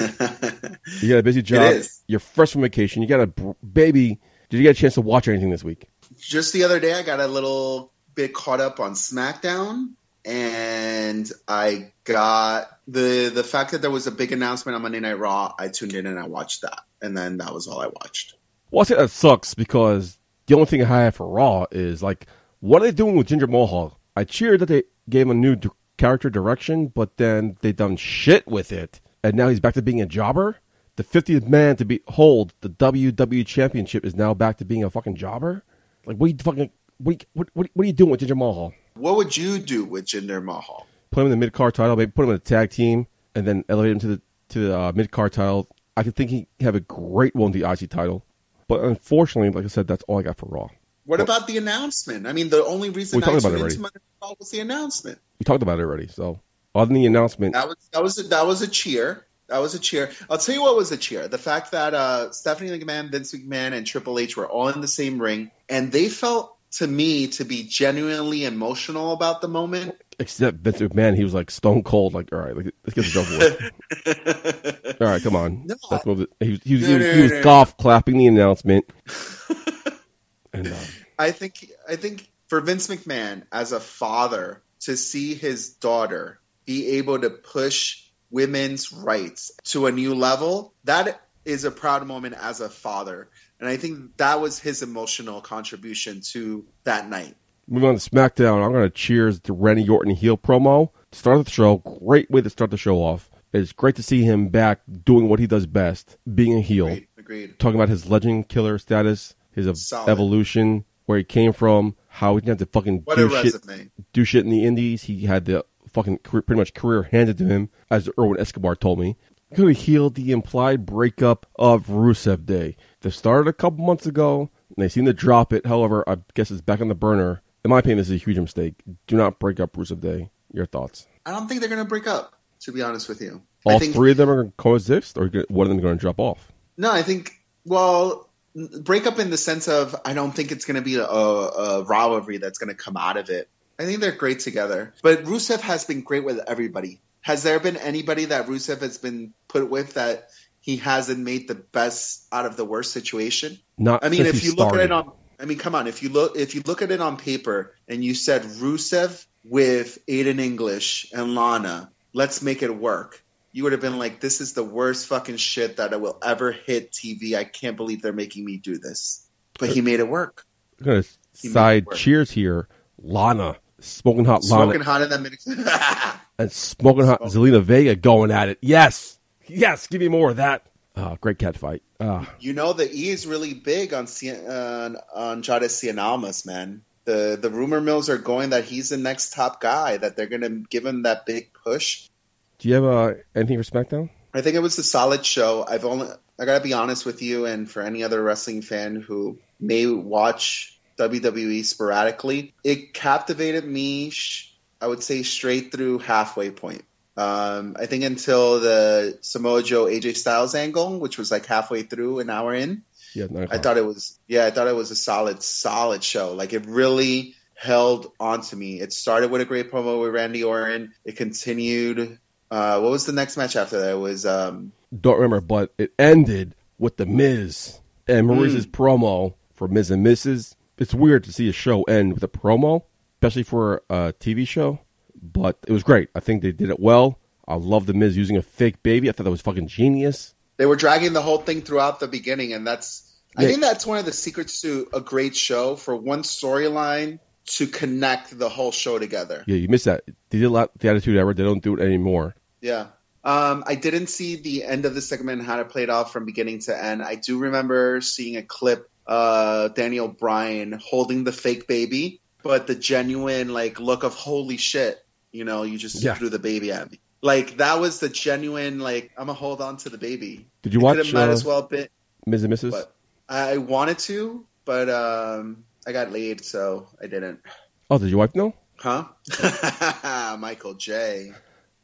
You 1.02 1.10
got 1.10 1.18
a 1.20 1.24
busy 1.24 1.42
job. 1.42 1.74
is. 1.74 2.02
You're 2.08 2.20
fresh 2.20 2.52
from 2.52 2.62
vacation. 2.62 3.02
You 3.02 3.08
got 3.08 3.22
a 3.22 3.28
b- 3.28 3.54
baby. 3.74 4.20
Did 4.50 4.58
you 4.58 4.64
get 4.64 4.78
a 4.78 4.80
chance 4.80 4.94
to 4.96 5.02
watch 5.02 5.28
anything 5.28 5.50
this 5.50 5.64
week? 5.64 5.88
Just 6.20 6.54
the 6.54 6.64
other 6.64 6.80
day, 6.80 6.94
I 6.94 7.02
got 7.04 7.20
a 7.20 7.28
little 7.28 7.92
bit 8.16 8.34
caught 8.34 8.60
up 8.62 8.80
on 8.80 8.94
SmackDown, 8.94 9.92
and 10.26 11.30
I 11.48 11.92
got 12.04 12.73
the 12.88 13.32
the 13.34 13.44
fact 13.44 13.72
that 13.72 13.82
there 13.82 13.92
was 13.92 14.08
a 14.08 14.12
big 14.12 14.32
announcement 14.32 14.76
on 14.76 14.82
Monday 14.82 15.00
Night 15.00 15.20
Raw. 15.20 15.54
I 15.58 15.68
tuned 15.70 15.94
in 15.94 16.06
and 16.06 16.20
I 16.20 16.28
watched 16.28 16.62
that, 16.62 16.82
and 17.02 17.18
then 17.18 17.38
that 17.38 17.54
was 17.54 17.68
all 17.68 17.80
I 17.80 17.88
watched. 17.88 18.36
Well, 18.72 18.82
I 18.82 18.84
say 18.86 18.96
that 18.96 19.10
sucks 19.10 19.54
because 19.54 20.18
the 20.48 20.56
only 20.56 20.66
thing 20.66 20.82
I 20.82 20.86
have 20.86 21.16
for 21.16 21.28
Raw 21.28 21.66
is 21.72 22.04
like, 22.04 22.28
what 22.60 22.82
are 22.82 22.86
they 22.86 22.92
doing 22.92 23.16
with 23.16 23.30
Jinder 23.30 23.50
Mahal? 23.50 24.00
I 24.16 24.24
cheered 24.24 24.60
that 24.62 24.68
they 24.68 24.84
gave 25.10 25.24
him 25.24 25.32
a 25.32 25.36
new 25.36 25.56
d- 25.56 25.70
character 25.98 26.30
direction, 26.30 26.88
but 26.88 27.18
then 27.18 27.58
they 27.62 27.72
done 27.72 27.96
shit 27.96 28.48
with 28.48 28.72
it, 28.72 29.00
and 29.24 29.36
now 29.36 29.50
he's 29.50 29.60
back 29.60 29.76
to 29.76 29.82
being 29.82 30.02
a 30.02 30.06
jobber. 30.06 30.58
The 30.96 31.04
50th 31.04 31.48
man 31.48 31.76
to 31.78 31.86
be 31.86 32.02
hold 32.10 32.54
the 32.62 32.70
WWE 32.70 33.46
Championship 33.48 34.06
is 34.06 34.16
now 34.16 34.34
back 34.34 34.58
to 34.58 34.66
being 34.66 34.84
a 34.84 34.90
fucking 34.90 35.16
jobber. 35.16 35.64
Like, 36.06 36.18
what 36.18 36.28
are 36.28 36.30
you 36.30 36.38
fucking 36.38 36.72
what 36.98 37.26
what 37.34 37.50
what, 37.54 37.70
what 37.74 37.84
are 37.84 37.88
you 37.88 37.94
doing 37.94 38.12
with 38.12 38.20
Jinder 38.22 38.38
Mahal? 38.38 38.74
What 38.96 39.16
would 39.16 39.36
you 39.36 39.58
do 39.58 39.86
with 39.86 40.06
Jinder 40.06 40.44
Mahal? 40.44 40.86
Put 41.14 41.22
him 41.22 41.28
in 41.28 41.32
the 41.32 41.38
mid 41.38 41.54
card 41.54 41.74
title, 41.74 41.96
maybe 41.96 42.12
put 42.12 42.24
him 42.24 42.30
in 42.32 42.36
a 42.36 42.40
tag 42.40 42.72
team, 42.72 43.08
and 43.36 43.46
then 43.48 43.64
elevate 43.70 43.92
him 43.92 44.00
to 44.00 44.08
the 44.08 44.22
to 44.50 44.60
the 44.68 44.78
uh, 44.78 44.92
mid 44.94 45.12
card 45.12 45.34
title. 45.34 45.68
I 45.96 46.04
could 46.04 46.16
think 46.16 46.32
he 46.32 46.48
have 46.60 46.76
a 46.76 46.80
great 46.80 47.36
one, 47.36 47.52
the 47.52 47.70
IC 47.70 47.90
title. 47.90 48.26
But 48.68 48.84
unfortunately, 48.84 49.52
like 49.52 49.66
I 49.66 49.68
said, 49.68 49.88
that's 49.88 50.04
all 50.08 50.20
I 50.20 50.24
got 50.24 50.38
for 50.38 50.48
Raw. 50.48 50.70
What 51.06 51.20
about 51.20 51.48
the 51.48 51.58
announcement? 51.58 52.26
I 52.26 52.34
mean, 52.34 52.50
the 52.50 52.64
only 52.66 52.90
reason 52.90 53.18
We 53.18 53.24
I 53.24 53.26
talked 53.28 53.40
about 53.40 53.50
tuned 53.50 53.60
it 53.60 53.62
already. 53.62 53.76
into 53.76 53.82
Monday 53.82 54.00
Raw 54.22 54.34
was 54.40 54.52
the 54.52 54.60
announcement. 54.62 55.20
We 55.38 55.44
talked 55.44 55.62
about 55.62 55.80
it 55.80 55.84
already. 55.84 56.08
So, 56.08 56.40
other 56.74 56.88
than 56.88 56.96
the 56.96 57.06
announcement, 57.06 57.54
That 57.54 57.68
was 57.68 57.78
that 57.92 58.02
was 58.02 58.18
a, 58.20 58.24
that 58.24 58.48
was 58.48 58.62
a 58.62 58.68
cheer. 58.68 59.26
That 59.50 59.60
was 59.60 59.76
a 59.76 59.80
cheer. 59.80 60.10
I'll 60.30 60.38
tell 60.38 60.56
you 60.56 60.62
what 60.62 60.76
was 60.76 60.92
a 60.92 60.98
cheer. 60.98 61.28
The 61.28 61.38
fact 61.38 61.72
that 61.72 61.94
uh, 61.94 62.32
Stephanie 62.32 62.72
McMahon, 62.72 63.12
Vince 63.12 63.34
McMahon, 63.36 63.74
and 63.74 63.86
Triple 63.86 64.18
H 64.18 64.38
were 64.38 64.48
all 64.48 64.70
in 64.70 64.80
the 64.82 64.88
same 64.88 65.22
ring, 65.22 65.52
and 65.70 65.92
they 65.92 66.08
felt 66.10 66.56
to 66.74 66.88
me 66.88 67.28
to 67.28 67.46
be 67.46 67.64
genuinely 67.64 68.46
emotional 68.46 69.14
about 69.14 69.42
the 69.42 69.48
moment. 69.48 69.96
except 70.20 70.58
Vince 70.58 70.80
McMahon, 70.80 71.16
he 71.16 71.24
was 71.24 71.34
like 71.34 71.52
stone 71.52 71.84
cold. 71.84 72.14
Like, 72.14 72.34
all 72.34 72.40
right, 72.40 72.56
let's 72.56 72.94
get 72.94 73.04
this 73.04 73.16
over 73.16 73.38
with. 73.38 74.98
all 75.02 75.08
right, 75.08 75.22
come 75.22 75.36
on. 75.36 75.66
No, 75.66 75.76
it. 75.92 76.30
He 76.40 76.52
was, 76.52 76.60
he 76.64 76.74
was, 76.76 76.82
No, 76.82 76.88
he 76.88 76.96
was, 76.96 77.16
he 77.16 77.22
was 77.24 77.32
no, 77.32 77.44
golf 77.44 77.78
clapping 77.78 78.18
the 78.18 78.28
announcement. 78.28 78.86
and 80.54 80.68
uh, 80.68 80.76
I 81.20 81.32
think 81.32 81.72
I 81.88 81.96
think 81.96 82.30
for 82.48 82.60
Vince 82.62 82.88
McMahon 82.88 83.44
as 83.52 83.72
a 83.72 83.80
father 83.80 84.64
to 84.82 84.98
see 84.98 85.36
his 85.36 85.74
daughter 85.74 86.40
be 86.66 86.98
able 86.98 87.20
to 87.20 87.30
push 87.30 88.04
women's 88.32 88.92
rights 88.92 89.52
to 89.66 89.86
a 89.86 89.92
new 89.92 90.16
level, 90.16 90.74
that 90.86 91.22
is 91.46 91.66
a 91.66 91.72
proud 91.72 92.08
moment 92.08 92.36
as 92.40 92.62
a 92.62 92.70
father. 92.70 93.30
And 93.64 93.72
I 93.72 93.78
think 93.78 94.18
that 94.18 94.42
was 94.42 94.60
his 94.60 94.82
emotional 94.82 95.40
contribution 95.40 96.20
to 96.32 96.66
that 96.84 97.08
night. 97.08 97.38
moving 97.66 97.88
on 97.88 97.98
to 97.98 98.10
SmackDown, 98.10 98.62
I'm 98.62 98.74
going 98.74 98.84
to 98.84 98.90
cheers 98.90 99.40
the 99.40 99.54
Randy 99.54 99.88
Orton 99.88 100.14
heel 100.14 100.38
promo. 100.38 100.90
Start 101.14 101.38
of 101.38 101.46
the 101.46 101.52
show, 101.52 101.78
great 101.78 102.30
way 102.30 102.42
to 102.42 102.50
start 102.50 102.72
the 102.72 102.78
show 102.78 102.98
off. 102.98 103.32
It's 103.54 103.72
great 103.72 103.96
to 103.96 104.04
see 104.04 104.24
him 104.24 104.50
back 104.50 104.82
doing 105.06 105.30
what 105.30 105.40
he 105.40 105.48
does 105.48 105.66
best, 105.66 106.18
being 106.36 106.58
a 106.58 106.60
heel. 106.60 106.88
Agreed. 106.88 107.08
Agreed. 107.18 107.58
talking 107.58 107.76
about 107.76 107.88
his 107.88 108.06
legend 108.10 108.50
killer 108.50 108.78
status, 108.78 109.34
his 109.54 109.88
Solid. 109.88 110.12
evolution, 110.12 110.84
where 111.06 111.20
he 111.20 111.24
came 111.24 111.54
from, 111.54 111.96
how 112.10 112.36
he 112.36 112.42
didn't 112.42 112.60
have 112.60 112.68
to 112.68 112.74
fucking 112.74 113.04
What 113.06 113.16
do 113.16 113.30
shit, 113.30 113.56
do 114.12 114.26
shit 114.26 114.44
in 114.44 114.52
the 114.52 114.66
Indies. 114.66 115.04
He 115.04 115.24
had 115.24 115.46
the 115.46 115.64
fucking 115.88 116.18
career, 116.18 116.42
pretty 116.42 116.60
much 116.60 116.74
career 116.74 117.04
handed 117.04 117.38
to 117.38 117.46
him, 117.46 117.70
as 117.90 118.10
Erwin 118.20 118.42
Escobar 118.42 118.76
told 118.76 119.00
me. 119.00 119.16
Could 119.56 119.68
have 119.68 119.84
healed 119.86 120.16
the 120.16 120.32
implied 120.32 120.86
breakup 120.86 121.46
of 121.58 121.86
Rusev 121.86 122.46
Day. 122.46 122.76
They 123.04 123.10
started 123.10 123.50
a 123.50 123.54
couple 123.54 123.86
months 123.86 124.06
ago, 124.06 124.50
and 124.76 124.84
they 124.84 124.90
seem 124.90 125.06
to 125.06 125.14
drop 125.14 125.52
it. 125.54 125.66
However, 125.66 126.04
I 126.08 126.18
guess 126.34 126.50
it's 126.50 126.62
back 126.62 126.82
on 126.82 126.88
the 126.88 126.96
burner. 126.96 127.42
In 127.64 127.70
my 127.70 127.80
opinion, 127.80 127.98
this 127.98 128.10
is 128.10 128.22
a 128.22 128.24
huge 128.24 128.40
mistake. 128.40 128.76
Do 129.08 129.18
not 129.18 129.40
break 129.40 129.60
up 129.60 129.74
Rusev 129.74 130.00
Day. 130.00 130.30
Your 130.54 130.66
thoughts? 130.66 131.06
I 131.26 131.32
don't 131.32 131.48
think 131.48 131.60
they're 131.60 131.70
going 131.70 131.84
to 131.84 131.88
break 131.88 132.08
up, 132.08 132.34
to 132.62 132.72
be 132.72 132.82
honest 132.82 133.10
with 133.10 133.22
you. 133.22 133.42
I 133.68 133.74
All 133.74 133.80
think, 133.80 133.94
three 133.94 134.12
of 134.12 134.18
them 134.18 134.30
are 134.30 134.36
going 134.36 134.52
to 134.52 134.58
coexist, 134.58 135.18
or 135.18 135.28
one 135.50 135.68
of 135.68 135.70
them 135.70 135.82
going 135.82 135.98
to 135.98 136.02
drop 136.02 136.20
off? 136.20 136.52
No, 136.78 136.92
I 136.92 137.02
think, 137.02 137.32
well, 137.66 138.30
break 138.82 139.06
up 139.06 139.20
in 139.20 139.30
the 139.30 139.38
sense 139.38 139.68
of 139.68 139.96
I 140.06 140.14
don't 140.14 140.32
think 140.32 140.52
it's 140.52 140.66
going 140.66 140.76
to 140.76 140.82
be 140.82 140.96
a, 140.96 141.04
a 141.04 141.84
rivalry 141.84 142.38
that's 142.38 142.58
going 142.58 142.70
to 142.70 142.76
come 142.76 142.96
out 142.96 143.18
of 143.18 143.30
it. 143.30 143.50
I 143.80 143.86
think 143.86 144.00
they're 144.00 144.12
great 144.12 144.40
together. 144.40 144.94
But 145.02 145.24
Rusev 145.24 145.60
has 145.62 145.86
been 145.86 146.02
great 146.02 146.24
with 146.24 146.40
everybody. 146.48 147.02
Has 147.22 147.44
there 147.44 147.60
been 147.60 147.78
anybody 147.78 148.26
that 148.26 148.48
Rusev 148.48 148.82
has 148.82 148.98
been 148.98 149.34
put 149.48 149.70
with 149.70 149.96
that 149.96 150.30
he 150.64 150.78
hasn't 150.78 151.20
made 151.20 151.50
the 151.50 151.56
best 151.56 152.26
out 152.32 152.46
of 152.46 152.56
the 152.56 152.64
worst 152.64 152.94
situation? 152.94 153.60
Not 153.78 154.06
I 154.06 154.08
mean, 154.08 154.26
if 154.26 154.46
you 154.46 154.56
look 154.56 154.74
at 154.74 154.80
it 154.80 154.92
on, 154.94 155.12
I 155.38 155.44
mean, 155.44 155.58
come 155.58 155.76
on. 155.76 155.88
If 155.88 156.02
you 156.02 156.08
look, 156.08 156.38
if 156.38 156.56
you 156.56 156.64
look 156.66 156.82
at 156.82 156.90
it 156.90 157.02
on 157.02 157.18
paper, 157.18 157.76
and 157.90 158.02
you 158.02 158.16
said 158.16 158.44
Rusev 158.44 159.26
with 159.44 160.00
Aiden 160.08 160.40
English 160.40 161.12
and 161.12 161.36
Lana, 161.36 161.92
let's 162.14 162.42
make 162.42 162.64
it 162.64 162.74
work. 162.74 163.22
You 163.52 163.64
would 163.64 163.74
have 163.74 163.82
been 163.82 164.00
like, 164.00 164.22
"This 164.22 164.40
is 164.40 164.54
the 164.54 164.64
worst 164.64 165.08
fucking 165.08 165.36
shit 165.36 165.78
that 165.78 165.94
I 165.94 165.98
will 165.98 166.18
ever 166.24 166.54
hit 166.54 166.94
TV. 166.94 167.36
I 167.36 167.44
can't 167.44 167.76
believe 167.76 168.02
they're 168.02 168.14
making 168.14 168.46
me 168.46 168.56
do 168.56 168.78
this." 168.78 169.28
But 169.60 169.70
he 169.70 169.82
made 169.82 170.00
it 170.00 170.08
work. 170.08 170.46
I'm 170.80 170.86
gonna 170.86 171.04
He 171.38 171.50
side 171.50 171.88
cheers 171.94 172.32
here. 172.32 172.70
Lana, 172.98 173.58
smoking 173.82 174.24
hot 174.24 174.46
Lana, 174.46 174.64
Smoking 174.64 174.82
hot 174.82 175.02
in 175.02 175.10
that 175.10 175.22
minute. 175.22 175.44
and 176.40 176.52
smoking 176.54 177.06
hot 177.06 177.22
Zelina 177.24 177.62
Vega 177.62 177.98
going 177.98 178.32
at 178.32 178.48
it. 178.48 178.60
Yes, 178.62 179.20
yes, 179.48 179.88
give 179.88 180.02
me 180.02 180.08
more 180.08 180.32
of 180.32 180.38
that. 180.38 180.66
Uh, 180.96 181.16
great 181.20 181.40
cat 181.40 181.58
fight. 181.58 181.82
Uh, 182.00 182.26
you 182.40 182.54
know, 182.54 182.74
the 182.74 182.90
E 182.92 183.10
is 183.10 183.26
really 183.26 183.54
big 183.54 183.94
on 183.94 184.06
C- 184.08 184.32
on 184.32 184.98
on 185.14 185.42
Jada 185.42 185.64
Cianalmas, 185.64 186.46
man. 186.46 186.84
The 187.06 187.38
the 187.42 187.50
rumor 187.50 187.82
mills 187.82 188.10
are 188.10 188.18
going 188.18 188.52
that 188.52 188.64
he's 188.66 188.90
the 188.90 188.98
next 188.98 189.34
top 189.34 189.60
guy. 189.60 189.98
That 189.98 190.16
they're 190.16 190.28
gonna 190.28 190.50
give 190.50 190.86
him 190.86 191.04
that 191.04 191.26
big 191.26 191.52
push. 191.66 192.08
do 192.60 192.70
you 192.70 192.76
have 192.76 192.84
uh, 192.84 193.14
anything 193.36 193.62
for 193.62 193.64
SmackDown? 193.70 194.10
I 194.34 194.42
think 194.42 194.56
it 194.56 194.60
was 194.62 194.78
a 194.78 194.84
solid 194.84 195.26
show. 195.26 195.66
I've 195.68 195.86
only 195.86 196.08
I 196.40 196.46
gotta 196.46 196.64
be 196.64 196.74
honest 196.74 197.06
with 197.06 197.22
you, 197.24 197.46
and 197.46 197.70
for 197.70 197.82
any 197.82 198.04
other 198.04 198.22
wrestling 198.22 198.62
fan 198.62 198.96
who 198.98 199.40
may 199.60 199.88
watch 199.88 200.80
WWE 201.00 201.66
sporadically, 201.66 202.54
it 202.64 202.94
captivated 202.94 203.66
me. 203.66 204.12
Sh- 204.12 204.54
I 204.80 204.88
would 204.88 205.02
say 205.02 205.24
straight 205.24 205.72
through 205.72 206.00
halfway 206.00 206.52
point. 206.52 206.84
Um, 207.16 207.76
I 207.80 207.86
think 207.86 208.04
until 208.04 208.60
the 208.60 209.18
Samoa 209.22 209.62
Joe 209.62 209.86
AJ 209.86 210.18
Styles 210.18 210.56
angle, 210.56 211.00
which 211.00 211.18
was 211.18 211.30
like 211.32 211.46
halfway 211.46 211.84
through, 211.84 212.20
an 212.20 212.30
hour 212.30 212.54
in. 212.54 212.84
Yeah, 213.14 213.28
nine 213.30 213.48
I 213.52 213.60
thought 213.60 213.78
it 213.78 213.86
was 213.86 214.20
yeah, 214.28 214.46
I 214.46 214.52
thought 214.52 214.68
it 214.68 214.76
was 214.76 214.90
a 214.90 214.96
solid, 214.96 215.44
solid 215.44 216.04
show. 216.04 216.34
Like 216.34 216.54
it 216.54 216.66
really 216.66 217.36
held 217.54 218.12
onto 218.20 218.56
me. 218.56 218.82
It 218.82 218.92
started 218.92 219.30
with 219.30 219.42
a 219.42 219.46
great 219.46 219.72
promo 219.72 220.02
with 220.02 220.14
Randy 220.14 220.44
Orton. 220.44 220.94
It 221.06 221.16
continued. 221.16 222.18
Uh, 222.50 222.80
what 222.80 222.92
was 222.92 223.06
the 223.06 223.14
next 223.14 223.38
match 223.38 223.56
after 223.56 223.80
that? 223.80 223.92
It 223.92 224.00
was 224.00 224.26
um, 224.26 224.72
Don't 225.00 225.20
remember, 225.20 225.42
but 225.42 225.74
it 225.78 225.94
ended 226.00 226.56
with 226.80 226.98
the 226.98 227.06
Miz 227.06 227.80
and. 228.08 228.28
Maryse's 228.28 228.66
promo 228.66 229.36
for 229.54 229.68
Miz 229.68 229.92
and 229.92 230.06
Mrs. 230.06 230.56
It's 230.80 230.94
weird 230.94 231.24
to 231.26 231.32
see 231.32 231.48
a 231.48 231.54
show 231.54 231.84
end 231.84 232.14
with 232.14 232.24
a 232.24 232.28
promo, 232.28 232.84
especially 233.18 233.44
for 233.44 233.84
a 233.90 234.14
TV 234.20 234.48
show. 234.48 234.80
But 235.24 235.58
it 235.68 235.72
was 235.72 235.84
great. 235.84 236.10
I 236.14 236.20
think 236.20 236.42
they 236.42 236.52
did 236.52 236.70
it 236.70 236.80
well. 236.80 237.18
I 237.48 237.56
love 237.56 237.86
the 237.86 237.94
Miz 237.94 238.18
using 238.18 238.38
a 238.38 238.42
fake 238.42 238.84
baby. 238.84 239.10
I 239.10 239.14
thought 239.14 239.24
that 239.24 239.32
was 239.32 239.42
fucking 239.42 239.68
genius. 239.68 240.34
they 240.58 240.66
were 240.66 240.76
dragging 240.76 241.14
the 241.14 241.22
whole 241.22 241.40
thing 241.40 241.62
throughout 241.62 242.00
the 242.00 242.08
beginning, 242.08 242.54
and 242.54 242.66
that's 242.68 243.10
I 243.36 243.46
think 243.46 243.62
that's 243.62 243.86
one 243.86 243.98
of 243.98 244.06
the 244.06 244.14
secrets 244.14 244.62
to 244.62 244.88
a 244.94 245.02
great 245.02 245.36
show 245.36 245.76
for 245.76 245.96
one 245.96 246.22
storyline 246.24 247.20
to 247.46 247.68
connect 247.68 248.38
the 248.38 248.48
whole 248.50 248.72
show 248.72 249.00
together. 249.00 249.44
Yeah, 249.48 249.56
you 249.56 249.68
missed 249.68 249.86
that. 249.86 250.04
They 250.30 250.40
did 250.40 250.46
a 250.46 250.50
lot 250.50 250.78
the 250.78 250.90
Attitude 250.90 251.18
Era. 251.18 251.34
They 251.34 251.44
don't 251.44 251.64
do 251.64 251.76
it 251.76 251.82
anymore. 251.82 252.36
Yeah. 252.62 252.88
Um, 253.26 253.64
I 253.66 253.76
didn't 253.76 254.08
see 254.08 254.36
the 254.36 254.64
end 254.66 254.86
of 254.86 254.96
the 254.96 255.02
segment 255.02 255.40
and 255.40 255.48
how 255.48 255.60
it 255.60 255.70
played 255.70 255.90
off 255.90 256.12
from 256.14 256.26
beginning 256.26 256.60
to 256.60 256.84
end. 256.84 257.02
I 257.02 257.16
do 257.16 257.40
remember 257.40 258.02
seeing 258.02 258.36
a 258.38 258.44
clip, 258.44 258.90
uh, 259.08 259.70
Daniel 259.70 260.08
Bryan 260.10 260.74
holding 260.74 261.24
the 261.24 261.32
fake 261.32 261.68
baby, 261.68 262.22
but 262.44 262.68
the 262.68 262.76
genuine 262.76 263.54
like 263.54 263.80
look 263.80 264.04
of 264.04 264.14
holy 264.14 264.58
shit, 264.58 265.03
you 265.34 265.44
know, 265.44 265.64
you 265.64 265.78
just 265.78 266.02
Yeah. 266.02 266.14
threw 266.16 266.30
the 266.30 266.40
baby 266.40 266.72
at 266.72 266.90
me. 266.90 267.00
Like 267.22 267.58
that 267.58 267.80
was 267.82 268.00
the 268.00 268.08
genuine 268.10 268.80
like 268.80 269.12
I'm 269.18 269.26
gonna 269.28 269.34
hold 269.34 269.60
on 269.62 269.76
to 269.78 269.90
the 269.90 269.98
baby. 269.98 270.48
Did 270.62 270.74
you 270.74 270.80
It 270.80 270.84
watch 270.84 271.14
might 271.14 271.28
uh, 271.28 271.32
as 271.32 271.44
well 271.44 271.64
been, 271.64 271.88
Miz 272.26 272.44
and 272.44 272.54
Mrs.? 272.54 272.72
but 272.72 272.96
I 273.28 273.58
wanted 273.58 274.00
to, 274.00 274.46
but 274.66 274.90
um, 274.90 275.64
I 275.88 275.92
got 275.92 276.12
laid, 276.12 276.44
so 276.46 276.88
I 277.02 277.08
didn't. 277.08 277.40
Oh, 277.90 277.98
did 277.98 278.10
your 278.10 278.20
wife 278.20 278.36
know? 278.36 278.54
Huh? 278.78 279.06
Michael 280.38 280.74
J. 280.74 281.32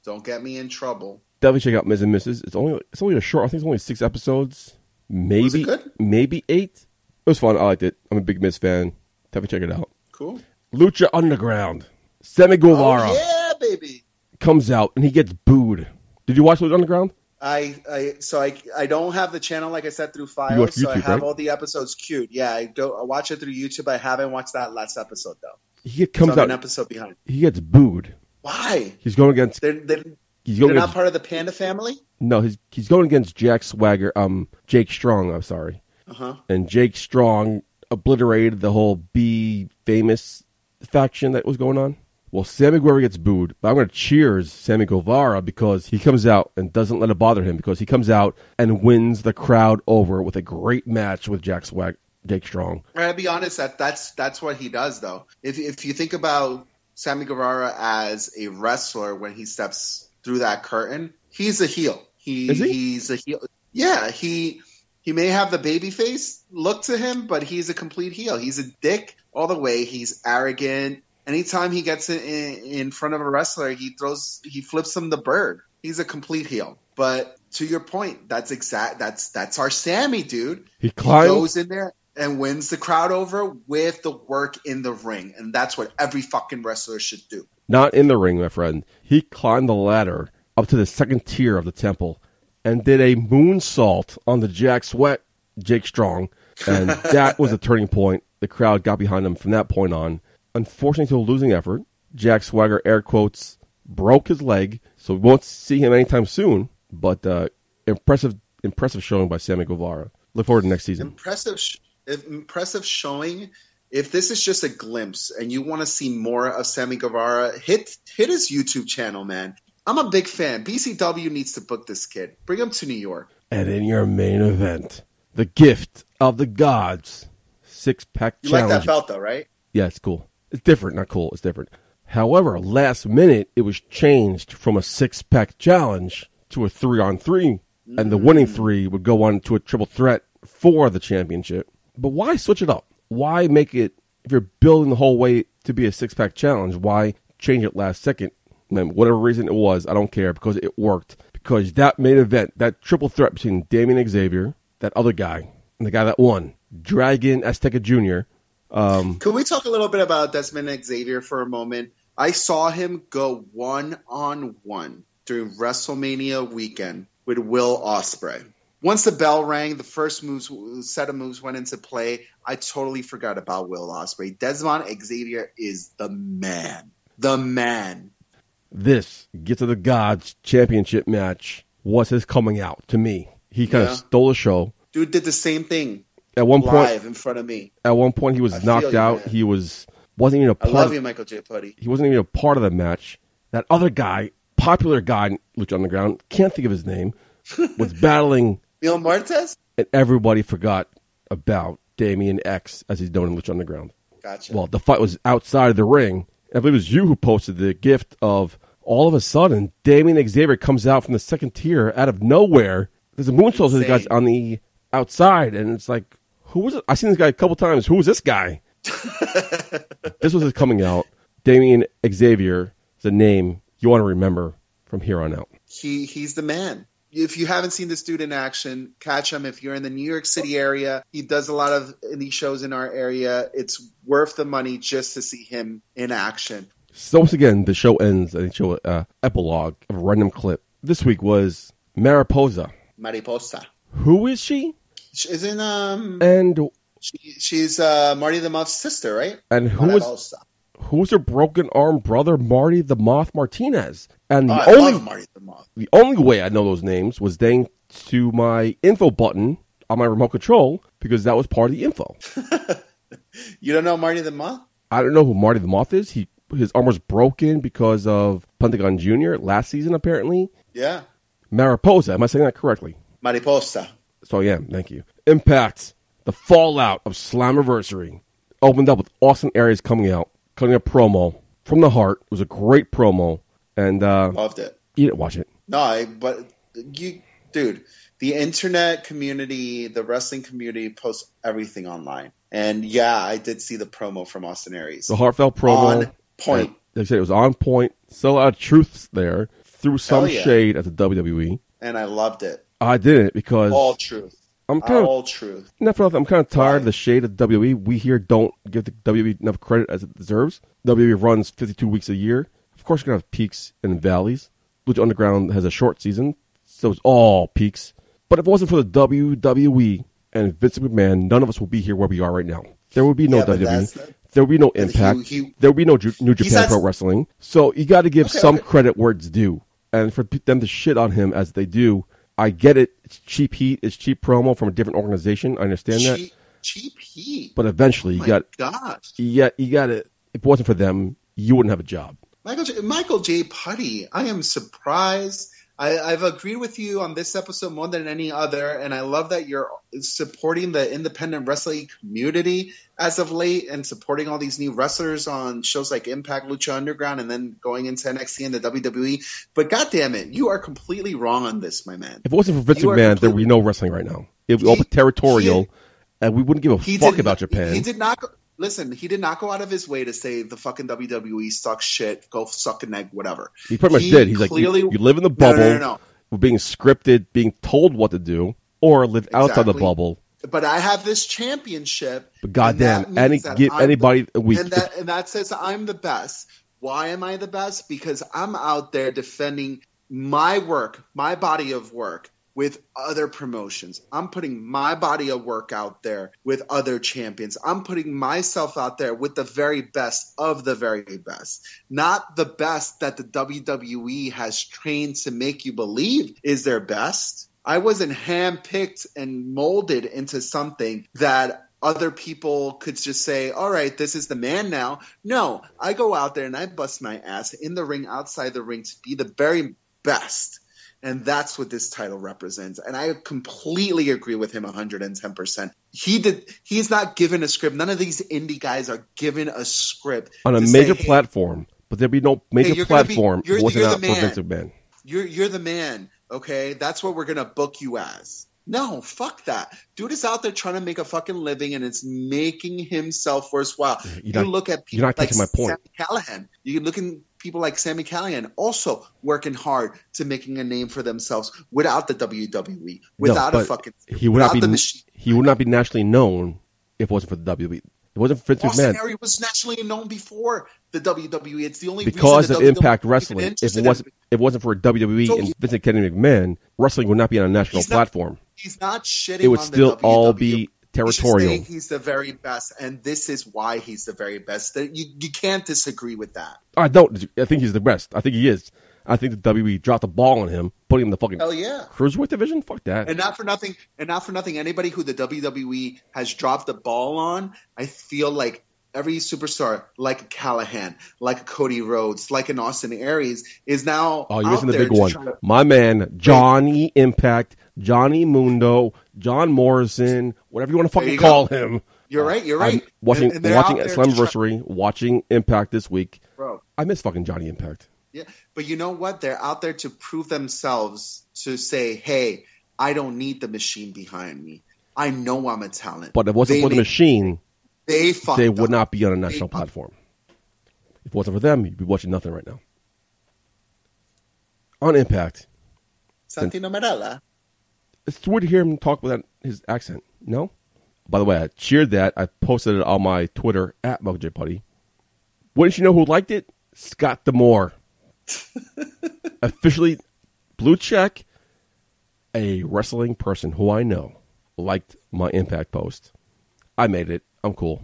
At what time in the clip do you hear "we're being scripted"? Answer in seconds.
376.30-377.28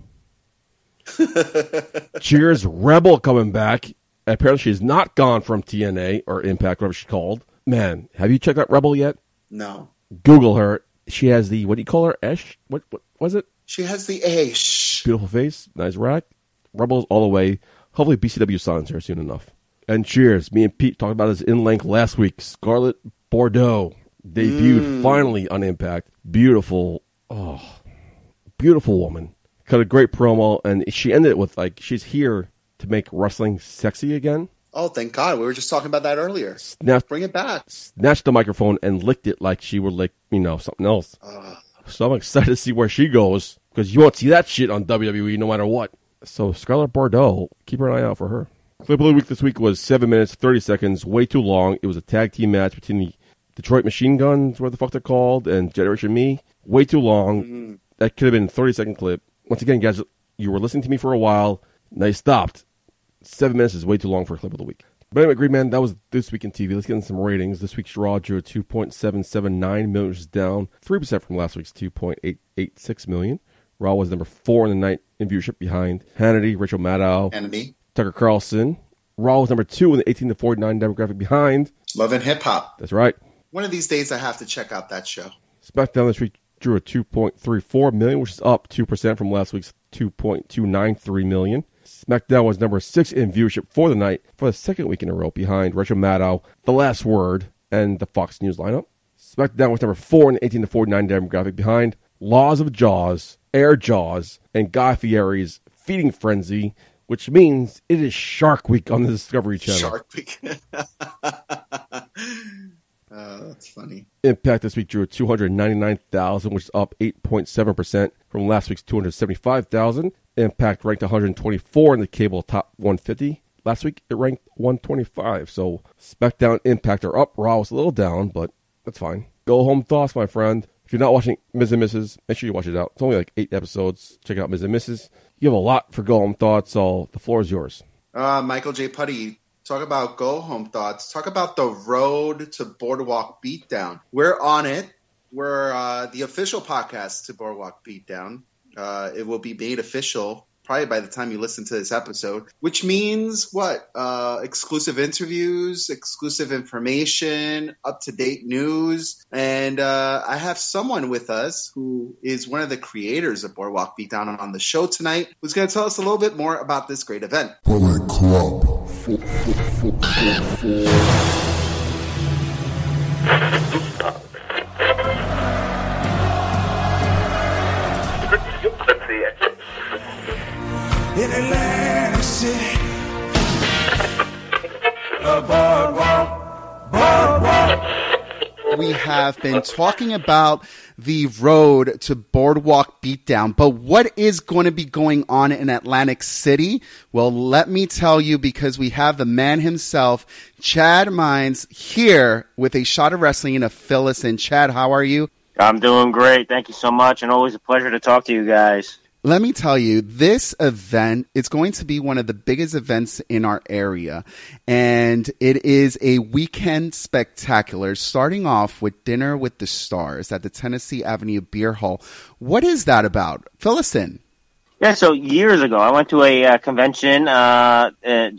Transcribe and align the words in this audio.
Cheers, 2.20 2.66
Rebel 2.66 3.20
coming 3.20 3.52
back. 3.52 3.94
Apparently, 4.28 4.62
she's 4.62 4.82
not 4.82 5.16
gone 5.16 5.42
from 5.42 5.62
TNA 5.62 6.24
or 6.26 6.42
Impact, 6.42 6.82
whatever 6.82 6.94
she's 6.94 7.10
called. 7.10 7.46
Man, 7.66 8.10
have 8.16 8.32
you 8.32 8.40
checked 8.40 8.58
out 8.58 8.72
Rebel 8.72 8.96
yet? 8.96 9.18
No, 9.50 9.90
Google 10.24 10.56
her. 10.56 10.84
She 11.08 11.28
has 11.28 11.50
the 11.50 11.66
what 11.66 11.76
do 11.76 11.82
you 11.82 11.86
call 11.86 12.06
her? 12.06 12.18
Esh? 12.24 12.58
What 12.68 12.84
what 12.90 13.04
was 13.20 13.36
it? 13.36 13.46
she 13.66 13.84
has 13.84 14.08
the 14.08 14.22
A. 14.24 14.54
Shh. 14.54 15.04
Beautiful 15.04 15.28
face, 15.28 15.70
nice 15.76 15.96
rack. 15.96 16.26
Rebels 16.74 17.06
all 17.10 17.22
the 17.22 17.30
way. 17.30 17.60
Hopefully 17.94 18.18
BCW 18.18 18.60
signs 18.60 18.90
her 18.90 19.02
soon 19.02 19.20
enough. 19.20 19.50
And 19.88 20.06
cheers. 20.06 20.52
Me 20.52 20.64
and 20.64 20.78
Pete 20.78 20.98
talked 20.98 21.12
about 21.12 21.28
this 21.28 21.42
in 21.42 21.64
length 21.64 21.86
last 21.86 22.18
week. 22.18 22.42
Scarlett 22.42 22.98
Bordeaux 23.30 23.94
debuted 24.28 25.00
mm. 25.00 25.04
finally 25.04 25.48
on 25.48 25.64
Impact. 25.64 26.10
Beautiful. 26.30 27.04
Oh, 27.30 27.62
beautiful 28.58 29.00
woman. 29.00 29.35
Cut 29.66 29.80
a 29.82 29.86
great 29.86 30.12
promo, 30.12 30.62
and 30.64 30.84
she 30.94 31.12
ended 31.14 31.32
it 31.32 31.38
with 31.38 31.58
like 31.58 31.80
she's 31.82 32.06
here 32.06 32.50
to 32.80 32.88
make 32.88 33.08
wrestling 33.12 33.60
sexy 33.60 34.14
again. 34.16 34.50
Oh, 34.74 34.90
thank 34.90 35.14
God. 35.14 35.40
We 35.40 35.46
were 35.46 35.54
just 35.54 35.70
talking 35.70 35.88
about 35.88 36.04
that 36.04 36.18
earlier. 36.18 36.58
Snatched, 36.58 37.08
Bring 37.08 37.24
it 37.24 37.32
back. 37.32 37.64
snatched 37.68 38.26
the 38.26 38.32
microphone 38.34 38.78
and 38.84 39.02
licked 39.02 39.26
it 39.26 39.42
like 39.42 39.62
she 39.62 39.80
would 39.80 39.94
lick, 39.94 40.12
you 40.32 40.40
know, 40.42 40.58
something 40.58 40.86
else. 40.86 41.16
Ugh. 41.22 41.58
So 41.88 42.08
I'm 42.12 42.18
excited 42.18 42.48
to 42.48 42.56
see 42.56 42.72
where 42.74 42.90
she 42.90 43.08
goes 43.08 43.58
because 43.70 43.94
you 43.94 44.02
won't 44.02 44.18
see 44.18 44.28
that 44.30 44.48
shit 44.48 44.70
on 44.70 44.86
WWE 44.86 45.38
no 45.38 45.48
matter 45.48 45.66
what. 45.66 45.92
So 46.24 46.52
Scarlett 46.52 46.92
Bordeaux, 46.92 47.48
keep 47.66 47.80
an 47.80 47.92
eye 47.92 48.02
out 48.02 48.18
for 48.18 48.28
her. 48.28 48.48
Clip 48.84 49.00
of 49.00 49.06
the 49.08 49.14
week 49.14 49.28
this 49.28 49.42
week 49.44 49.60
was 49.60 49.80
seven 49.80 50.10
minutes 50.10 50.36
thirty 50.36 50.60
seconds, 50.60 51.06
way 51.06 51.26
too 51.26 51.42
long. 51.42 51.78
It 51.82 51.88
was 51.88 51.96
a 51.98 52.02
tag 52.02 52.34
team 52.34 52.52
match 52.52 52.76
between 52.76 53.00
the 53.00 53.14
Detroit 53.56 53.86
Machine 53.86 54.18
Guns, 54.18 54.60
what 54.60 54.72
the 54.72 54.78
fuck 54.78 54.92
they're 54.92 55.00
called, 55.02 55.48
and 55.48 55.74
Generation 55.74 56.14
Me. 56.14 56.42
Way 56.66 56.84
too 56.84 57.00
long. 57.00 57.44
Mm-hmm. 57.44 57.74
That 58.00 58.18
could 58.18 58.26
have 58.26 58.34
been 58.34 58.46
a 58.46 58.48
thirty 58.50 58.74
second 58.74 58.96
clip. 58.96 59.22
Once 59.48 59.62
again, 59.62 59.80
guys, 59.80 60.02
you 60.38 60.52
were 60.52 60.60
listening 60.60 60.84
to 60.84 60.90
me 60.90 60.98
for 60.98 61.14
a 61.14 61.18
while. 61.18 61.64
Now 61.92 62.08
you 62.08 62.14
stopped. 62.14 62.66
Seven 63.22 63.58
minutes 63.58 63.74
is 63.74 63.86
way 63.86 63.98
too 63.98 64.08
long 64.08 64.26
for 64.26 64.36
a 64.36 64.38
clip 64.38 64.54
of 64.54 64.58
the 64.58 64.64
week. 64.64 64.84
But 65.12 65.22
anyway, 65.22 65.36
Green 65.36 65.52
Man, 65.52 65.70
that 65.70 65.82
was 65.82 65.96
this 66.12 66.32
week 66.32 66.44
in 66.44 66.52
TV. 66.52 66.74
Let's 66.74 66.88
get 66.88 66.96
in 66.96 67.02
some 67.02 67.20
ratings. 67.20 67.60
This 67.60 67.78
week's 67.78 67.96
Raw 67.96 68.20
drew 68.20 68.42
2.779 68.42 69.60
million, 69.60 70.10
which 70.10 70.20
is 70.20 70.28
down 70.28 70.68
3% 70.86 71.22
from 71.22 71.38
last 71.38 71.56
week's 71.56 71.72
2.886 71.72 73.08
million. 73.08 73.40
Raw 73.80 73.94
was 73.94 74.10
number 74.10 74.26
four 74.26 74.66
in 74.66 74.72
the 74.72 74.88
night 74.88 75.00
in 75.20 75.30
viewership 75.30 75.60
behind 75.60 76.04
Hannity, 76.18 76.60
Rachel 76.60 76.80
Maddow, 76.80 77.34
Enemy. 77.34 77.76
Tucker 77.94 78.12
Carlson. 78.12 78.78
Raw 79.18 79.40
was 79.40 79.50
number 79.50 79.64
two 79.64 79.92
in 79.94 80.00
the 80.00 80.10
18 80.10 80.30
to 80.30 80.36
49 80.36 80.80
demographic 80.80 81.18
behind. 81.18 81.72
Love 81.96 82.12
and 82.12 82.24
hip 82.24 82.42
hop. 82.42 82.78
That's 82.80 82.92
right. 82.92 83.16
One 83.52 83.64
of 83.64 83.72
these 83.72 83.88
days, 83.88 84.12
I 84.12 84.18
have 84.18 84.40
to 84.40 84.46
check 84.46 84.72
out 84.72 84.90
that 84.90 85.08
show. 85.08 85.30
SmackDown 85.64 86.08
this 86.08 86.20
week 86.20 86.40
drew 86.66 86.76
a 86.76 86.82
2.34 86.82 87.94
million, 87.94 88.20
which 88.20 88.32
is 88.32 88.42
up 88.42 88.68
2% 88.70 89.18
from 89.20 89.32
last 89.32 89.54
week's 89.54 89.72
2.293 89.92 91.24
million. 91.24 91.64
SmackDown 91.86 92.44
was 92.44 92.60
number 92.60 92.80
six 92.80 93.12
in 93.12 93.32
viewership 93.32 93.68
for 93.70 93.88
the 93.88 93.94
night 93.94 94.22
for 94.36 94.48
the 94.48 94.54
second 94.54 94.88
week 94.88 95.04
in 95.04 95.10
a 95.10 95.14
row 95.14 95.30
behind 95.30 95.76
Rachel 95.76 95.96
Maddow, 95.96 96.42
The 96.64 96.72
Last 96.72 97.06
Word, 97.06 97.52
and 97.72 98.00
the 98.00 98.08
Fox 98.08 98.42
News 98.42 98.58
lineup. 98.58 98.86
SmackDown 99.16 99.70
was 99.70 99.84
number 99.84 99.94
four 99.94 100.30
in 100.30 100.36
the 100.36 100.46
18 100.46 100.62
to 100.62 100.68
49 100.68 101.08
demographic 101.08 101.56
behind 101.56 101.98
Laws 102.20 102.60
of 102.60 102.72
Jaws, 102.72 103.38
Air 103.54 103.76
Jaws, 103.76 104.40
and 104.52 104.72
Guy 104.72 104.96
Fieri's 104.96 105.60
Feeding 105.70 106.12
Frenzy, 106.12 106.74
which 107.06 107.30
means 107.30 107.84
it 107.88 108.02
is 108.02 108.12
Shark 108.12 108.70
Week 108.70 108.90
on 108.90 109.04
the 109.04 109.12
Discovery 109.12 109.60
Channel. 109.60 109.82
Shark 109.82 110.08
Week. 110.16 110.40
uh, 113.16 113.48
That's 113.48 113.68
funny. 113.68 114.06
Impact 114.24 114.64
this 114.64 114.76
week 114.76 114.88
drew 114.88 115.06
299,000, 115.06 116.54
which 116.54 116.66
is 116.66 116.72
up 116.74 116.96
8.7% 117.00 118.12
from 118.30 118.48
last 118.48 118.70
week's 118.70 118.84
275,000. 118.84 120.12
Impact 120.38 120.84
ranked 120.84 121.02
124 121.02 121.94
in 121.94 122.00
the 122.00 122.08
cable 122.08 122.42
top 122.42 122.74
150. 122.78 123.42
Last 123.64 123.84
week 123.86 124.04
it 124.10 124.16
ranked 124.16 124.48
125. 124.56 125.50
So 125.50 125.82
SmackDown 126.00 126.60
Impact 126.66 127.06
are 127.06 127.18
up. 127.18 127.34
Raw 127.38 127.58
was 127.58 127.72
a 127.72 127.76
little 127.76 127.92
down, 127.92 128.30
but 128.30 128.52
that's 128.84 129.00
fine. 129.00 129.28
Go 129.46 129.64
home 129.64 129.84
thoughts, 129.84 130.16
my 130.16 130.26
friend. 130.26 130.68
If 130.86 130.94
you're 130.94 131.00
not 131.00 131.14
watching 131.14 131.38
Miz 131.54 131.72
and 131.72 131.82
Mrs., 131.82 132.18
make 132.28 132.38
sure 132.38 132.48
you 132.48 132.54
watch 132.54 132.68
it 132.68 132.76
out. 132.76 132.92
It's 132.94 133.02
only 133.02 133.16
like 133.16 133.32
eight 133.38 133.54
episodes. 133.54 134.20
Check 134.24 134.38
out 134.38 134.50
Miz 134.52 134.62
and 134.62 134.74
Mrs. 134.74 135.10
You 135.40 135.50
have 135.50 135.56
a 135.56 135.60
lot 135.60 135.94
for 135.94 136.04
Go 136.04 136.20
Home 136.20 136.36
Thoughts, 136.36 136.72
so 136.72 137.10
the 137.12 137.20
floor 137.20 137.42
is 137.42 137.50
yours. 137.50 137.82
Uh, 138.14 138.42
Michael 138.44 138.72
J. 138.72 138.88
Putty, 138.88 139.40
talk 139.66 139.82
about 139.82 140.18
go 140.18 140.40
home 140.40 140.68
thoughts. 140.68 141.12
Talk 141.12 141.28
about 141.28 141.56
the 141.56 141.68
road 141.68 142.54
to 142.54 142.66
Boardwalk 142.66 143.44
Beatdown. 143.44 144.00
We're 144.12 144.40
on 144.40 144.66
it. 144.66 144.88
We're 145.32 145.74
uh, 145.74 146.06
the 146.08 146.22
official 146.22 146.62
podcast 146.62 147.26
to 147.26 147.34
Boardwalk 147.34 147.84
Beatdown. 147.84 148.44
Uh, 148.78 149.12
it 149.16 149.26
will 149.26 149.40
be 149.40 149.54
made 149.54 149.80
official 149.80 150.48
probably 150.66 150.88
by 150.88 151.00
the 151.00 151.08
time 151.08 151.32
you 151.32 151.40
listen 151.40 151.64
to 151.64 151.76
this 151.76 151.92
episode, 151.92 152.46
which 152.60 152.84
means 152.84 153.54
what? 153.54 153.88
Uh, 153.94 154.40
exclusive 154.44 155.00
interviews, 155.00 155.90
exclusive 155.90 156.52
information, 156.52 157.76
up 157.84 158.02
to 158.02 158.12
date 158.12 158.46
news. 158.46 159.24
And 159.32 159.80
uh, 159.80 160.24
I 160.28 160.38
have 160.38 160.58
someone 160.58 161.10
with 161.10 161.30
us 161.30 161.72
who 161.76 162.16
is 162.24 162.48
one 162.48 162.62
of 162.62 162.70
the 162.70 162.78
creators 162.78 163.44
of 163.44 163.56
Boardwalk 163.56 163.98
Beatdown 163.98 164.40
on 164.40 164.52
the 164.52 164.60
show 164.60 164.88
tonight 164.88 165.30
who's 165.42 165.54
going 165.54 165.68
to 165.68 165.74
tell 165.74 165.86
us 165.86 165.98
a 165.98 166.02
little 166.02 166.18
bit 166.18 166.36
more 166.36 166.58
about 166.58 166.88
this 166.88 167.04
great 167.04 167.24
event. 167.24 167.52
Club. 167.64 168.85
In 169.08 169.14
Atlantic 181.32 182.24
City. 182.24 182.80
Boardwalk, 185.22 186.92
boardwalk. 186.92 188.78
we 188.80 188.92
have 188.92 189.40
been 189.42 189.62
talking 189.62 190.14
about 190.14 190.66
the 190.98 191.28
road 191.28 192.00
to 192.02 192.16
Boardwalk 192.16 193.02
Beatdown. 193.02 193.56
But 193.56 193.72
what 193.72 194.12
is 194.18 194.40
going 194.40 194.66
to 194.66 194.72
be 194.72 194.86
going 194.86 195.26
on 195.28 195.52
in 195.52 195.70
Atlantic 195.70 196.24
City? 196.24 196.82
Well, 197.12 197.32
let 197.32 197.70
me 197.70 197.88
tell 197.88 198.22
you 198.22 198.38
because 198.38 198.80
we 198.80 198.92
have 198.92 199.18
the 199.18 199.26
man 199.26 199.60
himself, 199.60 200.26
Chad 200.62 201.12
Mines, 201.12 201.68
here 201.70 202.48
with 202.56 202.76
a 202.76 202.84
shot 202.84 203.14
of 203.14 203.22
wrestling 203.22 203.56
and 203.56 203.64
a 203.64 203.70
Phyllis. 203.70 204.24
And. 204.24 204.40
Chad, 204.40 204.72
how 204.72 204.92
are 204.92 205.04
you? 205.04 205.30
I'm 205.58 205.80
doing 205.80 206.12
great. 206.12 206.48
Thank 206.48 206.68
you 206.68 206.74
so 206.74 206.92
much, 206.92 207.24
and 207.24 207.32
always 207.32 207.56
a 207.56 207.60
pleasure 207.60 207.90
to 207.90 208.00
talk 208.00 208.26
to 208.26 208.34
you 208.34 208.46
guys. 208.46 209.00
Let 209.26 209.42
me 209.42 209.54
tell 209.54 209.76
you, 209.76 210.02
this 210.02 210.54
event 210.60 211.30
is 211.34 211.50
going 211.50 211.72
to 211.72 211.86
be 211.86 212.00
one 212.00 212.20
of 212.20 212.28
the 212.28 212.34
biggest 212.36 212.76
events 212.76 213.22
in 213.22 213.44
our 213.44 213.60
area. 213.68 214.24
And 214.68 215.28
it 215.40 215.66
is 215.66 215.98
a 216.00 216.20
weekend 216.20 216.94
spectacular, 216.94 217.96
starting 217.96 218.46
off 218.46 218.84
with 218.84 219.04
Dinner 219.04 219.36
with 219.36 219.58
the 219.58 219.66
Stars 219.66 220.32
at 220.32 220.44
the 220.44 220.52
Tennessee 220.52 221.04
Avenue 221.04 221.42
Beer 221.42 221.74
Hall. 221.74 222.04
What 222.38 222.64
is 222.64 222.86
that 222.86 223.04
about? 223.04 223.48
Fill 223.58 223.80
us 223.80 223.96
in. 223.96 224.20
Yeah, 224.80 224.94
so 224.94 225.14
years 225.14 225.64
ago, 225.64 225.78
I 225.78 225.90
went 225.90 226.10
to 226.10 226.22
a 226.22 226.46
uh, 226.46 226.58
convention, 226.60 227.28
uh, 227.28 227.90
uh, 228.06 228.30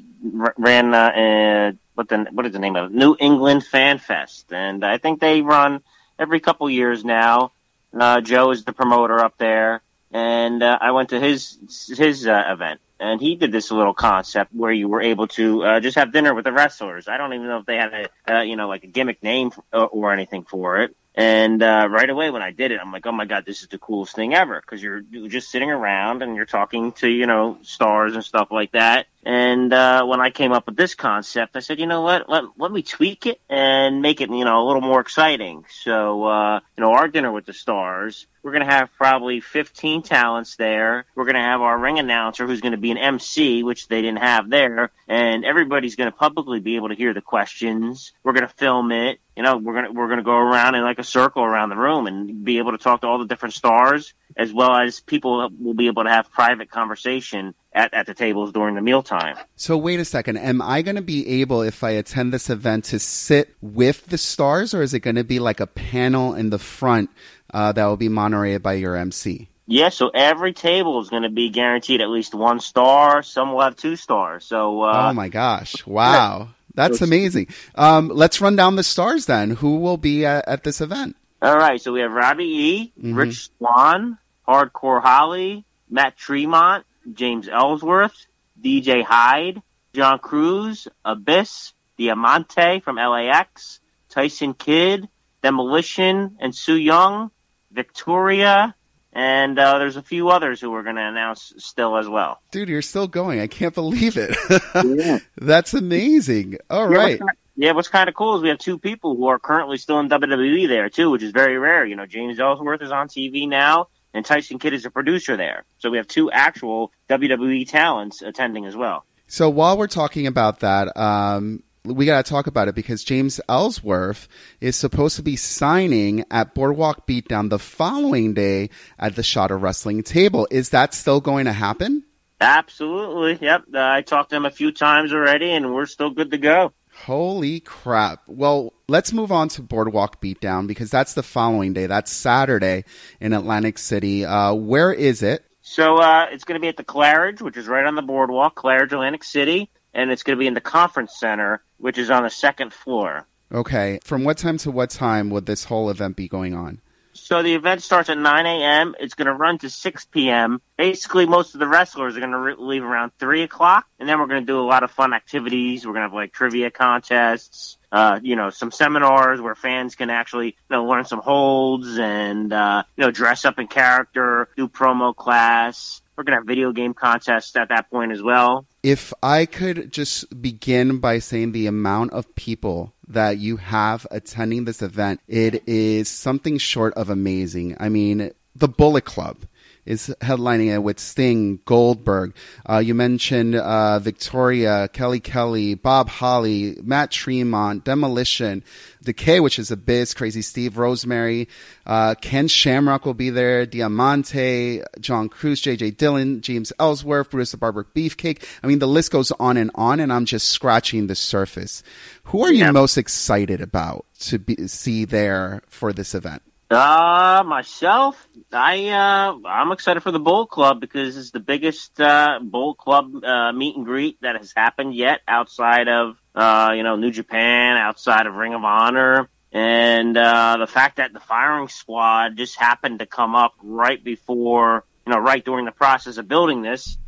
ran, 0.57 0.95
uh, 0.95 0.99
uh, 0.99 1.73
what, 1.97 2.09
the, 2.09 2.29
what 2.31 2.47
is 2.47 2.53
the 2.53 2.61
name 2.61 2.77
of 2.77 2.93
it? 2.93 2.97
New 2.97 3.17
England 3.19 3.67
Fan 3.67 3.99
Fest. 3.99 4.53
And 4.53 4.85
I 4.85 4.99
think 4.99 5.19
they 5.21 5.43
run 5.43 5.83
every 6.17 6.39
couple 6.39 6.71
years 6.71 7.05
now. 7.05 7.51
Uh, 7.93 8.21
Joe 8.21 8.53
is 8.53 8.63
the 8.63 8.73
promoter 8.73 9.19
up 9.19 9.37
there. 9.39 9.83
And 10.13 10.63
uh, 10.63 10.79
I 10.81 10.93
went 10.93 11.11
to 11.11 11.21
his 11.21 11.59
his 11.97 12.27
uh, 12.27 12.45
event, 12.49 12.81
and 13.01 13.21
he 13.21 13.35
did 13.35 13.53
this 13.53 13.71
little 13.71 13.95
concept 13.95 14.55
where 14.55 14.73
you 14.73 14.89
were 14.89 15.03
able 15.03 15.27
to 15.29 15.65
uh, 15.65 15.81
just 15.81 15.97
have 15.97 16.13
dinner 16.13 16.35
with 16.35 16.45
the 16.45 16.53
wrestlers. 16.53 17.09
I 17.09 17.17
don't 17.19 17.33
even 17.35 17.49
know 17.49 17.59
if 17.59 17.67
they 17.67 17.77
had 17.77 17.93
a 18.27 18.33
uh, 18.33 18.43
you 18.43 18.57
know 18.57 18.69
like 18.69 18.85
a 18.85 18.87
gimmick 18.89 19.23
name 19.23 19.51
or, 19.73 19.87
or 19.87 20.13
anything 20.13 20.45
for 20.45 20.81
it. 20.81 20.97
And 21.17 21.63
uh, 21.63 21.89
right 21.91 22.09
away 22.09 22.31
when 22.31 22.43
I 22.43 22.51
did 22.51 22.73
it, 22.73 22.79
I'm 22.81 22.93
like, 22.93 23.07
oh 23.07 23.13
my 23.13 23.25
god, 23.25 23.47
this 23.47 23.63
is 23.63 23.69
the 23.69 23.79
coolest 23.79 24.15
thing 24.15 24.35
ever 24.35 24.61
because 24.61 24.83
you're 24.83 25.01
just 25.29 25.51
sitting 25.51 25.71
around 25.71 26.23
and 26.23 26.37
you're 26.37 26.45
talking 26.45 26.93
to 26.93 27.09
you 27.09 27.27
know 27.27 27.59
stars 27.63 28.15
and 28.15 28.25
stuff 28.25 28.49
like 28.51 28.73
that. 28.73 29.07
And 29.27 29.73
uh, 29.73 30.05
when 30.05 30.21
I 30.21 30.31
came 30.31 30.53
up 30.53 30.67
with 30.67 30.77
this 30.77 30.95
concept, 30.95 31.57
I 31.57 31.59
said, 31.59 31.81
you 31.81 31.89
know 31.89 32.03
what, 32.03 32.29
let 32.29 32.45
let 32.59 32.71
me 32.71 32.83
tweak 32.83 33.27
it 33.27 33.41
and 33.51 34.01
make 34.01 34.21
it 34.21 34.31
you 34.31 34.45
know 34.45 34.63
a 34.63 34.65
little 34.65 34.81
more 34.81 35.01
exciting. 35.01 35.65
So 35.83 36.23
uh, 36.23 36.61
you 36.79 36.85
know, 36.85 36.93
our 36.93 37.09
dinner 37.09 37.33
with 37.33 37.45
the 37.45 37.53
stars, 37.53 38.29
we're 38.45 38.53
gonna 38.53 38.73
have 38.73 38.89
probably 38.97 39.41
15 39.41 40.03
talents 40.03 40.55
there. 40.55 41.07
We're 41.17 41.25
gonna 41.25 41.43
have 41.43 41.61
our 41.61 41.77
ring 41.77 41.99
announcer 41.99 42.47
who's 42.47 42.61
gonna 42.61 42.77
be 42.77 42.93
an 42.93 42.99
MC, 42.99 43.65
which 43.65 43.89
they 43.89 44.01
didn't 44.01 44.21
have 44.21 44.49
there, 44.49 44.93
and 45.09 45.45
everybody's 45.45 45.97
gonna 45.97 46.13
publicly 46.13 46.61
be 46.61 46.77
able 46.77 46.91
to 46.91 46.95
hear 46.95 47.13
the 47.13 47.21
questions. 47.21 48.13
We're 48.23 48.33
gonna 48.33 48.47
film 48.47 48.93
it 48.93 49.19
you 49.37 49.43
know, 49.43 49.59
we're 49.59 49.75
gonna 49.75 49.93
we're 49.93 50.09
gonna 50.09 50.23
go 50.23 50.37
around 50.37 50.77
in 50.77 50.83
like 50.83 50.99
a 50.99 51.05
circle 51.05 51.43
around 51.43 51.69
the 51.69 51.77
room 51.77 52.07
and 52.07 52.43
be 52.43 52.57
able 52.57 52.73
to 52.73 52.79
talk 52.79 53.03
to 53.03 53.07
all 53.07 53.19
the 53.19 53.27
different 53.27 53.55
stars, 53.55 54.15
as 54.35 54.51
well 54.51 54.75
as 54.75 55.01
people 55.01 55.51
will 55.61 55.75
be 55.75 55.89
able 55.89 56.05
to 56.05 56.11
have 56.11 56.31
private 56.31 56.71
conversation 56.71 57.55
at, 57.77 57.93
at 57.95 58.07
the 58.07 58.15
tables 58.15 58.51
during 58.51 58.75
the 58.75 58.81
mealtime. 58.81 59.37
So 59.55 59.77
wait 59.77 60.01
a 60.01 60.05
second. 60.05 60.39
Am 60.39 60.61
I 60.63 60.83
going 60.83 60.97
to 60.97 61.03
be 61.03 61.41
able, 61.41 61.61
if 61.63 61.85
I 61.85 61.91
attend 61.91 62.33
this 62.33 62.51
event, 62.51 62.87
to 62.87 62.99
sit 62.99 63.55
with 63.61 64.07
the 64.07 64.19
stars, 64.19 64.75
or 64.75 64.83
is 64.83 64.95
it 64.95 65.01
going 65.01 65.17
to 65.17 65.25
be 65.25 65.39
like 65.39 65.61
a 65.61 65.67
panel 65.67 66.35
in 66.35 66.51
the 66.51 66.59
front 66.59 67.11
uh, 67.53 67.73
that 67.73 67.85
will 67.85 67.99
be 67.99 68.09
moderated 68.09 68.63
by 68.63 68.73
your 68.73 68.97
MC? 68.97 69.49
Yeah, 69.69 69.91
so 69.91 70.11
every 70.15 70.53
table 70.53 71.01
is 71.01 71.11
going 71.11 71.25
to 71.25 71.29
be 71.29 71.51
guaranteed 71.51 72.01
at 72.01 72.09
least 72.09 72.35
one 72.35 72.61
star. 72.61 73.23
Some 73.23 73.53
will 73.53 73.61
have 73.61 73.77
two 73.77 73.97
stars. 73.97 74.45
So 74.45 74.83
uh, 74.83 75.11
oh 75.11 75.13
my 75.13 75.29
gosh! 75.29 75.87
Wow. 75.87 76.51
That's 76.75 77.01
amazing. 77.01 77.49
Um, 77.75 78.09
let's 78.09 78.39
run 78.43 78.55
down 78.55 78.77
the 78.77 78.83
stars 78.83 79.25
then. 79.25 79.51
Who 79.51 79.79
will 79.79 79.97
be 79.97 80.27
at, 80.27 80.47
at 80.47 80.63
this 80.63 80.83
event? 80.83 81.17
All 81.41 81.57
right, 81.57 81.81
so 81.81 81.91
we 81.91 82.01
have 82.01 82.13
Robbie 82.13 82.45
E, 82.45 82.93
Rich 83.03 83.49
Swann, 83.59 84.19
Hardcore 84.47 85.03
Holly, 85.03 85.65
Matt 85.89 86.19
Tremont, 86.19 86.85
James 87.13 87.49
Ellsworth, 87.49 88.27
DJ 88.63 89.03
Hyde, 89.03 89.63
John 89.95 90.19
Cruz, 90.19 90.89
Abyss, 91.05 91.73
Diamante 91.99 92.81
from 92.81 92.97
LAX, 92.97 93.81
Tyson 94.09 94.55
Kidd, 94.55 95.09
Demolition, 95.43 96.37
and 96.41 96.55
Su 96.55 96.75
Yung, 96.75 97.31
Victoria, 97.71 98.75
and 99.13 99.59
uh, 99.59 99.79
there's 99.79 99.97
a 99.97 100.03
few 100.03 100.29
others 100.29 100.61
who 100.61 100.71
we're 100.71 100.83
going 100.83 100.97
to 100.97 101.03
announce 101.03 101.53
still 101.59 101.97
as 101.97 102.07
well. 102.09 102.41
Dude, 102.51 102.69
you're 102.69 102.83
still 102.83 103.07
going. 103.09 103.41
I 103.41 103.47
can't 103.47 103.75
believe 103.75 104.17
it. 104.19 104.37
Yeah. 104.85 105.19
That's 105.37 105.73
amazing. 105.73 106.59
All 106.69 106.91
Yeah, 106.91 106.99
right. 106.99 107.21
what's 107.21 107.39
Yeah, 107.57 107.73
what's 107.73 107.89
kind 107.89 108.09
of 108.11 108.15
cool 108.15 108.37
is 108.37 108.43
we 108.43 108.51
have 108.51 108.59
two 108.59 108.79
people 108.79 109.17
who 109.17 109.29
are 109.29 109.39
currently 109.39 109.79
still 109.79 109.99
in 110.01 110.09
WWE 110.11 110.69
there 110.69 110.91
too, 110.91 111.11
which 111.11 111.23
is 111.23 111.33
very 111.33 111.57
rare. 111.59 111.87
You 111.87 111.97
know, 111.97 112.05
James 112.05 112.39
Ellsworth 112.39 112.83
is 112.83 112.91
on 112.91 113.09
TV 113.09 113.49
now, 113.49 113.89
and 114.17 114.25
Tyson 114.25 114.59
Kidd 114.59 114.73
is 114.73 114.87
a 114.87 114.91
producer 114.91 115.37
there. 115.37 115.65
So 115.79 115.91
we 115.91 115.99
have 115.99 116.09
two 116.09 116.31
actual 116.31 116.91
WWE 117.11 117.69
talents 117.69 118.23
attending 118.23 118.65
as 118.65 118.75
well. 118.75 119.05
So 119.29 119.51
while 119.51 119.77
we're 119.77 119.89
talking 119.89 120.27
about 120.27 120.61
that, 120.61 120.97
um, 120.97 121.63
we 121.85 122.07
got 122.07 122.25
to 122.25 122.29
talk 122.29 122.47
about 122.47 122.67
it 122.67 122.75
because 122.75 123.05
James 123.05 123.41
Ellsworth 123.47 124.27
is 124.59 124.75
supposed 124.75 125.17
to 125.17 125.23
be 125.23 125.37
signing 125.37 126.25
at 126.31 126.55
Boardwalk 126.55 127.07
Beatdown 127.07 127.51
the 127.51 127.59
following 127.59 128.33
day 128.33 128.71
at 128.99 129.17
the 129.17 129.23
Shot 129.23 129.51
of 129.51 129.63
Wrestling 129.63 130.03
table. 130.03 130.49
Is 130.51 130.71
that 130.71 130.95
still 130.95 131.21
going 131.21 131.45
to 131.45 131.53
happen? 131.53 132.03
Absolutely, 132.41 133.39
yep. 133.47 133.65
Uh, 133.73 133.79
I 133.79 134.01
talked 134.01 134.31
to 134.31 134.37
him 134.37 134.47
a 134.47 134.51
few 134.51 134.73
times 134.73 135.13
already, 135.13 135.51
and 135.53 135.75
we're 135.75 135.87
still 135.87 136.11
good 136.11 136.31
to 136.31 136.39
go. 136.39 136.73
Holy 137.07 137.61
crap. 137.61 138.23
Well, 138.27 138.73
let's 138.89 139.13
move 139.13 139.31
on 139.31 139.47
to 139.51 139.63
Boardwalk 139.63 140.21
Beatdown 140.21 140.67
because 140.67 140.91
that's 140.91 141.15
the 141.15 141.23
following 141.23 141.73
day. 141.73 141.87
That's 141.87 142.11
Saturday 142.11 142.83
in 143.21 143.33
Atlantic 143.33 143.79
City. 143.79 144.25
Uh, 144.25 144.55
where 144.55 144.93
is 144.93 145.23
it? 145.23 145.45
So 145.63 145.99
uh, 145.99 146.27
it's 146.33 146.43
going 146.43 146.57
to 146.57 146.61
be 146.61 146.67
at 146.67 146.77
the 146.77 146.83
Claridge, 146.83 147.41
which 147.41 147.57
is 147.57 147.69
right 147.69 147.87
on 147.87 147.95
the 147.95 148.03
boardwalk, 148.03 148.57
Claridge, 148.57 148.91
Atlantic 148.91 149.23
City, 149.23 149.71
and 149.95 150.11
it's 150.11 150.25
going 150.25 150.37
to 150.37 150.41
be 150.41 150.49
in 150.49 150.55
the 150.55 150.61
conference 150.61 151.17
center, 151.17 151.63
which 151.79 151.97
is 151.97 152.11
on 152.11 152.25
the 152.25 152.29
second 152.29 152.73
floor. 152.73 153.25
Okay. 153.53 154.01
From 154.03 154.25
what 154.25 154.37
time 154.37 154.59
to 154.59 154.73
what 154.73 154.91
time 154.91 155.31
would 155.31 155.47
this 155.47 155.63
whole 155.63 155.91
event 155.91 156.17
be 156.17 156.27
going 156.27 156.55
on? 156.55 156.81
So 157.27 157.43
the 157.43 157.57
event 157.57 157.83
starts 157.83 158.09
at 158.09 158.19
9 158.19 158.47
a.m. 158.47 158.95
It's 159.01 159.15
going 159.15 159.27
to 159.27 159.33
run 159.33 159.59
to 159.59 159.69
6 159.69 160.05
p.m. 160.13 160.63
Basically, 160.77 161.27
most 161.27 161.55
of 161.55 161.59
the 161.59 161.67
wrestlers 161.67 162.17
are 162.17 162.21
going 162.21 162.31
to 162.31 162.39
re- 162.39 162.55
leave 162.57 162.85
around 162.85 163.11
3 163.19 163.43
o'clock, 163.43 163.85
and 163.99 164.09
then 164.09 164.21
we're 164.21 164.29
going 164.29 164.43
to 164.43 164.47
do 164.47 164.61
a 164.61 164.63
lot 164.63 164.85
of 164.85 164.93
fun 164.93 165.13
activities. 165.13 165.85
We're 165.85 165.95
going 165.95 166.03
to 166.03 166.09
have 166.11 166.15
like 166.15 166.33
trivia 166.33 166.71
contests, 166.71 167.79
uh, 167.91 168.21
you 168.23 168.37
know, 168.37 168.51
some 168.51 168.71
seminars 168.71 169.41
where 169.41 169.57
fans 169.57 169.97
can 169.97 170.09
actually, 170.09 170.47
you 170.47 170.55
know, 170.71 170.85
learn 170.85 171.05
some 171.05 171.19
holds 171.19 171.99
and, 171.99 172.53
uh, 172.53 172.85
you 172.97 173.03
know, 173.03 173.11
dress 173.11 173.45
up 173.45 173.59
in 173.59 173.67
character, 173.67 174.49
do 174.57 174.69
promo 174.69 175.13
class. 175.13 176.03
We're 176.15 176.23
going 176.23 176.37
to 176.37 176.43
have 176.43 176.47
video 176.47 176.71
game 176.71 176.95
contests 176.95 177.57
at 177.57 177.71
that 177.71 177.91
point 177.91 178.13
as 178.13 178.23
well. 178.23 178.67
If 178.87 179.13
I 179.21 179.47
could 179.47 179.93
just 179.93 180.41
begin 180.41 180.99
by 180.99 181.19
saying 181.19 181.51
the 181.51 181.67
amount 181.67 182.13
of 182.13 182.33
people 182.37 182.95
that 183.09 183.37
you 183.37 183.57
have 183.57 184.07
attending 184.13 184.65
this 184.65 184.81
event, 184.81 185.19
it 185.27 185.67
is 185.67 186.09
something 186.09 186.57
short 186.57 186.95
of 186.95 187.11
amazing. 187.11 187.77
I 187.81 187.89
mean, 187.89 188.31
the 188.55 188.69
Bullet 188.69 189.05
Club 189.05 189.39
is 189.87 190.15
headlining 190.21 190.75
it 190.75 190.83
with 190.83 190.99
Sting, 191.01 191.61
Goldberg. 191.65 192.35
Uh, 192.69 192.79
you 192.79 192.95
mentioned 192.95 193.55
uh, 193.55 193.99
Victoria, 194.01 194.89
Kelly 194.93 195.21
Kelly, 195.21 195.75
Bob 195.75 196.09
Holly, 196.09 196.77
Matt 196.83 197.11
Tremont, 197.13 197.85
Demolition, 197.85 198.63
Decay, 199.05 199.41
which 199.41 199.59
is 199.59 199.71
a 199.71 199.77
biz, 199.77 200.13
Crazzy 200.13 200.43
Steve, 200.43 200.77
Rosemary, 200.77 201.49
uh, 201.87 202.15
Ken 202.21 202.49
Shamrock 202.49 203.07
will 203.07 203.15
be 203.15 203.31
there, 203.31 203.65
Diamante, 203.65 204.83
John 205.01 205.29
Cruz, 205.29 205.63
JJ 205.63 205.97
Dillon, 205.97 206.41
James 206.41 206.73
Ellsworth, 206.81 207.31
Brutus 207.31 207.53
the 207.53 207.57
Barber 207.57 207.85
Beefcake. 207.95 208.43
I 208.63 208.67
mean, 208.67 208.81
the 208.81 208.89
list 208.89 209.13
goes 209.13 209.31
on 209.33 209.57
and 209.57 209.71
on, 209.77 210.01
and 210.01 210.13
I'm 210.13 210.25
just 210.25 210.49
scratching 210.49 211.07
the 211.07 211.15
surface. 211.15 211.83
Who 212.25 212.43
are 212.45 212.53
you 212.53 212.65
Yeah. 212.65 212.73
most 212.73 212.99
excited 212.99 213.61
about 213.61 214.05
to 214.21 214.39
be, 214.41 214.67
see 214.67 215.05
there 215.05 215.63
for 215.69 215.93
this 215.93 216.15
event? 216.15 216.43
Uh, 216.69 217.45
myself, 217.47 218.27
I 218.53 218.89
uh, 218.89 219.39
I'm 219.47 219.71
excited 219.71 220.03
for 220.03 220.11
the 220.11 220.19
Bullet 220.19 220.49
Club 220.49 220.81
because 220.81 221.17
it's 221.17 221.31
the 221.31 221.39
biggest 221.39 222.01
uh, 222.01 222.41
Bullet 222.43 222.77
Club 222.77 223.25
uh, 223.25 223.53
meet 223.53 223.77
and 223.77 223.85
greet 223.85 224.21
that 224.23 224.35
has 224.37 224.53
happened 224.57 224.93
yet 224.93 225.21
outside 225.29 225.87
of 225.87 226.17
uh, 226.35 226.73
you 226.75 226.83
know 226.83 226.97
New 226.97 227.13
Japan, 227.13 227.77
outside 227.77 228.27
of 228.27 228.35
Ring 228.35 228.53
of 228.53 228.65
Honor, 228.65 229.29
and 229.53 230.17
uh, 230.17 230.57
the 230.59 230.67
fact 230.67 230.97
that 230.97 231.13
the 231.13 231.21
firing 231.21 231.69
squad 231.69 232.37
just 232.37 232.59
happened 232.59 232.99
to 232.99 233.07
come 233.07 233.37
up 233.37 233.55
right 233.63 234.03
before 234.03 234.85
you 235.07 235.13
know 235.13 235.21
right 235.21 235.45
during 235.45 235.67
the 235.67 235.73
process 235.73 236.17
of 236.17 236.27
building 236.27 236.63
this. 236.63 236.99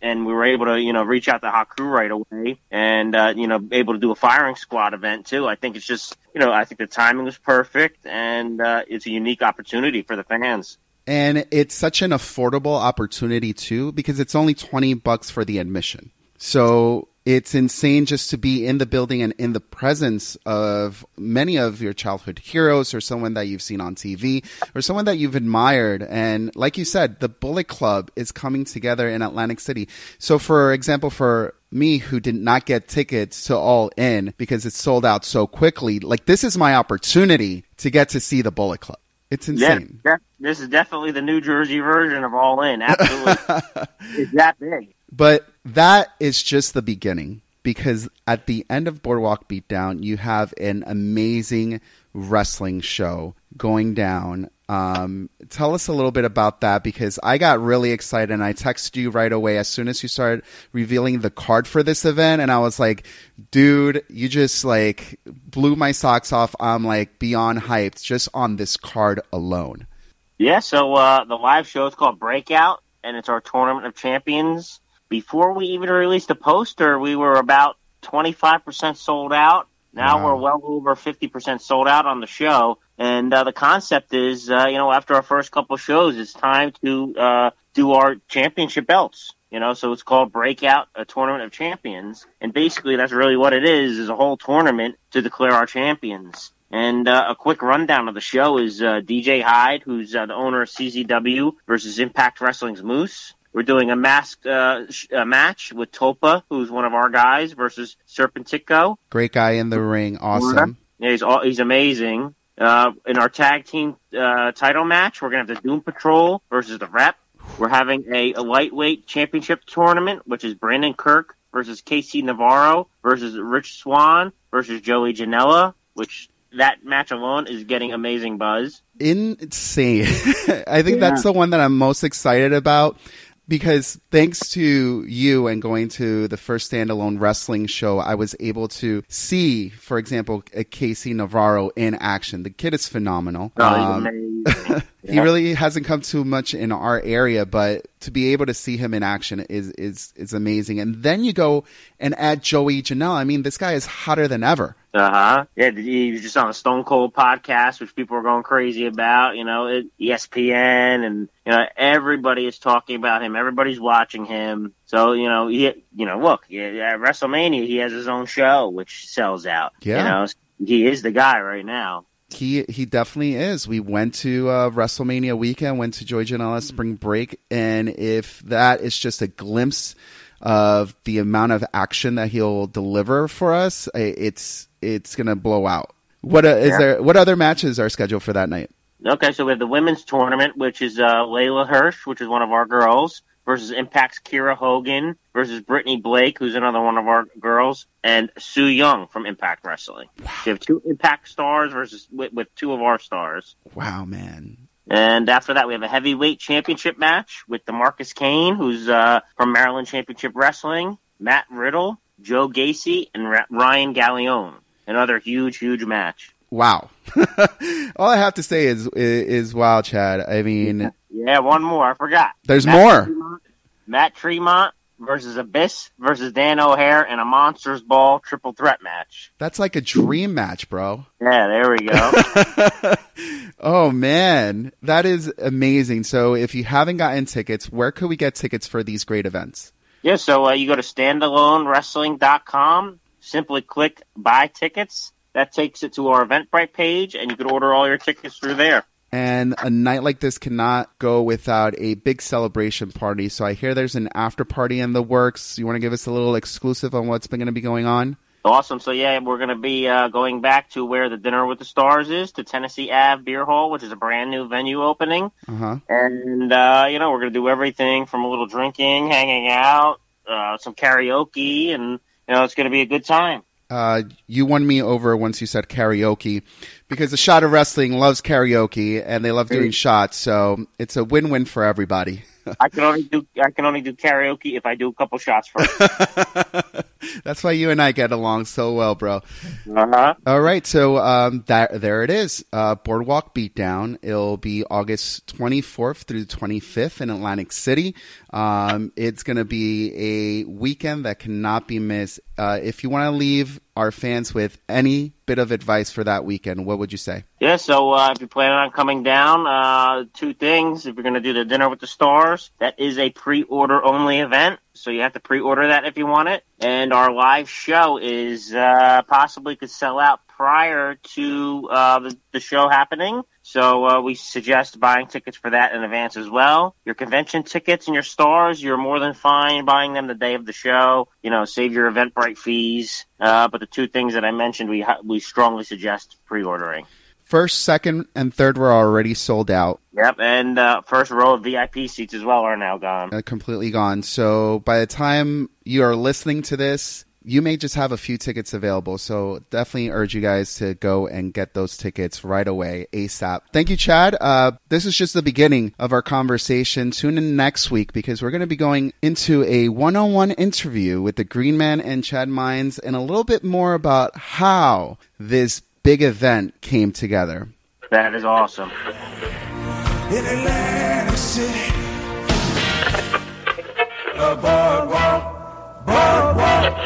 And 0.00 0.26
we 0.26 0.32
were 0.32 0.44
able 0.44 0.66
to, 0.66 0.80
you 0.80 0.92
know, 0.92 1.02
reach 1.02 1.28
out 1.28 1.42
to 1.42 1.50
Haku 1.50 1.90
right 1.90 2.10
away, 2.10 2.60
and 2.70 3.14
uh, 3.14 3.34
you 3.36 3.46
know, 3.46 3.60
able 3.72 3.94
to 3.94 4.00
do 4.00 4.10
a 4.10 4.14
firing 4.14 4.56
squad 4.56 4.94
event 4.94 5.26
too. 5.26 5.46
I 5.46 5.56
think 5.56 5.76
it's 5.76 5.86
just, 5.86 6.16
you 6.34 6.40
know, 6.40 6.52
I 6.52 6.64
think 6.64 6.78
the 6.78 6.86
timing 6.86 7.24
was 7.24 7.38
perfect, 7.38 8.06
and 8.06 8.60
uh, 8.60 8.82
it's 8.86 9.06
a 9.06 9.10
unique 9.10 9.42
opportunity 9.42 10.02
for 10.02 10.16
the 10.16 10.24
fans. 10.24 10.78
And 11.06 11.46
it's 11.50 11.74
such 11.74 12.00
an 12.02 12.12
affordable 12.12 12.80
opportunity 12.80 13.52
too, 13.52 13.92
because 13.92 14.20
it's 14.20 14.34
only 14.34 14.54
20 14.54 14.94
bucks 14.94 15.30
for 15.30 15.44
the 15.44 15.58
admission. 15.58 16.10
So 16.38 17.08
it's 17.26 17.54
insane 17.54 18.04
just 18.04 18.28
to 18.30 18.36
be 18.36 18.66
in 18.66 18.78
the 18.78 18.86
building 18.86 19.22
and 19.22 19.32
in 19.38 19.54
the 19.54 19.60
presence 19.60 20.36
of 20.44 21.06
many 21.16 21.56
of 21.56 21.80
your 21.80 21.94
childhood 21.94 22.38
heroes 22.38 22.92
or 22.92 23.00
someone 23.00 23.32
that 23.34 23.46
you've 23.46 23.62
seen 23.62 23.80
on 23.80 23.94
TV 23.94 24.44
or 24.74 24.82
someone 24.82 25.06
that 25.06 25.16
you've 25.16 25.34
admired. 25.34 26.02
And 26.02 26.54
like 26.54 26.76
you 26.76 26.84
said, 26.84 27.20
the 27.20 27.28
Bullet 27.30 27.66
Club 27.66 28.10
is 28.14 28.30
coming 28.30 28.64
together 28.64 29.08
in 29.08 29.22
Atlantic 29.22 29.60
City. 29.60 29.88
So 30.18 30.38
for 30.38 30.74
example, 30.74 31.08
for 31.08 31.54
me 31.70 31.96
who 31.98 32.20
did 32.20 32.34
not 32.34 32.66
get 32.66 32.88
tickets 32.88 33.44
to 33.44 33.56
all 33.56 33.90
in 33.96 34.34
because 34.36 34.66
it 34.66 34.74
sold 34.74 35.06
out 35.06 35.24
so 35.24 35.46
quickly, 35.46 36.00
like 36.00 36.26
this 36.26 36.44
is 36.44 36.58
my 36.58 36.74
opportunity 36.74 37.64
to 37.78 37.90
get 37.90 38.10
to 38.10 38.20
see 38.20 38.42
the 38.42 38.52
Bullet 38.52 38.80
Club. 38.80 38.98
It's 39.30 39.48
insane. 39.48 40.00
Yeah, 40.04 40.16
this 40.38 40.60
is 40.60 40.68
definitely 40.68 41.10
the 41.10 41.22
New 41.22 41.40
Jersey 41.40 41.80
version 41.80 42.22
of 42.22 42.34
All 42.34 42.60
In. 42.62 42.82
Absolutely, 42.82 43.32
it's 44.22 44.32
that 44.32 44.56
big. 44.60 44.94
But 45.10 45.48
that 45.64 46.08
is 46.20 46.42
just 46.42 46.74
the 46.74 46.82
beginning 46.82 47.42
because 47.62 48.08
at 48.26 48.46
the 48.46 48.64
end 48.70 48.86
of 48.86 49.02
Boardwalk 49.02 49.48
Beatdown, 49.48 50.02
you 50.04 50.16
have 50.16 50.54
an 50.60 50.84
amazing 50.86 51.80
wrestling 52.12 52.80
show 52.80 53.34
going 53.56 53.94
down. 53.94 54.50
Um, 54.68 55.28
tell 55.50 55.74
us 55.74 55.88
a 55.88 55.92
little 55.92 56.10
bit 56.10 56.24
about 56.24 56.60
that 56.62 56.82
because 56.84 57.18
I 57.22 57.38
got 57.38 57.60
really 57.60 57.90
excited 57.90 58.30
and 58.32 58.42
I 58.42 58.52
texted 58.52 58.96
you 58.96 59.10
right 59.10 59.32
away 59.32 59.58
as 59.58 59.68
soon 59.68 59.88
as 59.88 60.02
you 60.02 60.08
started 60.08 60.44
revealing 60.72 61.20
the 61.20 61.30
card 61.30 61.66
for 61.66 61.82
this 61.82 62.04
event. 62.04 62.40
And 62.40 62.50
I 62.50 62.58
was 62.58 62.78
like, 62.78 63.06
dude, 63.50 64.04
you 64.08 64.28
just 64.28 64.64
like 64.64 65.18
blew 65.26 65.76
my 65.76 65.92
socks 65.92 66.32
off. 66.32 66.54
I'm 66.60 66.84
like 66.84 67.18
beyond 67.18 67.60
hyped 67.60 68.02
just 68.02 68.28
on 68.32 68.56
this 68.56 68.76
card 68.76 69.20
alone. 69.32 69.86
Yeah, 70.38 70.60
so 70.60 70.94
uh, 70.94 71.24
the 71.24 71.36
live 71.36 71.68
show 71.68 71.86
is 71.86 71.94
called 71.94 72.18
Breakout, 72.18 72.82
and 73.04 73.16
it's 73.16 73.28
our 73.28 73.40
tournament 73.40 73.86
of 73.86 73.94
champions. 73.94 74.80
Before 75.14 75.52
we 75.52 75.66
even 75.66 75.90
released 75.90 76.28
a 76.30 76.34
poster, 76.34 76.98
we 76.98 77.14
were 77.14 77.34
about 77.36 77.76
25% 78.02 78.96
sold 78.96 79.32
out. 79.32 79.68
Now 79.92 80.18
Wow. 80.18 80.24
we're 80.24 80.40
well 80.42 80.60
over 80.64 80.96
50% 80.96 81.60
sold 81.60 81.86
out 81.86 82.04
on 82.04 82.18
the 82.18 82.26
show. 82.26 82.78
And 82.98 83.32
uh, 83.32 83.44
the 83.44 83.52
concept 83.52 84.12
is, 84.12 84.50
uh, 84.50 84.66
you 84.66 84.76
know, 84.76 84.90
after 84.90 85.14
our 85.14 85.22
first 85.22 85.52
couple 85.52 85.76
shows, 85.76 86.18
it's 86.18 86.32
time 86.32 86.72
to 86.82 87.14
uh, 87.16 87.50
do 87.74 87.92
our 87.92 88.16
championship 88.26 88.88
belts. 88.88 89.30
You 89.52 89.60
know, 89.60 89.72
so 89.74 89.92
it's 89.92 90.02
called 90.02 90.32
Breakout, 90.32 90.88
a 90.96 91.04
tournament 91.04 91.44
of 91.44 91.52
champions. 91.52 92.26
And 92.40 92.52
basically, 92.52 92.96
that's 92.96 93.12
really 93.12 93.36
what 93.36 93.52
it 93.52 93.64
is, 93.64 93.98
is 94.00 94.08
a 94.08 94.16
whole 94.16 94.36
tournament 94.36 94.96
to 95.12 95.22
declare 95.22 95.52
our 95.52 95.66
champions. 95.66 96.50
And 96.72 97.06
uh, 97.06 97.26
a 97.28 97.36
quick 97.36 97.62
rundown 97.62 98.08
of 98.08 98.14
the 98.14 98.20
show 98.20 98.58
is 98.58 98.82
uh, 98.82 99.00
DJ 99.00 99.44
Hyde, 99.44 99.82
who's 99.84 100.12
uh, 100.16 100.26
the 100.26 100.34
owner 100.34 100.62
of 100.62 100.68
CZW, 100.70 101.52
versus 101.68 102.00
Impact 102.00 102.40
Wrestling's 102.40 102.82
Moose. 102.82 103.32
We're 103.54 103.62
doing 103.62 103.90
a 103.90 103.96
masked 103.96 104.46
uh, 104.46 104.90
sh- 104.90 105.06
uh, 105.16 105.24
match 105.24 105.72
with 105.72 105.92
Topa, 105.92 106.42
who's 106.50 106.70
one 106.70 106.84
of 106.84 106.92
our 106.92 107.08
guys, 107.08 107.52
versus 107.52 107.96
Serpentico. 108.08 108.96
Great 109.10 109.32
guy 109.32 109.52
in 109.52 109.70
the 109.70 109.80
ring. 109.80 110.18
Awesome. 110.18 110.76
Yeah, 110.98 111.10
he's 111.10 111.22
all, 111.22 111.42
he's 111.42 111.60
amazing. 111.60 112.34
Uh, 112.58 112.92
in 113.06 113.16
our 113.16 113.28
tag 113.28 113.64
team 113.64 113.96
uh, 114.16 114.50
title 114.52 114.84
match, 114.84 115.22
we're 115.22 115.30
gonna 115.30 115.46
have 115.46 115.62
the 115.62 115.68
Doom 115.68 115.80
Patrol 115.82 116.42
versus 116.50 116.78
the 116.80 116.86
Rep. 116.88 117.16
We're 117.58 117.68
having 117.68 118.06
a, 118.12 118.32
a 118.34 118.42
lightweight 118.42 119.06
championship 119.06 119.64
tournament, 119.64 120.22
which 120.26 120.42
is 120.44 120.54
Brandon 120.54 120.94
Kirk 120.94 121.36
versus 121.52 121.80
Casey 121.80 122.22
Navarro 122.22 122.88
versus 123.02 123.38
Rich 123.38 123.76
Swann 123.78 124.32
versus 124.50 124.80
Joey 124.80 125.14
Janela, 125.14 125.74
which 125.94 126.28
that 126.56 126.84
match 126.84 127.10
alone 127.10 127.46
is 127.48 127.64
getting 127.64 127.92
amazing 127.92 128.38
buzz. 128.38 128.82
insane. 128.98 130.02
I 130.66 130.82
think 130.82 131.00
that's 131.00 131.22
the 131.22 131.32
one 131.32 131.50
that 131.50 131.60
I'm 131.60 131.76
most 131.76 132.04
excited 132.04 132.52
about 132.52 132.98
because 133.46 134.00
thanks 134.10 134.50
to 134.50 135.04
you 135.04 135.46
and 135.46 135.60
going 135.60 135.88
to 135.90 136.28
the 136.28 136.36
first 136.36 136.70
standalone 136.70 137.20
wrestling 137.20 137.66
show, 137.66 137.98
I 137.98 138.14
was 138.14 138.34
able 138.40 138.68
to 138.68 139.02
see, 139.08 139.68
for 139.68 139.98
example, 139.98 140.42
a 140.54 140.64
Casey 140.64 141.14
Navarro 141.14 141.70
in 141.76 141.94
action. 141.96 142.42
The 142.42 142.50
kid 142.50 142.74
is 142.74 142.88
phenomenal. 142.88 143.52
Oh, 143.56 143.64
Um, 143.64 144.82
he 145.06 145.20
really 145.20 145.54
hasn't 145.54 145.86
come 145.86 146.00
too 146.00 146.24
much 146.24 146.54
in 146.54 146.72
our 146.72 147.00
area, 147.00 147.44
but 147.44 147.86
to 148.04 148.10
be 148.10 148.32
able 148.32 148.46
to 148.46 148.54
see 148.54 148.76
him 148.76 148.94
in 148.94 149.02
action 149.02 149.40
is 149.48 149.70
is 149.72 150.12
is 150.16 150.32
amazing. 150.32 150.78
And 150.78 151.02
then 151.02 151.24
you 151.24 151.32
go 151.32 151.64
and 151.98 152.14
add 152.18 152.42
Joey 152.42 152.82
Janela. 152.82 153.16
I 153.16 153.24
mean, 153.24 153.42
this 153.42 153.58
guy 153.58 153.72
is 153.72 153.86
hotter 153.86 154.28
than 154.28 154.42
ever. 154.42 154.76
Uh 154.92 155.10
huh. 155.10 155.44
Yeah, 155.56 155.70
he 155.70 156.12
was 156.12 156.22
just 156.22 156.36
on 156.36 156.48
a 156.48 156.54
Stone 156.54 156.84
Cold 156.84 157.14
podcast, 157.14 157.80
which 157.80 157.96
people 157.96 158.16
are 158.16 158.22
going 158.22 158.42
crazy 158.42 158.86
about. 158.86 159.36
You 159.36 159.44
know, 159.44 159.82
ESPN, 160.00 161.04
and 161.04 161.28
you 161.44 161.52
know 161.52 161.64
everybody 161.76 162.46
is 162.46 162.58
talking 162.58 162.96
about 162.96 163.22
him. 163.22 163.36
Everybody's 163.36 163.80
watching 163.80 164.26
him. 164.26 164.74
So 164.84 165.12
you 165.12 165.28
know, 165.28 165.48
he, 165.48 165.84
you 165.96 166.06
know, 166.06 166.20
look, 166.20 166.44
yeah, 166.48 166.92
at 166.92 167.00
WrestleMania, 167.00 167.66
he 167.66 167.78
has 167.78 167.92
his 167.92 168.06
own 168.06 168.26
show, 168.26 168.68
which 168.68 169.08
sells 169.08 169.46
out. 169.46 169.72
Yeah. 169.82 169.98
You 169.98 170.04
know, 170.04 170.26
he 170.64 170.86
is 170.86 171.02
the 171.02 171.10
guy 171.10 171.40
right 171.40 171.64
now. 171.64 172.04
He 172.30 172.64
he 172.68 172.84
definitely 172.86 173.34
is. 173.34 173.68
We 173.68 173.80
went 173.80 174.14
to 174.16 174.48
uh, 174.48 174.70
WrestleMania 174.70 175.36
weekend, 175.36 175.78
went 175.78 175.94
to 175.94 176.04
Joey 176.04 176.24
Janela 176.24 176.62
Spring 176.62 176.94
Break, 176.94 177.38
and 177.50 177.88
if 177.88 178.40
that 178.40 178.80
is 178.80 178.96
just 178.96 179.22
a 179.22 179.26
glimpse 179.26 179.94
of 180.40 180.94
the 181.04 181.18
amount 181.18 181.52
of 181.52 181.64
action 181.72 182.16
that 182.16 182.28
he'll 182.28 182.66
deliver 182.66 183.28
for 183.28 183.52
us, 183.54 183.88
it's 183.94 184.68
it's 184.82 185.16
gonna 185.16 185.36
blow 185.36 185.66
out. 185.66 185.94
What 186.22 186.44
uh, 186.44 186.48
is 186.56 186.70
Yeah. 186.70 186.78
there? 186.78 187.02
What 187.02 187.16
other 187.16 187.36
matches 187.36 187.78
are 187.78 187.88
scheduled 187.88 188.22
for 188.22 188.32
that 188.32 188.48
night? 188.48 188.70
Okay, 189.06 189.32
so 189.32 189.44
we 189.44 189.52
have 189.52 189.58
the 189.58 189.66
women's 189.66 190.02
tournament, 190.02 190.56
which 190.56 190.80
is 190.80 190.98
uh, 190.98 191.04
Leyla 191.26 191.68
Hirsch, 191.68 192.06
which 192.06 192.22
is 192.22 192.28
one 192.28 192.40
of 192.40 192.50
our 192.52 192.64
girls, 192.64 193.20
versus 193.44 193.70
Impact's 193.70 194.20
Kiera 194.20 194.56
Hogan 194.56 195.16
versus 195.32 195.60
Brittany 195.60 195.96
Blake, 195.96 196.38
who's 196.38 196.54
another 196.54 196.80
one 196.80 196.96
of 196.96 197.06
our 197.06 197.24
girls, 197.38 197.86
and 198.02 198.30
Su 198.38 198.66
Yung 198.66 199.08
from 199.08 199.26
Impact 199.26 199.64
Wrestling. 199.64 200.08
So 200.18 200.24
you 200.46 200.52
have 200.52 200.60
two 200.60 200.82
Impact 200.84 201.28
stars 201.28 201.72
versus 201.72 202.08
with, 202.10 202.32
with 202.32 202.54
two 202.54 202.72
of 202.72 202.80
our 202.80 202.98
stars. 202.98 203.56
Wow, 203.74 204.04
man! 204.04 204.68
And 204.88 205.28
after 205.28 205.54
that, 205.54 205.66
we 205.66 205.72
have 205.72 205.82
a 205.82 205.88
heavyweight 205.88 206.38
championship 206.38 206.98
match 206.98 207.44
with 207.48 207.64
Demarcus 207.64 208.14
Kane, 208.14 208.54
who's 208.54 208.88
uh, 208.88 209.20
from 209.36 209.52
Maryland 209.52 209.86
Championship 209.86 210.32
Wrestling, 210.34 210.98
Matt 211.18 211.46
Riddle, 211.50 212.00
Joe 212.20 212.48
Gacy, 212.48 213.08
and 213.14 213.28
Ra- 213.28 213.46
Ryan 213.50 213.94
Galeone. 213.94 214.54
Another 214.86 215.18
huge, 215.18 215.56
huge 215.56 215.84
match. 215.84 216.34
Wow. 216.50 216.90
All 217.96 218.08
I 218.08 218.16
have 218.16 218.34
to 218.34 218.42
say 218.42 218.66
is, 218.66 218.86
is 218.88 219.48
is 219.48 219.54
wow, 219.54 219.82
Chad. 219.82 220.20
I 220.20 220.42
mean, 220.42 220.92
Yeah, 221.14 221.38
one 221.38 221.62
more. 221.62 221.88
I 221.90 221.94
forgot. 221.94 222.32
There's 222.44 222.66
Matt 222.66 222.76
more. 222.76 223.04
Tremont, 223.04 223.42
Matt 223.86 224.16
Tremont 224.16 224.74
versus 224.98 225.36
Abyss 225.36 225.90
versus 225.98 226.32
Dan 226.32 226.58
O'Hare 226.58 227.04
in 227.04 227.20
a 227.20 227.24
Monsters 227.24 227.82
Ball 227.82 228.18
triple 228.18 228.52
threat 228.52 228.82
match. 228.82 229.32
that's 229.38 229.60
like 229.60 229.76
a 229.76 229.80
dream 229.80 230.34
match, 230.34 230.68
bro. 230.68 231.06
Yeah, 231.20 231.46
there 231.46 231.70
we 231.70 231.86
go. 231.86 232.10
oh 233.60 233.92
man, 233.92 234.72
that 234.82 235.06
is 235.06 235.32
amazing. 235.38 236.02
So 236.04 236.34
if 236.34 236.54
you 236.54 236.64
haven't 236.64 236.96
gotten 236.96 237.26
tickets, 237.26 237.70
where 237.70 237.92
could 237.92 238.08
we 238.08 238.16
get 238.16 238.34
tickets 238.34 238.66
for 238.66 238.82
these 238.82 239.04
great 239.04 239.26
events? 239.26 239.72
Yeah, 240.02 240.16
so 240.16 240.46
uh, 240.46 240.52
you 240.52 240.66
go 240.66 240.74
to 240.76 240.82
standalonewrestling.com, 240.82 243.00
simply 243.20 243.62
click 243.62 244.02
buy 244.16 244.48
tickets. 244.48 245.12
That 245.32 245.52
takes 245.52 245.82
it 245.82 245.94
to 245.94 246.08
our 246.08 246.24
Eventbrite 246.24 246.72
page, 246.72 247.14
and 247.16 247.30
you 247.30 247.36
can 247.36 247.50
order 247.50 247.72
all 247.72 247.88
your 247.88 247.98
tickets 247.98 248.38
through 248.38 248.54
there. 248.54 248.84
And 249.14 249.54
a 249.58 249.70
night 249.70 250.02
like 250.02 250.18
this 250.18 250.38
cannot 250.38 250.98
go 250.98 251.22
without 251.22 251.76
a 251.78 251.94
big 251.94 252.20
celebration 252.20 252.90
party. 252.90 253.28
So 253.28 253.44
I 253.44 253.52
hear 253.52 253.72
there's 253.72 253.94
an 253.94 254.08
after 254.12 254.44
party 254.44 254.80
in 254.80 254.92
the 254.92 255.04
works. 255.04 255.56
You 255.56 255.66
want 255.66 255.76
to 255.76 255.80
give 255.80 255.92
us 255.92 256.06
a 256.06 256.10
little 256.10 256.34
exclusive 256.34 256.96
on 256.96 257.06
what's 257.06 257.28
been 257.28 257.38
going 257.38 257.46
to 257.46 257.52
be 257.52 257.60
going 257.60 257.86
on? 257.86 258.16
Awesome. 258.44 258.80
So 258.80 258.90
yeah, 258.90 259.20
we're 259.20 259.36
going 259.36 259.50
to 259.50 259.54
be 259.54 259.86
uh, 259.86 260.08
going 260.08 260.40
back 260.40 260.70
to 260.70 260.84
where 260.84 261.08
the 261.08 261.16
Dinner 261.16 261.46
with 261.46 261.60
the 261.60 261.64
Stars 261.64 262.10
is, 262.10 262.32
to 262.32 262.42
Tennessee 262.42 262.90
Ave 262.90 263.22
Beer 263.22 263.44
Hall, 263.44 263.70
which 263.70 263.84
is 263.84 263.92
a 263.92 263.96
brand 263.96 264.32
new 264.32 264.48
venue 264.48 264.82
opening. 264.82 265.30
Uh-huh. 265.46 265.76
And 265.88 266.52
uh, 266.52 266.88
you 266.90 266.98
know, 266.98 267.12
we're 267.12 267.20
going 267.20 267.32
to 267.32 267.38
do 267.38 267.48
everything 267.48 268.06
from 268.06 268.24
a 268.24 268.28
little 268.28 268.46
drinking, 268.46 269.12
hanging 269.12 269.48
out, 269.48 270.00
uh, 270.28 270.58
some 270.58 270.74
karaoke, 270.74 271.72
and 271.72 272.00
you 272.28 272.34
know, 272.34 272.42
it's 272.42 272.56
going 272.56 272.64
to 272.64 272.72
be 272.72 272.80
a 272.80 272.86
good 272.86 273.04
time. 273.04 273.44
Uh, 273.70 274.02
you 274.26 274.44
won 274.44 274.66
me 274.66 274.82
over 274.82 275.16
once 275.16 275.40
you 275.40 275.46
said 275.46 275.68
karaoke 275.68 276.42
because 276.94 277.10
the 277.10 277.16
shot 277.16 277.42
of 277.42 277.52
wrestling 277.52 277.98
loves 277.98 278.20
karaoke 278.22 279.02
and 279.04 279.24
they 279.24 279.32
love 279.32 279.48
doing 279.48 279.70
shots. 279.70 280.16
So 280.16 280.66
it's 280.78 280.96
a 280.96 281.04
win-win 281.04 281.44
for 281.44 281.64
everybody. 281.64 282.22
I 282.60 282.68
can 282.68 282.84
only 282.84 283.02
do 283.02 283.26
I 283.42 283.50
can 283.50 283.64
only 283.64 283.80
do 283.80 283.92
karaoke 283.92 284.56
if 284.56 284.66
I 284.66 284.74
do 284.74 284.88
a 284.88 284.92
couple 284.92 285.18
shots 285.18 285.48
first. 285.48 285.70
That's 287.24 287.44
why 287.44 287.52
you 287.52 287.70
and 287.70 287.80
I 287.80 287.92
get 287.92 288.12
along 288.12 288.46
so 288.46 288.72
well, 288.72 288.94
bro. 288.94 289.16
uh-huh. 289.16 290.14
All 290.26 290.40
right, 290.40 290.66
so 290.66 290.98
um, 290.98 291.44
that 291.46 291.80
there 291.80 292.02
it 292.02 292.10
is. 292.10 292.44
Uh, 292.52 292.74
Boardwalk 292.74 293.34
Beatdown. 293.34 293.98
It'll 294.02 294.36
be 294.36 294.64
August 294.64 295.26
24th 295.36 296.04
through 296.04 296.24
the 296.24 296.36
25th 296.36 297.00
in 297.00 297.10
Atlantic 297.10 297.52
City. 297.52 297.94
Um, 298.30 298.92
it's 298.96 299.22
going 299.22 299.36
to 299.36 299.44
be 299.44 299.92
a 299.94 300.44
weekend 300.44 301.04
that 301.04 301.18
cannot 301.18 301.68
be 301.68 301.78
missed. 301.78 302.20
Uh, 302.36 302.58
if 302.62 302.82
you 302.82 302.90
want 302.90 303.04
to 303.12 303.16
leave 303.16 303.60
our 303.76 303.92
fans 303.92 304.34
with 304.34 304.58
any 304.68 305.12
bit 305.26 305.38
of 305.38 305.52
advice 305.52 305.90
for 305.90 306.04
that 306.04 306.24
weekend, 306.24 306.66
what 306.66 306.78
would 306.78 306.90
you 306.90 306.98
say? 306.98 307.24
Yeah, 307.44 307.56
so 307.56 307.92
uh, 307.92 308.10
if 308.12 308.22
you're 308.22 308.28
planning 308.28 308.56
on 308.56 308.70
coming 308.70 309.02
down, 309.02 309.46
uh, 309.46 310.04
two 310.14 310.32
things. 310.32 310.86
If 310.86 310.96
you're 310.96 311.02
going 311.02 311.12
to 311.12 311.20
do 311.20 311.34
the 311.34 311.44
Dinner 311.44 311.68
with 311.68 311.78
the 311.78 311.86
Stars, 311.86 312.50
that 312.58 312.80
is 312.80 312.96
a 312.96 313.10
pre-order 313.10 313.84
only 313.84 314.20
event, 314.20 314.60
so 314.72 314.90
you 314.90 315.02
have 315.02 315.12
to 315.12 315.20
pre-order 315.20 315.68
that 315.68 315.84
if 315.84 315.98
you 315.98 316.06
want 316.06 316.30
it. 316.30 316.42
And 316.58 316.94
our 316.94 317.12
live 317.12 317.50
show 317.50 317.98
is 317.98 318.54
uh, 318.54 319.02
possibly 319.06 319.56
could 319.56 319.68
sell 319.68 320.00
out 320.00 320.26
prior 320.26 320.94
to 320.94 321.68
uh, 321.70 321.98
the, 321.98 322.16
the 322.32 322.40
show 322.40 322.70
happening. 322.70 323.20
So 323.42 323.84
uh, 323.88 324.00
we 324.00 324.14
suggest 324.14 324.80
buying 324.80 325.06
tickets 325.06 325.36
for 325.36 325.50
that 325.50 325.74
in 325.74 325.84
advance 325.84 326.16
as 326.16 326.30
well. 326.30 326.74
Your 326.86 326.94
convention 326.94 327.42
tickets 327.42 327.88
and 327.88 327.94
your 327.94 328.04
stars, 328.04 328.62
you're 328.62 328.78
more 328.78 329.00
than 329.00 329.12
fine 329.12 329.66
buying 329.66 329.92
them 329.92 330.06
the 330.06 330.14
day 330.14 330.32
of 330.32 330.46
the 330.46 330.54
show. 330.54 331.08
You 331.22 331.28
know, 331.28 331.44
save 331.44 331.74
your 331.74 331.92
Eventbrite 331.92 332.38
fees. 332.38 333.04
Uh, 333.20 333.48
but 333.48 333.60
the 333.60 333.66
two 333.66 333.86
things 333.86 334.14
that 334.14 334.24
I 334.24 334.30
mentioned, 334.30 334.70
we 334.70 334.80
ha- 334.80 335.00
we 335.04 335.20
strongly 335.20 335.64
suggest 335.64 336.16
pre-ordering. 336.24 336.86
First, 337.24 337.62
second, 337.62 338.06
and 338.14 338.32
third 338.32 338.58
were 338.58 338.72
already 338.72 339.14
sold 339.14 339.50
out. 339.50 339.80
Yep, 339.96 340.16
and 340.20 340.58
uh, 340.58 340.82
first 340.82 341.10
row 341.10 341.34
of 341.34 341.42
VIP 341.42 341.88
seats 341.88 342.14
as 342.14 342.22
well 342.22 342.40
are 342.40 342.56
now 342.56 342.78
gone. 342.78 343.12
uh, 343.14 343.22
completely 343.24 343.70
gone. 343.70 344.02
So 344.02 344.60
by 344.60 344.78
the 344.80 344.86
time 344.86 345.48
you 345.64 345.82
are 345.82 345.96
listening 345.96 346.42
to 346.42 346.56
this, 346.56 347.04
you 347.26 347.40
may 347.40 347.56
just 347.56 347.74
have 347.76 347.90
a 347.90 347.96
few 347.96 348.18
tickets 348.18 348.52
available. 348.52 348.98
So 348.98 349.40
definitely 349.48 349.88
urge 349.88 350.14
you 350.14 350.20
guys 350.20 350.56
to 350.56 350.74
go 350.74 351.06
and 351.06 351.32
get 351.32 351.54
those 351.54 351.78
tickets 351.78 352.22
right 352.22 352.46
away, 352.46 352.86
ASAP. 352.92 353.40
Thank 353.50 353.70
you, 353.70 353.78
Chad. 353.78 354.14
Uh, 354.20 354.52
this 354.68 354.84
is 354.84 354.94
just 354.94 355.14
the 355.14 355.22
beginning 355.22 355.72
of 355.78 355.92
our 355.92 356.02
conversation. 356.02 356.90
Tune 356.90 357.16
in 357.16 357.34
next 357.34 357.70
week 357.70 357.94
because 357.94 358.20
we're 358.20 358.30
going 358.30 358.42
to 358.42 358.46
be 358.46 358.56
going 358.56 358.92
into 359.00 359.42
a 359.44 359.70
one-on-one 359.70 360.32
interview 360.32 361.00
with 361.00 361.16
the 361.16 361.24
Green 361.24 361.56
Man 361.56 361.80
and 361.80 362.04
Chad 362.04 362.28
Mines 362.28 362.78
and 362.78 362.94
a 362.94 363.00
little 363.00 363.24
bit 363.24 363.42
more 363.42 363.72
about 363.72 364.14
how 364.18 364.98
this 365.18 365.62
big 365.84 366.02
event 366.02 366.60
came 366.62 366.90
together. 366.90 367.46
That 367.90 368.14
is 368.14 368.24
awesome. 368.24 368.70
in 368.70 370.24
Atlantic 370.24 371.16
City. 371.16 371.72
A 374.16 374.34
boardwalk, 374.34 375.86
boardwalk. 375.86 376.78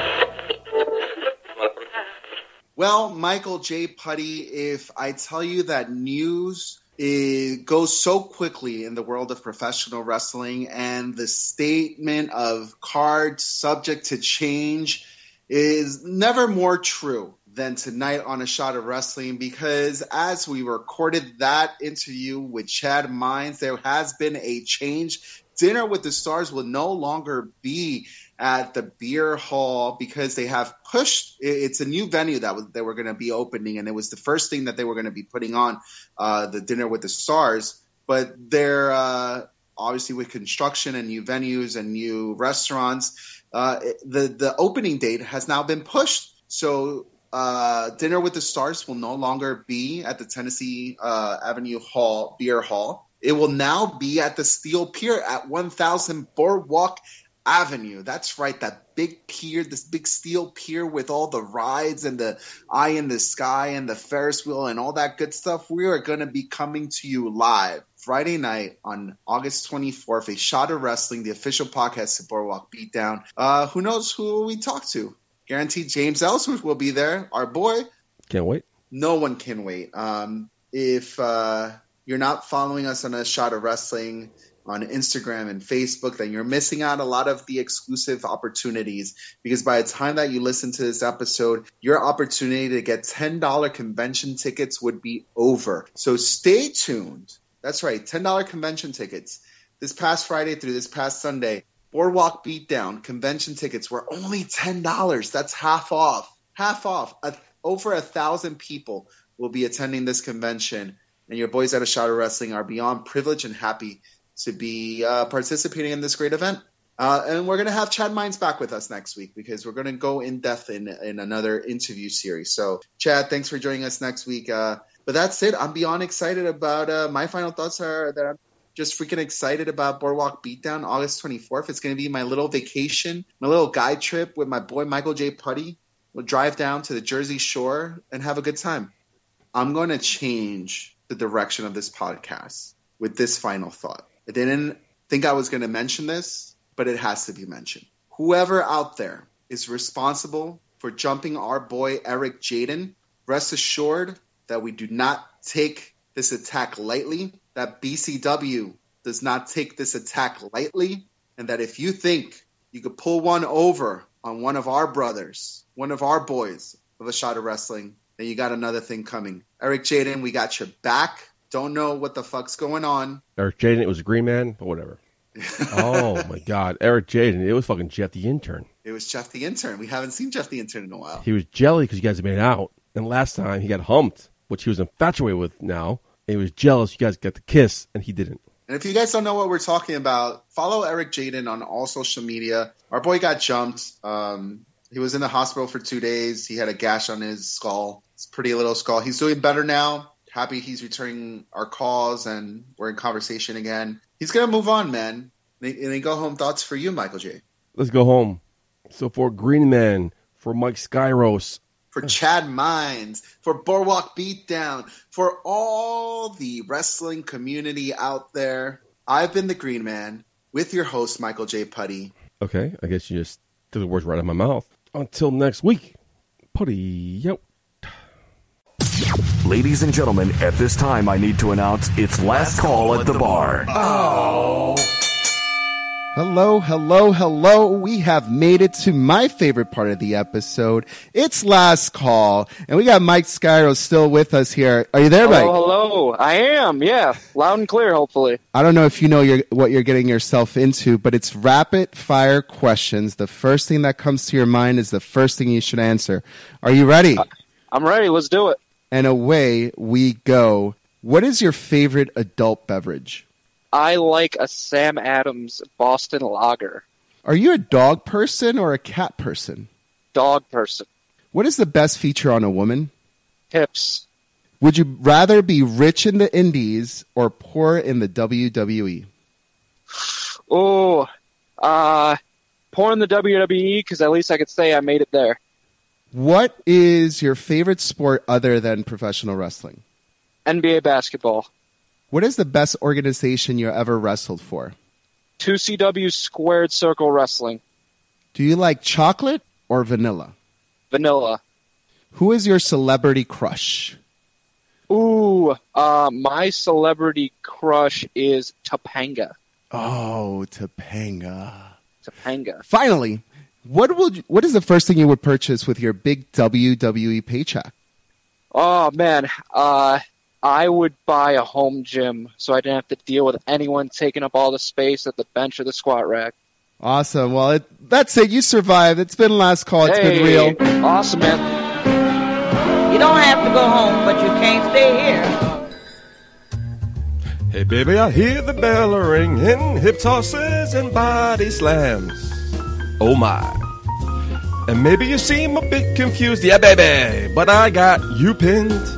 Well, 2.74 3.14
Michael 3.14 3.60
J. 3.60 3.86
Putty, 3.86 4.40
if 4.40 4.90
I 4.96 5.12
tell 5.12 5.42
you 5.42 5.64
that 5.64 5.90
news 5.90 6.80
it 7.00 7.64
goes 7.64 7.98
so 7.98 8.18
quickly 8.20 8.84
in 8.84 8.96
the 8.96 9.04
world 9.04 9.30
of 9.30 9.44
professional 9.44 10.02
wrestling, 10.02 10.66
and 10.68 11.16
the 11.16 11.28
statement 11.28 12.32
of 12.32 12.80
cards 12.80 13.44
subject 13.44 14.06
to 14.06 14.18
change 14.18 15.06
is 15.48 16.04
never 16.04 16.48
more 16.48 16.76
true 16.76 17.34
than 17.58 17.74
tonight 17.74 18.22
on 18.24 18.40
a 18.40 18.46
shot 18.46 18.76
of 18.76 18.84
wrestling 18.84 19.36
because 19.36 20.02
as 20.12 20.46
we 20.46 20.62
recorded 20.62 21.40
that 21.40 21.72
interview 21.82 22.38
with 22.38 22.68
Chad 22.68 23.10
Mines, 23.10 23.58
there 23.58 23.76
has 23.78 24.12
been 24.14 24.36
a 24.36 24.62
change. 24.62 25.44
Dinner 25.58 25.84
with 25.84 26.04
the 26.04 26.12
Stars 26.12 26.52
will 26.52 26.64
no 26.64 26.92
longer 26.92 27.50
be 27.60 28.06
at 28.38 28.74
the 28.74 28.82
beer 28.82 29.36
hall 29.36 29.96
because 29.98 30.36
they 30.36 30.46
have 30.46 30.72
pushed 30.84 31.34
it's 31.40 31.80
a 31.80 31.84
new 31.84 32.06
venue 32.06 32.38
that 32.38 32.72
they 32.72 32.80
were 32.80 32.94
going 32.94 33.08
to 33.08 33.14
be 33.14 33.32
opening 33.32 33.78
and 33.78 33.88
it 33.88 33.94
was 33.94 34.10
the 34.10 34.16
first 34.16 34.48
thing 34.48 34.66
that 34.66 34.76
they 34.76 34.84
were 34.84 34.94
going 34.94 35.06
to 35.06 35.10
be 35.10 35.24
putting 35.24 35.56
on 35.56 35.80
uh, 36.16 36.46
the 36.46 36.60
dinner 36.60 36.86
with 36.86 37.00
the 37.00 37.08
stars 37.08 37.82
but 38.06 38.32
they're 38.38 38.92
uh, 38.92 39.42
obviously 39.76 40.14
with 40.14 40.30
construction 40.30 40.94
and 40.94 41.08
new 41.08 41.24
venues 41.24 41.76
and 41.76 41.92
new 41.92 42.34
restaurants 42.34 43.42
uh, 43.52 43.80
the 44.06 44.28
the 44.28 44.54
opening 44.56 44.98
date 44.98 45.20
has 45.20 45.48
now 45.48 45.64
been 45.64 45.82
pushed 45.82 46.32
so 46.46 47.08
uh, 47.32 47.90
dinner 47.90 48.20
with 48.20 48.34
the 48.34 48.40
stars 48.40 48.86
will 48.88 48.94
no 48.94 49.14
longer 49.14 49.64
be 49.66 50.02
at 50.04 50.18
the 50.18 50.24
tennessee 50.24 50.96
uh, 51.00 51.36
avenue 51.44 51.78
hall 51.78 52.36
beer 52.38 52.60
hall 52.60 53.08
it 53.20 53.32
will 53.32 53.48
now 53.48 53.86
be 53.98 54.20
at 54.20 54.36
the 54.36 54.44
steel 54.44 54.86
pier 54.86 55.20
at 55.20 55.48
1000 55.48 56.34
boardwalk 56.34 57.00
Avenue. 57.48 58.02
That's 58.02 58.38
right, 58.38 58.60
that 58.60 58.94
big 58.94 59.26
pier, 59.26 59.64
this 59.64 59.82
big 59.82 60.06
steel 60.06 60.50
pier 60.50 60.84
with 60.84 61.08
all 61.08 61.28
the 61.28 61.42
rides 61.42 62.04
and 62.04 62.18
the 62.18 62.38
eye 62.70 62.90
in 62.90 63.08
the 63.08 63.18
sky 63.18 63.68
and 63.68 63.88
the 63.88 63.94
Ferris 63.94 64.44
wheel 64.44 64.66
and 64.66 64.78
all 64.78 64.92
that 64.92 65.16
good 65.16 65.32
stuff. 65.32 65.70
We 65.70 65.86
are 65.86 65.98
going 65.98 66.18
to 66.18 66.26
be 66.26 66.42
coming 66.42 66.90
to 66.90 67.08
you 67.08 67.30
live 67.30 67.84
Friday 67.96 68.36
night 68.36 68.78
on 68.84 69.16
August 69.26 69.70
24th. 69.70 70.28
A 70.28 70.36
shot 70.36 70.70
of 70.70 70.82
wrestling, 70.82 71.22
the 71.22 71.30
official 71.30 71.64
podcast 71.64 72.20
of 72.20 72.28
Boardwalk 72.28 72.70
Beatdown. 72.70 73.24
Uh, 73.34 73.66
who 73.68 73.80
knows 73.80 74.12
who 74.12 74.44
we 74.44 74.58
talk 74.58 74.86
to? 74.90 75.16
Guaranteed 75.48 75.88
James 75.88 76.22
Ellsworth 76.22 76.62
will 76.62 76.74
be 76.74 76.90
there. 76.90 77.28
Our 77.32 77.46
boy. 77.46 77.82
Can't 78.28 78.44
wait. 78.44 78.64
No 78.90 79.14
one 79.14 79.36
can 79.36 79.64
wait. 79.64 79.90
Um, 79.94 80.50
if 80.72 81.18
uh, 81.18 81.72
you're 82.04 82.18
not 82.18 82.48
following 82.48 82.86
us 82.86 83.04
on 83.04 83.14
a 83.14 83.24
shot 83.24 83.54
of 83.54 83.62
wrestling 83.62 84.30
on 84.66 84.82
Instagram 84.82 85.48
and 85.48 85.62
Facebook, 85.62 86.18
then 86.18 86.30
you're 86.30 86.44
missing 86.44 86.82
out 86.82 87.00
a 87.00 87.04
lot 87.04 87.28
of 87.28 87.46
the 87.46 87.58
exclusive 87.58 88.26
opportunities 88.26 89.14
because 89.42 89.62
by 89.62 89.80
the 89.80 89.88
time 89.88 90.16
that 90.16 90.30
you 90.30 90.42
listen 90.42 90.72
to 90.72 90.82
this 90.82 91.02
episode, 91.02 91.66
your 91.80 92.04
opportunity 92.04 92.68
to 92.70 92.82
get 92.82 93.04
$10 93.04 93.72
convention 93.72 94.36
tickets 94.36 94.82
would 94.82 95.00
be 95.00 95.24
over. 95.34 95.86
So 95.94 96.16
stay 96.16 96.68
tuned. 96.68 97.32
That's 97.62 97.82
right, 97.82 98.04
$10 98.04 98.46
convention 98.46 98.92
tickets. 98.92 99.40
This 99.80 99.92
past 99.92 100.26
Friday 100.26 100.56
through 100.56 100.72
this 100.72 100.88
past 100.88 101.22
Sunday, 101.22 101.64
Boardwalk 101.90 102.44
Beatdown 102.44 103.02
convention 103.02 103.54
tickets 103.54 103.90
were 103.90 104.12
only 104.12 104.44
$10. 104.44 105.32
That's 105.32 105.54
half 105.54 105.92
off. 105.92 106.30
Half 106.52 106.86
off. 106.86 107.14
A, 107.22 107.34
over 107.64 107.92
a 107.92 108.00
thousand 108.00 108.58
people 108.58 109.10
will 109.38 109.48
be 109.48 109.64
attending 109.64 110.04
this 110.04 110.20
convention. 110.20 110.96
And 111.28 111.38
your 111.38 111.48
boys 111.48 111.70
shot 111.70 112.10
of 112.10 112.16
wrestling 112.16 112.52
are 112.52 112.64
beyond 112.64 113.04
privileged 113.04 113.44
and 113.44 113.54
happy 113.54 114.02
to 114.38 114.52
be 114.52 115.04
uh, 115.04 115.26
participating 115.26 115.92
in 115.92 116.00
this 116.00 116.16
great 116.16 116.32
event. 116.32 116.60
Uh, 116.98 117.22
and 117.28 117.46
we're 117.46 117.56
going 117.56 117.66
to 117.66 117.72
have 117.72 117.90
Chad 117.90 118.12
Mines 118.12 118.38
back 118.38 118.58
with 118.58 118.72
us 118.72 118.90
next 118.90 119.16
week 119.16 119.32
because 119.36 119.64
we're 119.64 119.72
going 119.72 119.86
to 119.86 119.92
go 119.92 120.20
in 120.20 120.40
depth 120.40 120.68
in, 120.68 120.88
in 120.88 121.20
another 121.20 121.60
interview 121.60 122.08
series. 122.08 122.52
So, 122.52 122.80
Chad, 122.98 123.30
thanks 123.30 123.48
for 123.48 123.58
joining 123.58 123.84
us 123.84 124.00
next 124.00 124.26
week. 124.26 124.50
Uh, 124.50 124.78
but 125.04 125.14
that's 125.14 125.42
it. 125.44 125.54
I'm 125.58 125.72
beyond 125.72 126.02
excited 126.02 126.46
about 126.46 126.90
uh, 126.90 127.08
my 127.08 127.28
final 127.28 127.52
thoughts 127.52 127.80
are 127.80 128.12
that 128.12 128.26
I'm 128.26 128.38
just 128.78 128.96
freaking 128.96 129.18
excited 129.18 129.66
about 129.66 129.98
Boardwalk 129.98 130.40
Beatdown 130.40 130.86
August 130.86 131.20
24th. 131.24 131.68
It's 131.68 131.80
going 131.80 131.96
to 131.96 132.00
be 132.00 132.08
my 132.08 132.22
little 132.22 132.46
vacation, 132.46 133.24
my 133.40 133.48
little 133.48 133.70
guide 133.70 134.00
trip 134.00 134.36
with 134.36 134.46
my 134.46 134.60
boy 134.60 134.84
Michael 134.84 135.14
J. 135.14 135.32
Putty. 135.32 135.78
We'll 136.14 136.24
drive 136.24 136.54
down 136.54 136.82
to 136.82 136.94
the 136.94 137.00
Jersey 137.00 137.38
Shore 137.38 138.04
and 138.12 138.22
have 138.22 138.38
a 138.38 138.42
good 138.42 138.56
time. 138.56 138.92
I'm 139.52 139.72
going 139.72 139.88
to 139.88 139.98
change 139.98 140.96
the 141.08 141.16
direction 141.16 141.66
of 141.66 141.74
this 141.74 141.90
podcast 141.90 142.74
with 143.00 143.16
this 143.16 143.36
final 143.36 143.70
thought. 143.70 144.08
I 144.28 144.30
didn't 144.30 144.78
think 145.08 145.24
I 145.24 145.32
was 145.32 145.48
going 145.48 145.62
to 145.62 145.68
mention 145.68 146.06
this, 146.06 146.54
but 146.76 146.86
it 146.86 147.00
has 147.00 147.26
to 147.26 147.32
be 147.32 147.46
mentioned. 147.46 147.86
Whoever 148.10 148.62
out 148.62 148.96
there 148.96 149.26
is 149.48 149.68
responsible 149.68 150.60
for 150.78 150.92
jumping 150.92 151.36
our 151.36 151.58
boy 151.58 151.98
Eric 152.04 152.40
Jaden, 152.40 152.94
rest 153.26 153.52
assured 153.52 154.16
that 154.46 154.62
we 154.62 154.70
do 154.70 154.86
not 154.86 155.26
take 155.42 155.96
this 156.14 156.30
attack 156.30 156.78
lightly, 156.78 157.32
that 157.58 157.82
BCW 157.82 158.72
does 159.02 159.20
not 159.20 159.48
take 159.48 159.76
this 159.76 159.96
attack 159.96 160.38
lightly, 160.52 161.08
and 161.36 161.48
that 161.48 161.60
if 161.60 161.80
you 161.80 161.90
think 161.90 162.46
you 162.70 162.80
could 162.80 162.96
pull 162.96 163.20
one 163.20 163.44
over 163.44 164.04
on 164.22 164.42
one 164.42 164.54
of 164.54 164.68
our 164.68 164.86
brothers, 164.86 165.64
one 165.74 165.90
of 165.90 166.04
our 166.04 166.20
boys 166.20 166.76
of 167.00 167.08
a 167.08 167.12
shot 167.12 167.36
of 167.36 167.42
wrestling, 167.42 167.96
then 168.16 168.28
you 168.28 168.36
got 168.36 168.52
another 168.52 168.78
thing 168.78 169.02
coming. 169.02 169.42
Eric 169.60 169.82
Jaden, 169.82 170.22
we 170.22 170.30
got 170.30 170.60
your 170.60 170.68
back. 170.82 171.28
Don't 171.50 171.74
know 171.74 171.94
what 171.94 172.14
the 172.14 172.22
fuck's 172.22 172.54
going 172.54 172.84
on. 172.84 173.22
Eric 173.36 173.58
Jaden, 173.58 173.82
it 173.82 173.88
was 173.88 173.98
a 173.98 174.04
green 174.04 174.26
man, 174.26 174.52
but 174.52 174.66
whatever. 174.66 175.00
oh 175.72 176.22
my 176.28 176.38
God, 176.38 176.76
Eric 176.80 177.08
Jaden, 177.08 177.44
it 177.44 177.54
was 177.54 177.66
fucking 177.66 177.88
Jeff 177.88 178.12
the 178.12 178.28
intern. 178.28 178.66
It 178.84 178.92
was 178.92 179.10
Jeff 179.10 179.32
the 179.32 179.44
intern. 179.44 179.80
We 179.80 179.88
haven't 179.88 180.12
seen 180.12 180.30
Jeff 180.30 180.48
the 180.48 180.60
intern 180.60 180.84
in 180.84 180.92
a 180.92 180.98
while. 180.98 181.22
He 181.22 181.32
was 181.32 181.44
jelly 181.46 181.86
because 181.86 181.98
you 181.98 182.04
guys 182.04 182.22
made 182.22 182.38
out, 182.38 182.70
and 182.94 183.08
last 183.08 183.34
time 183.34 183.62
he 183.62 183.66
got 183.66 183.80
humped, 183.80 184.30
which 184.46 184.62
he 184.62 184.70
was 184.70 184.78
infatuated 184.78 185.40
with. 185.40 185.60
Now 185.60 185.98
he 186.28 186.36
was 186.36 186.50
jealous 186.52 186.92
you 186.92 186.98
guys 186.98 187.16
got 187.16 187.34
the 187.34 187.40
kiss, 187.42 187.86
and 187.94 188.02
he 188.02 188.12
didn't. 188.12 188.40
And 188.68 188.76
if 188.76 188.84
you 188.84 188.92
guys 188.92 189.12
don't 189.12 189.24
know 189.24 189.34
what 189.34 189.48
we're 189.48 189.58
talking 189.58 189.96
about, 189.96 190.44
follow 190.50 190.82
Eric 190.82 191.10
Jaden 191.10 191.50
on 191.50 191.62
all 191.62 191.86
social 191.86 192.22
media. 192.22 192.72
Our 192.90 193.00
boy 193.00 193.18
got 193.18 193.40
jumped. 193.40 193.82
Um, 194.04 194.66
he 194.92 194.98
was 194.98 195.14
in 195.14 195.20
the 195.20 195.28
hospital 195.28 195.66
for 195.66 195.78
two 195.78 196.00
days. 196.00 196.46
He 196.46 196.56
had 196.56 196.68
a 196.68 196.74
gash 196.74 197.08
on 197.08 197.22
his 197.22 197.50
skull. 197.50 198.02
It's 198.14 198.26
a 198.26 198.30
pretty 198.30 198.54
little 198.54 198.74
skull. 198.74 199.00
He's 199.00 199.18
doing 199.18 199.40
better 199.40 199.64
now. 199.64 200.12
Happy 200.30 200.60
he's 200.60 200.82
returning 200.82 201.46
our 201.52 201.66
calls 201.66 202.26
and 202.26 202.64
we're 202.76 202.90
in 202.90 202.96
conversation 202.96 203.56
again. 203.56 204.00
He's 204.18 204.30
gonna 204.30 204.46
move 204.46 204.68
on, 204.68 204.90
man. 204.90 205.30
And 205.62 205.76
then 205.78 206.00
go 206.00 206.16
home 206.16 206.36
thoughts 206.36 206.62
for 206.62 206.76
you, 206.76 206.92
Michael 206.92 207.18
J. 207.18 207.40
Let's 207.74 207.90
go 207.90 208.04
home. 208.04 208.40
So 208.90 209.08
for 209.08 209.30
Green 209.30 209.70
Man, 209.70 210.12
for 210.36 210.54
Mike 210.54 210.76
Skyros, 210.76 211.60
for 211.98 212.02
hmm. 212.02 212.08
Chad 212.08 212.48
Mines, 212.48 213.22
for 213.40 213.62
Boardwalk 213.62 214.16
Beatdown, 214.16 214.88
for 215.10 215.38
all 215.44 216.30
the 216.30 216.62
wrestling 216.66 217.24
community 217.24 217.92
out 217.92 218.32
there. 218.32 218.80
I've 219.06 219.32
been 219.32 219.48
the 219.48 219.54
Green 219.54 219.82
Man 219.82 220.24
with 220.52 220.72
your 220.74 220.84
host, 220.84 221.20
Michael 221.20 221.46
J. 221.46 221.64
Putty. 221.64 222.12
Okay, 222.40 222.76
I 222.82 222.86
guess 222.86 223.10
you 223.10 223.18
just 223.18 223.40
threw 223.72 223.80
the 223.80 223.86
words 223.86 224.04
right 224.04 224.16
out 224.16 224.20
of 224.20 224.26
my 224.26 224.32
mouth. 224.32 224.66
Until 224.94 225.30
next 225.30 225.64
week, 225.64 225.94
Putty 226.54 227.28
out. 227.28 227.40
Ladies 229.44 229.82
and 229.82 229.92
gentlemen, 229.92 230.30
at 230.40 230.54
this 230.54 230.76
time 230.76 231.08
I 231.08 231.16
need 231.16 231.38
to 231.40 231.52
announce 231.52 231.88
it's 231.98 232.22
last 232.22 232.60
call 232.60 232.98
at 232.98 233.06
the 233.06 233.14
bar. 233.14 233.64
Oh. 233.68 234.76
Hello, 236.18 236.58
hello, 236.58 237.12
hello. 237.12 237.68
We 237.68 238.00
have 238.00 238.28
made 238.28 238.60
it 238.60 238.72
to 238.82 238.92
my 238.92 239.28
favorite 239.28 239.70
part 239.70 239.88
of 239.88 240.00
the 240.00 240.16
episode. 240.16 240.84
It's 241.14 241.44
last 241.44 241.90
call, 241.90 242.48
and 242.66 242.76
we 242.76 242.82
got 242.82 243.02
Mike 243.02 243.26
Skyro 243.26 243.76
still 243.76 244.10
with 244.10 244.34
us 244.34 244.50
here. 244.50 244.88
Are 244.92 244.98
you 244.98 245.10
there, 245.10 245.28
Mike? 245.28 245.44
Hello, 245.44 246.14
I 246.14 246.34
am. 246.34 246.82
Yeah, 246.82 247.14
loud 247.36 247.60
and 247.60 247.68
clear. 247.68 247.94
Hopefully. 247.94 248.40
I 248.52 248.64
don't 248.64 248.74
know 248.74 248.84
if 248.84 249.00
you 249.00 249.06
know 249.06 249.20
your, 249.20 249.44
what 249.50 249.70
you're 249.70 249.84
getting 249.84 250.08
yourself 250.08 250.56
into, 250.56 250.98
but 250.98 251.14
it's 251.14 251.36
rapid 251.36 251.94
fire 251.94 252.42
questions. 252.42 253.14
The 253.14 253.28
first 253.28 253.68
thing 253.68 253.82
that 253.82 253.96
comes 253.96 254.26
to 254.26 254.36
your 254.36 254.44
mind 254.44 254.80
is 254.80 254.90
the 254.90 254.98
first 254.98 255.38
thing 255.38 255.48
you 255.48 255.60
should 255.60 255.78
answer. 255.78 256.24
Are 256.64 256.72
you 256.72 256.84
ready? 256.84 257.16
Uh, 257.16 257.26
I'm 257.70 257.86
ready. 257.86 258.08
Let's 258.08 258.28
do 258.28 258.48
it. 258.48 258.58
And 258.90 259.06
away 259.06 259.70
we 259.76 260.14
go. 260.14 260.74
What 261.00 261.22
is 261.22 261.40
your 261.40 261.52
favorite 261.52 262.10
adult 262.16 262.66
beverage? 262.66 263.24
I 263.72 263.96
like 263.96 264.36
a 264.38 264.48
Sam 264.48 264.98
Adams 264.98 265.62
Boston 265.76 266.22
Lager. 266.22 266.84
Are 267.24 267.36
you 267.36 267.52
a 267.52 267.58
dog 267.58 268.04
person 268.04 268.58
or 268.58 268.72
a 268.72 268.78
cat 268.78 269.18
person? 269.18 269.68
Dog 270.14 270.48
person. 270.50 270.86
What 271.32 271.46
is 271.46 271.56
the 271.56 271.66
best 271.66 271.98
feature 271.98 272.32
on 272.32 272.44
a 272.44 272.50
woman? 272.50 272.90
Hips. 273.50 274.06
Would 274.60 274.78
you 274.78 274.96
rather 275.00 275.42
be 275.42 275.62
rich 275.62 276.06
in 276.06 276.18
the 276.18 276.34
indies 276.34 277.04
or 277.14 277.30
poor 277.30 277.78
in 277.78 278.00
the 278.00 278.08
WWE? 278.08 279.04
Oh, 280.50 281.06
uh, 281.58 282.16
poor 282.72 282.92
in 282.92 282.98
the 282.98 283.06
WWE 283.06 283.78
because 283.80 284.00
at 284.00 284.10
least 284.10 284.30
I 284.30 284.38
could 284.38 284.48
say 284.48 284.74
I 284.74 284.80
made 284.80 285.02
it 285.02 285.10
there. 285.12 285.38
What 286.12 286.56
is 286.66 287.20
your 287.20 287.34
favorite 287.34 287.80
sport 287.80 288.24
other 288.26 288.58
than 288.60 288.82
professional 288.82 289.36
wrestling? 289.36 289.82
NBA 290.46 290.82
basketball. 290.82 291.46
What 292.10 292.24
is 292.24 292.36
the 292.36 292.44
best 292.44 292.76
organization 292.80 293.58
you 293.58 293.70
ever 293.70 293.98
wrestled 293.98 294.40
for? 294.40 294.72
2CW 295.40 296.12
Squared 296.12 296.72
Circle 296.72 297.12
Wrestling. 297.12 297.60
Do 298.34 298.42
you 298.42 298.56
like 298.56 298.82
chocolate 298.82 299.42
or 299.68 299.84
vanilla? 299.84 300.32
Vanilla. 300.90 301.40
Who 302.12 302.32
is 302.32 302.46
your 302.46 302.58
celebrity 302.58 303.24
crush? 303.24 303.96
Ooh, 304.90 305.54
uh, 305.74 306.10
my 306.10 306.48
celebrity 306.50 307.32
crush 307.42 308.06
is 308.14 308.54
Topanga. 308.64 309.34
Oh, 309.70 310.46
Topanga. 310.50 311.72
Topanga. 312.04 312.64
Finally, 312.64 313.22
what 313.64 313.90
you, 314.14 314.24
what 314.28 314.44
is 314.44 314.54
the 314.54 314.62
first 314.62 314.86
thing 314.86 314.96
you 314.96 315.06
would 315.06 315.20
purchase 315.20 315.66
with 315.66 315.78
your 315.78 315.92
big 315.92 316.32
WWE 316.32 317.24
paycheck? 317.24 317.74
Oh 318.54 318.90
man, 318.92 319.28
uh, 319.52 319.98
I 320.42 320.68
would 320.68 320.94
buy 321.04 321.32
a 321.32 321.42
home 321.42 321.82
gym 321.82 322.28
so 322.36 322.52
I 322.52 322.60
didn't 322.60 322.76
have 322.76 322.88
to 322.88 322.96
deal 323.04 323.26
with 323.26 323.42
anyone 323.46 323.88
taking 323.88 324.22
up 324.22 324.32
all 324.34 324.52
the 324.52 324.58
space 324.58 325.06
at 325.06 325.16
the 325.16 325.24
bench 325.34 325.58
or 325.58 325.64
the 325.64 325.72
squat 325.72 326.08
rack. 326.08 326.34
Awesome. 326.80 327.32
Well, 327.32 327.50
it, 327.52 327.88
that's 327.90 328.16
it. 328.16 328.30
You 328.30 328.40
survived. 328.40 329.00
It's 329.00 329.16
been 329.16 329.36
last 329.36 329.64
call. 329.64 329.86
It's 329.86 329.98
hey, 329.98 330.18
been 330.18 330.24
real. 330.24 330.84
Awesome, 330.84 331.20
man. 331.20 332.92
You 332.92 332.98
don't 332.98 333.16
have 333.16 333.44
to 333.44 333.50
go 333.52 333.68
home, 333.68 334.04
but 334.04 334.22
you 334.22 334.28
can't 334.40 334.70
stay 334.70 334.92
here. 335.02 335.48
Hey, 337.50 337.64
baby, 337.64 337.98
I 337.98 338.10
hear 338.10 338.42
the 338.42 338.52
bell 338.52 338.96
ringing, 338.96 339.78
hip 339.78 339.98
tosses 339.98 340.74
and 340.74 340.92
body 340.92 341.50
slams. 341.50 342.12
Oh, 343.00 343.16
my. 343.16 343.42
And 344.68 344.82
maybe 344.82 345.06
you 345.06 345.18
seem 345.18 345.56
a 345.56 345.62
bit 345.62 345.96
confused. 345.96 346.44
Yeah, 346.44 346.58
baby, 346.58 347.32
but 347.34 347.48
I 347.48 347.70
got 347.70 348.00
you 348.18 348.34
pinned. 348.34 348.97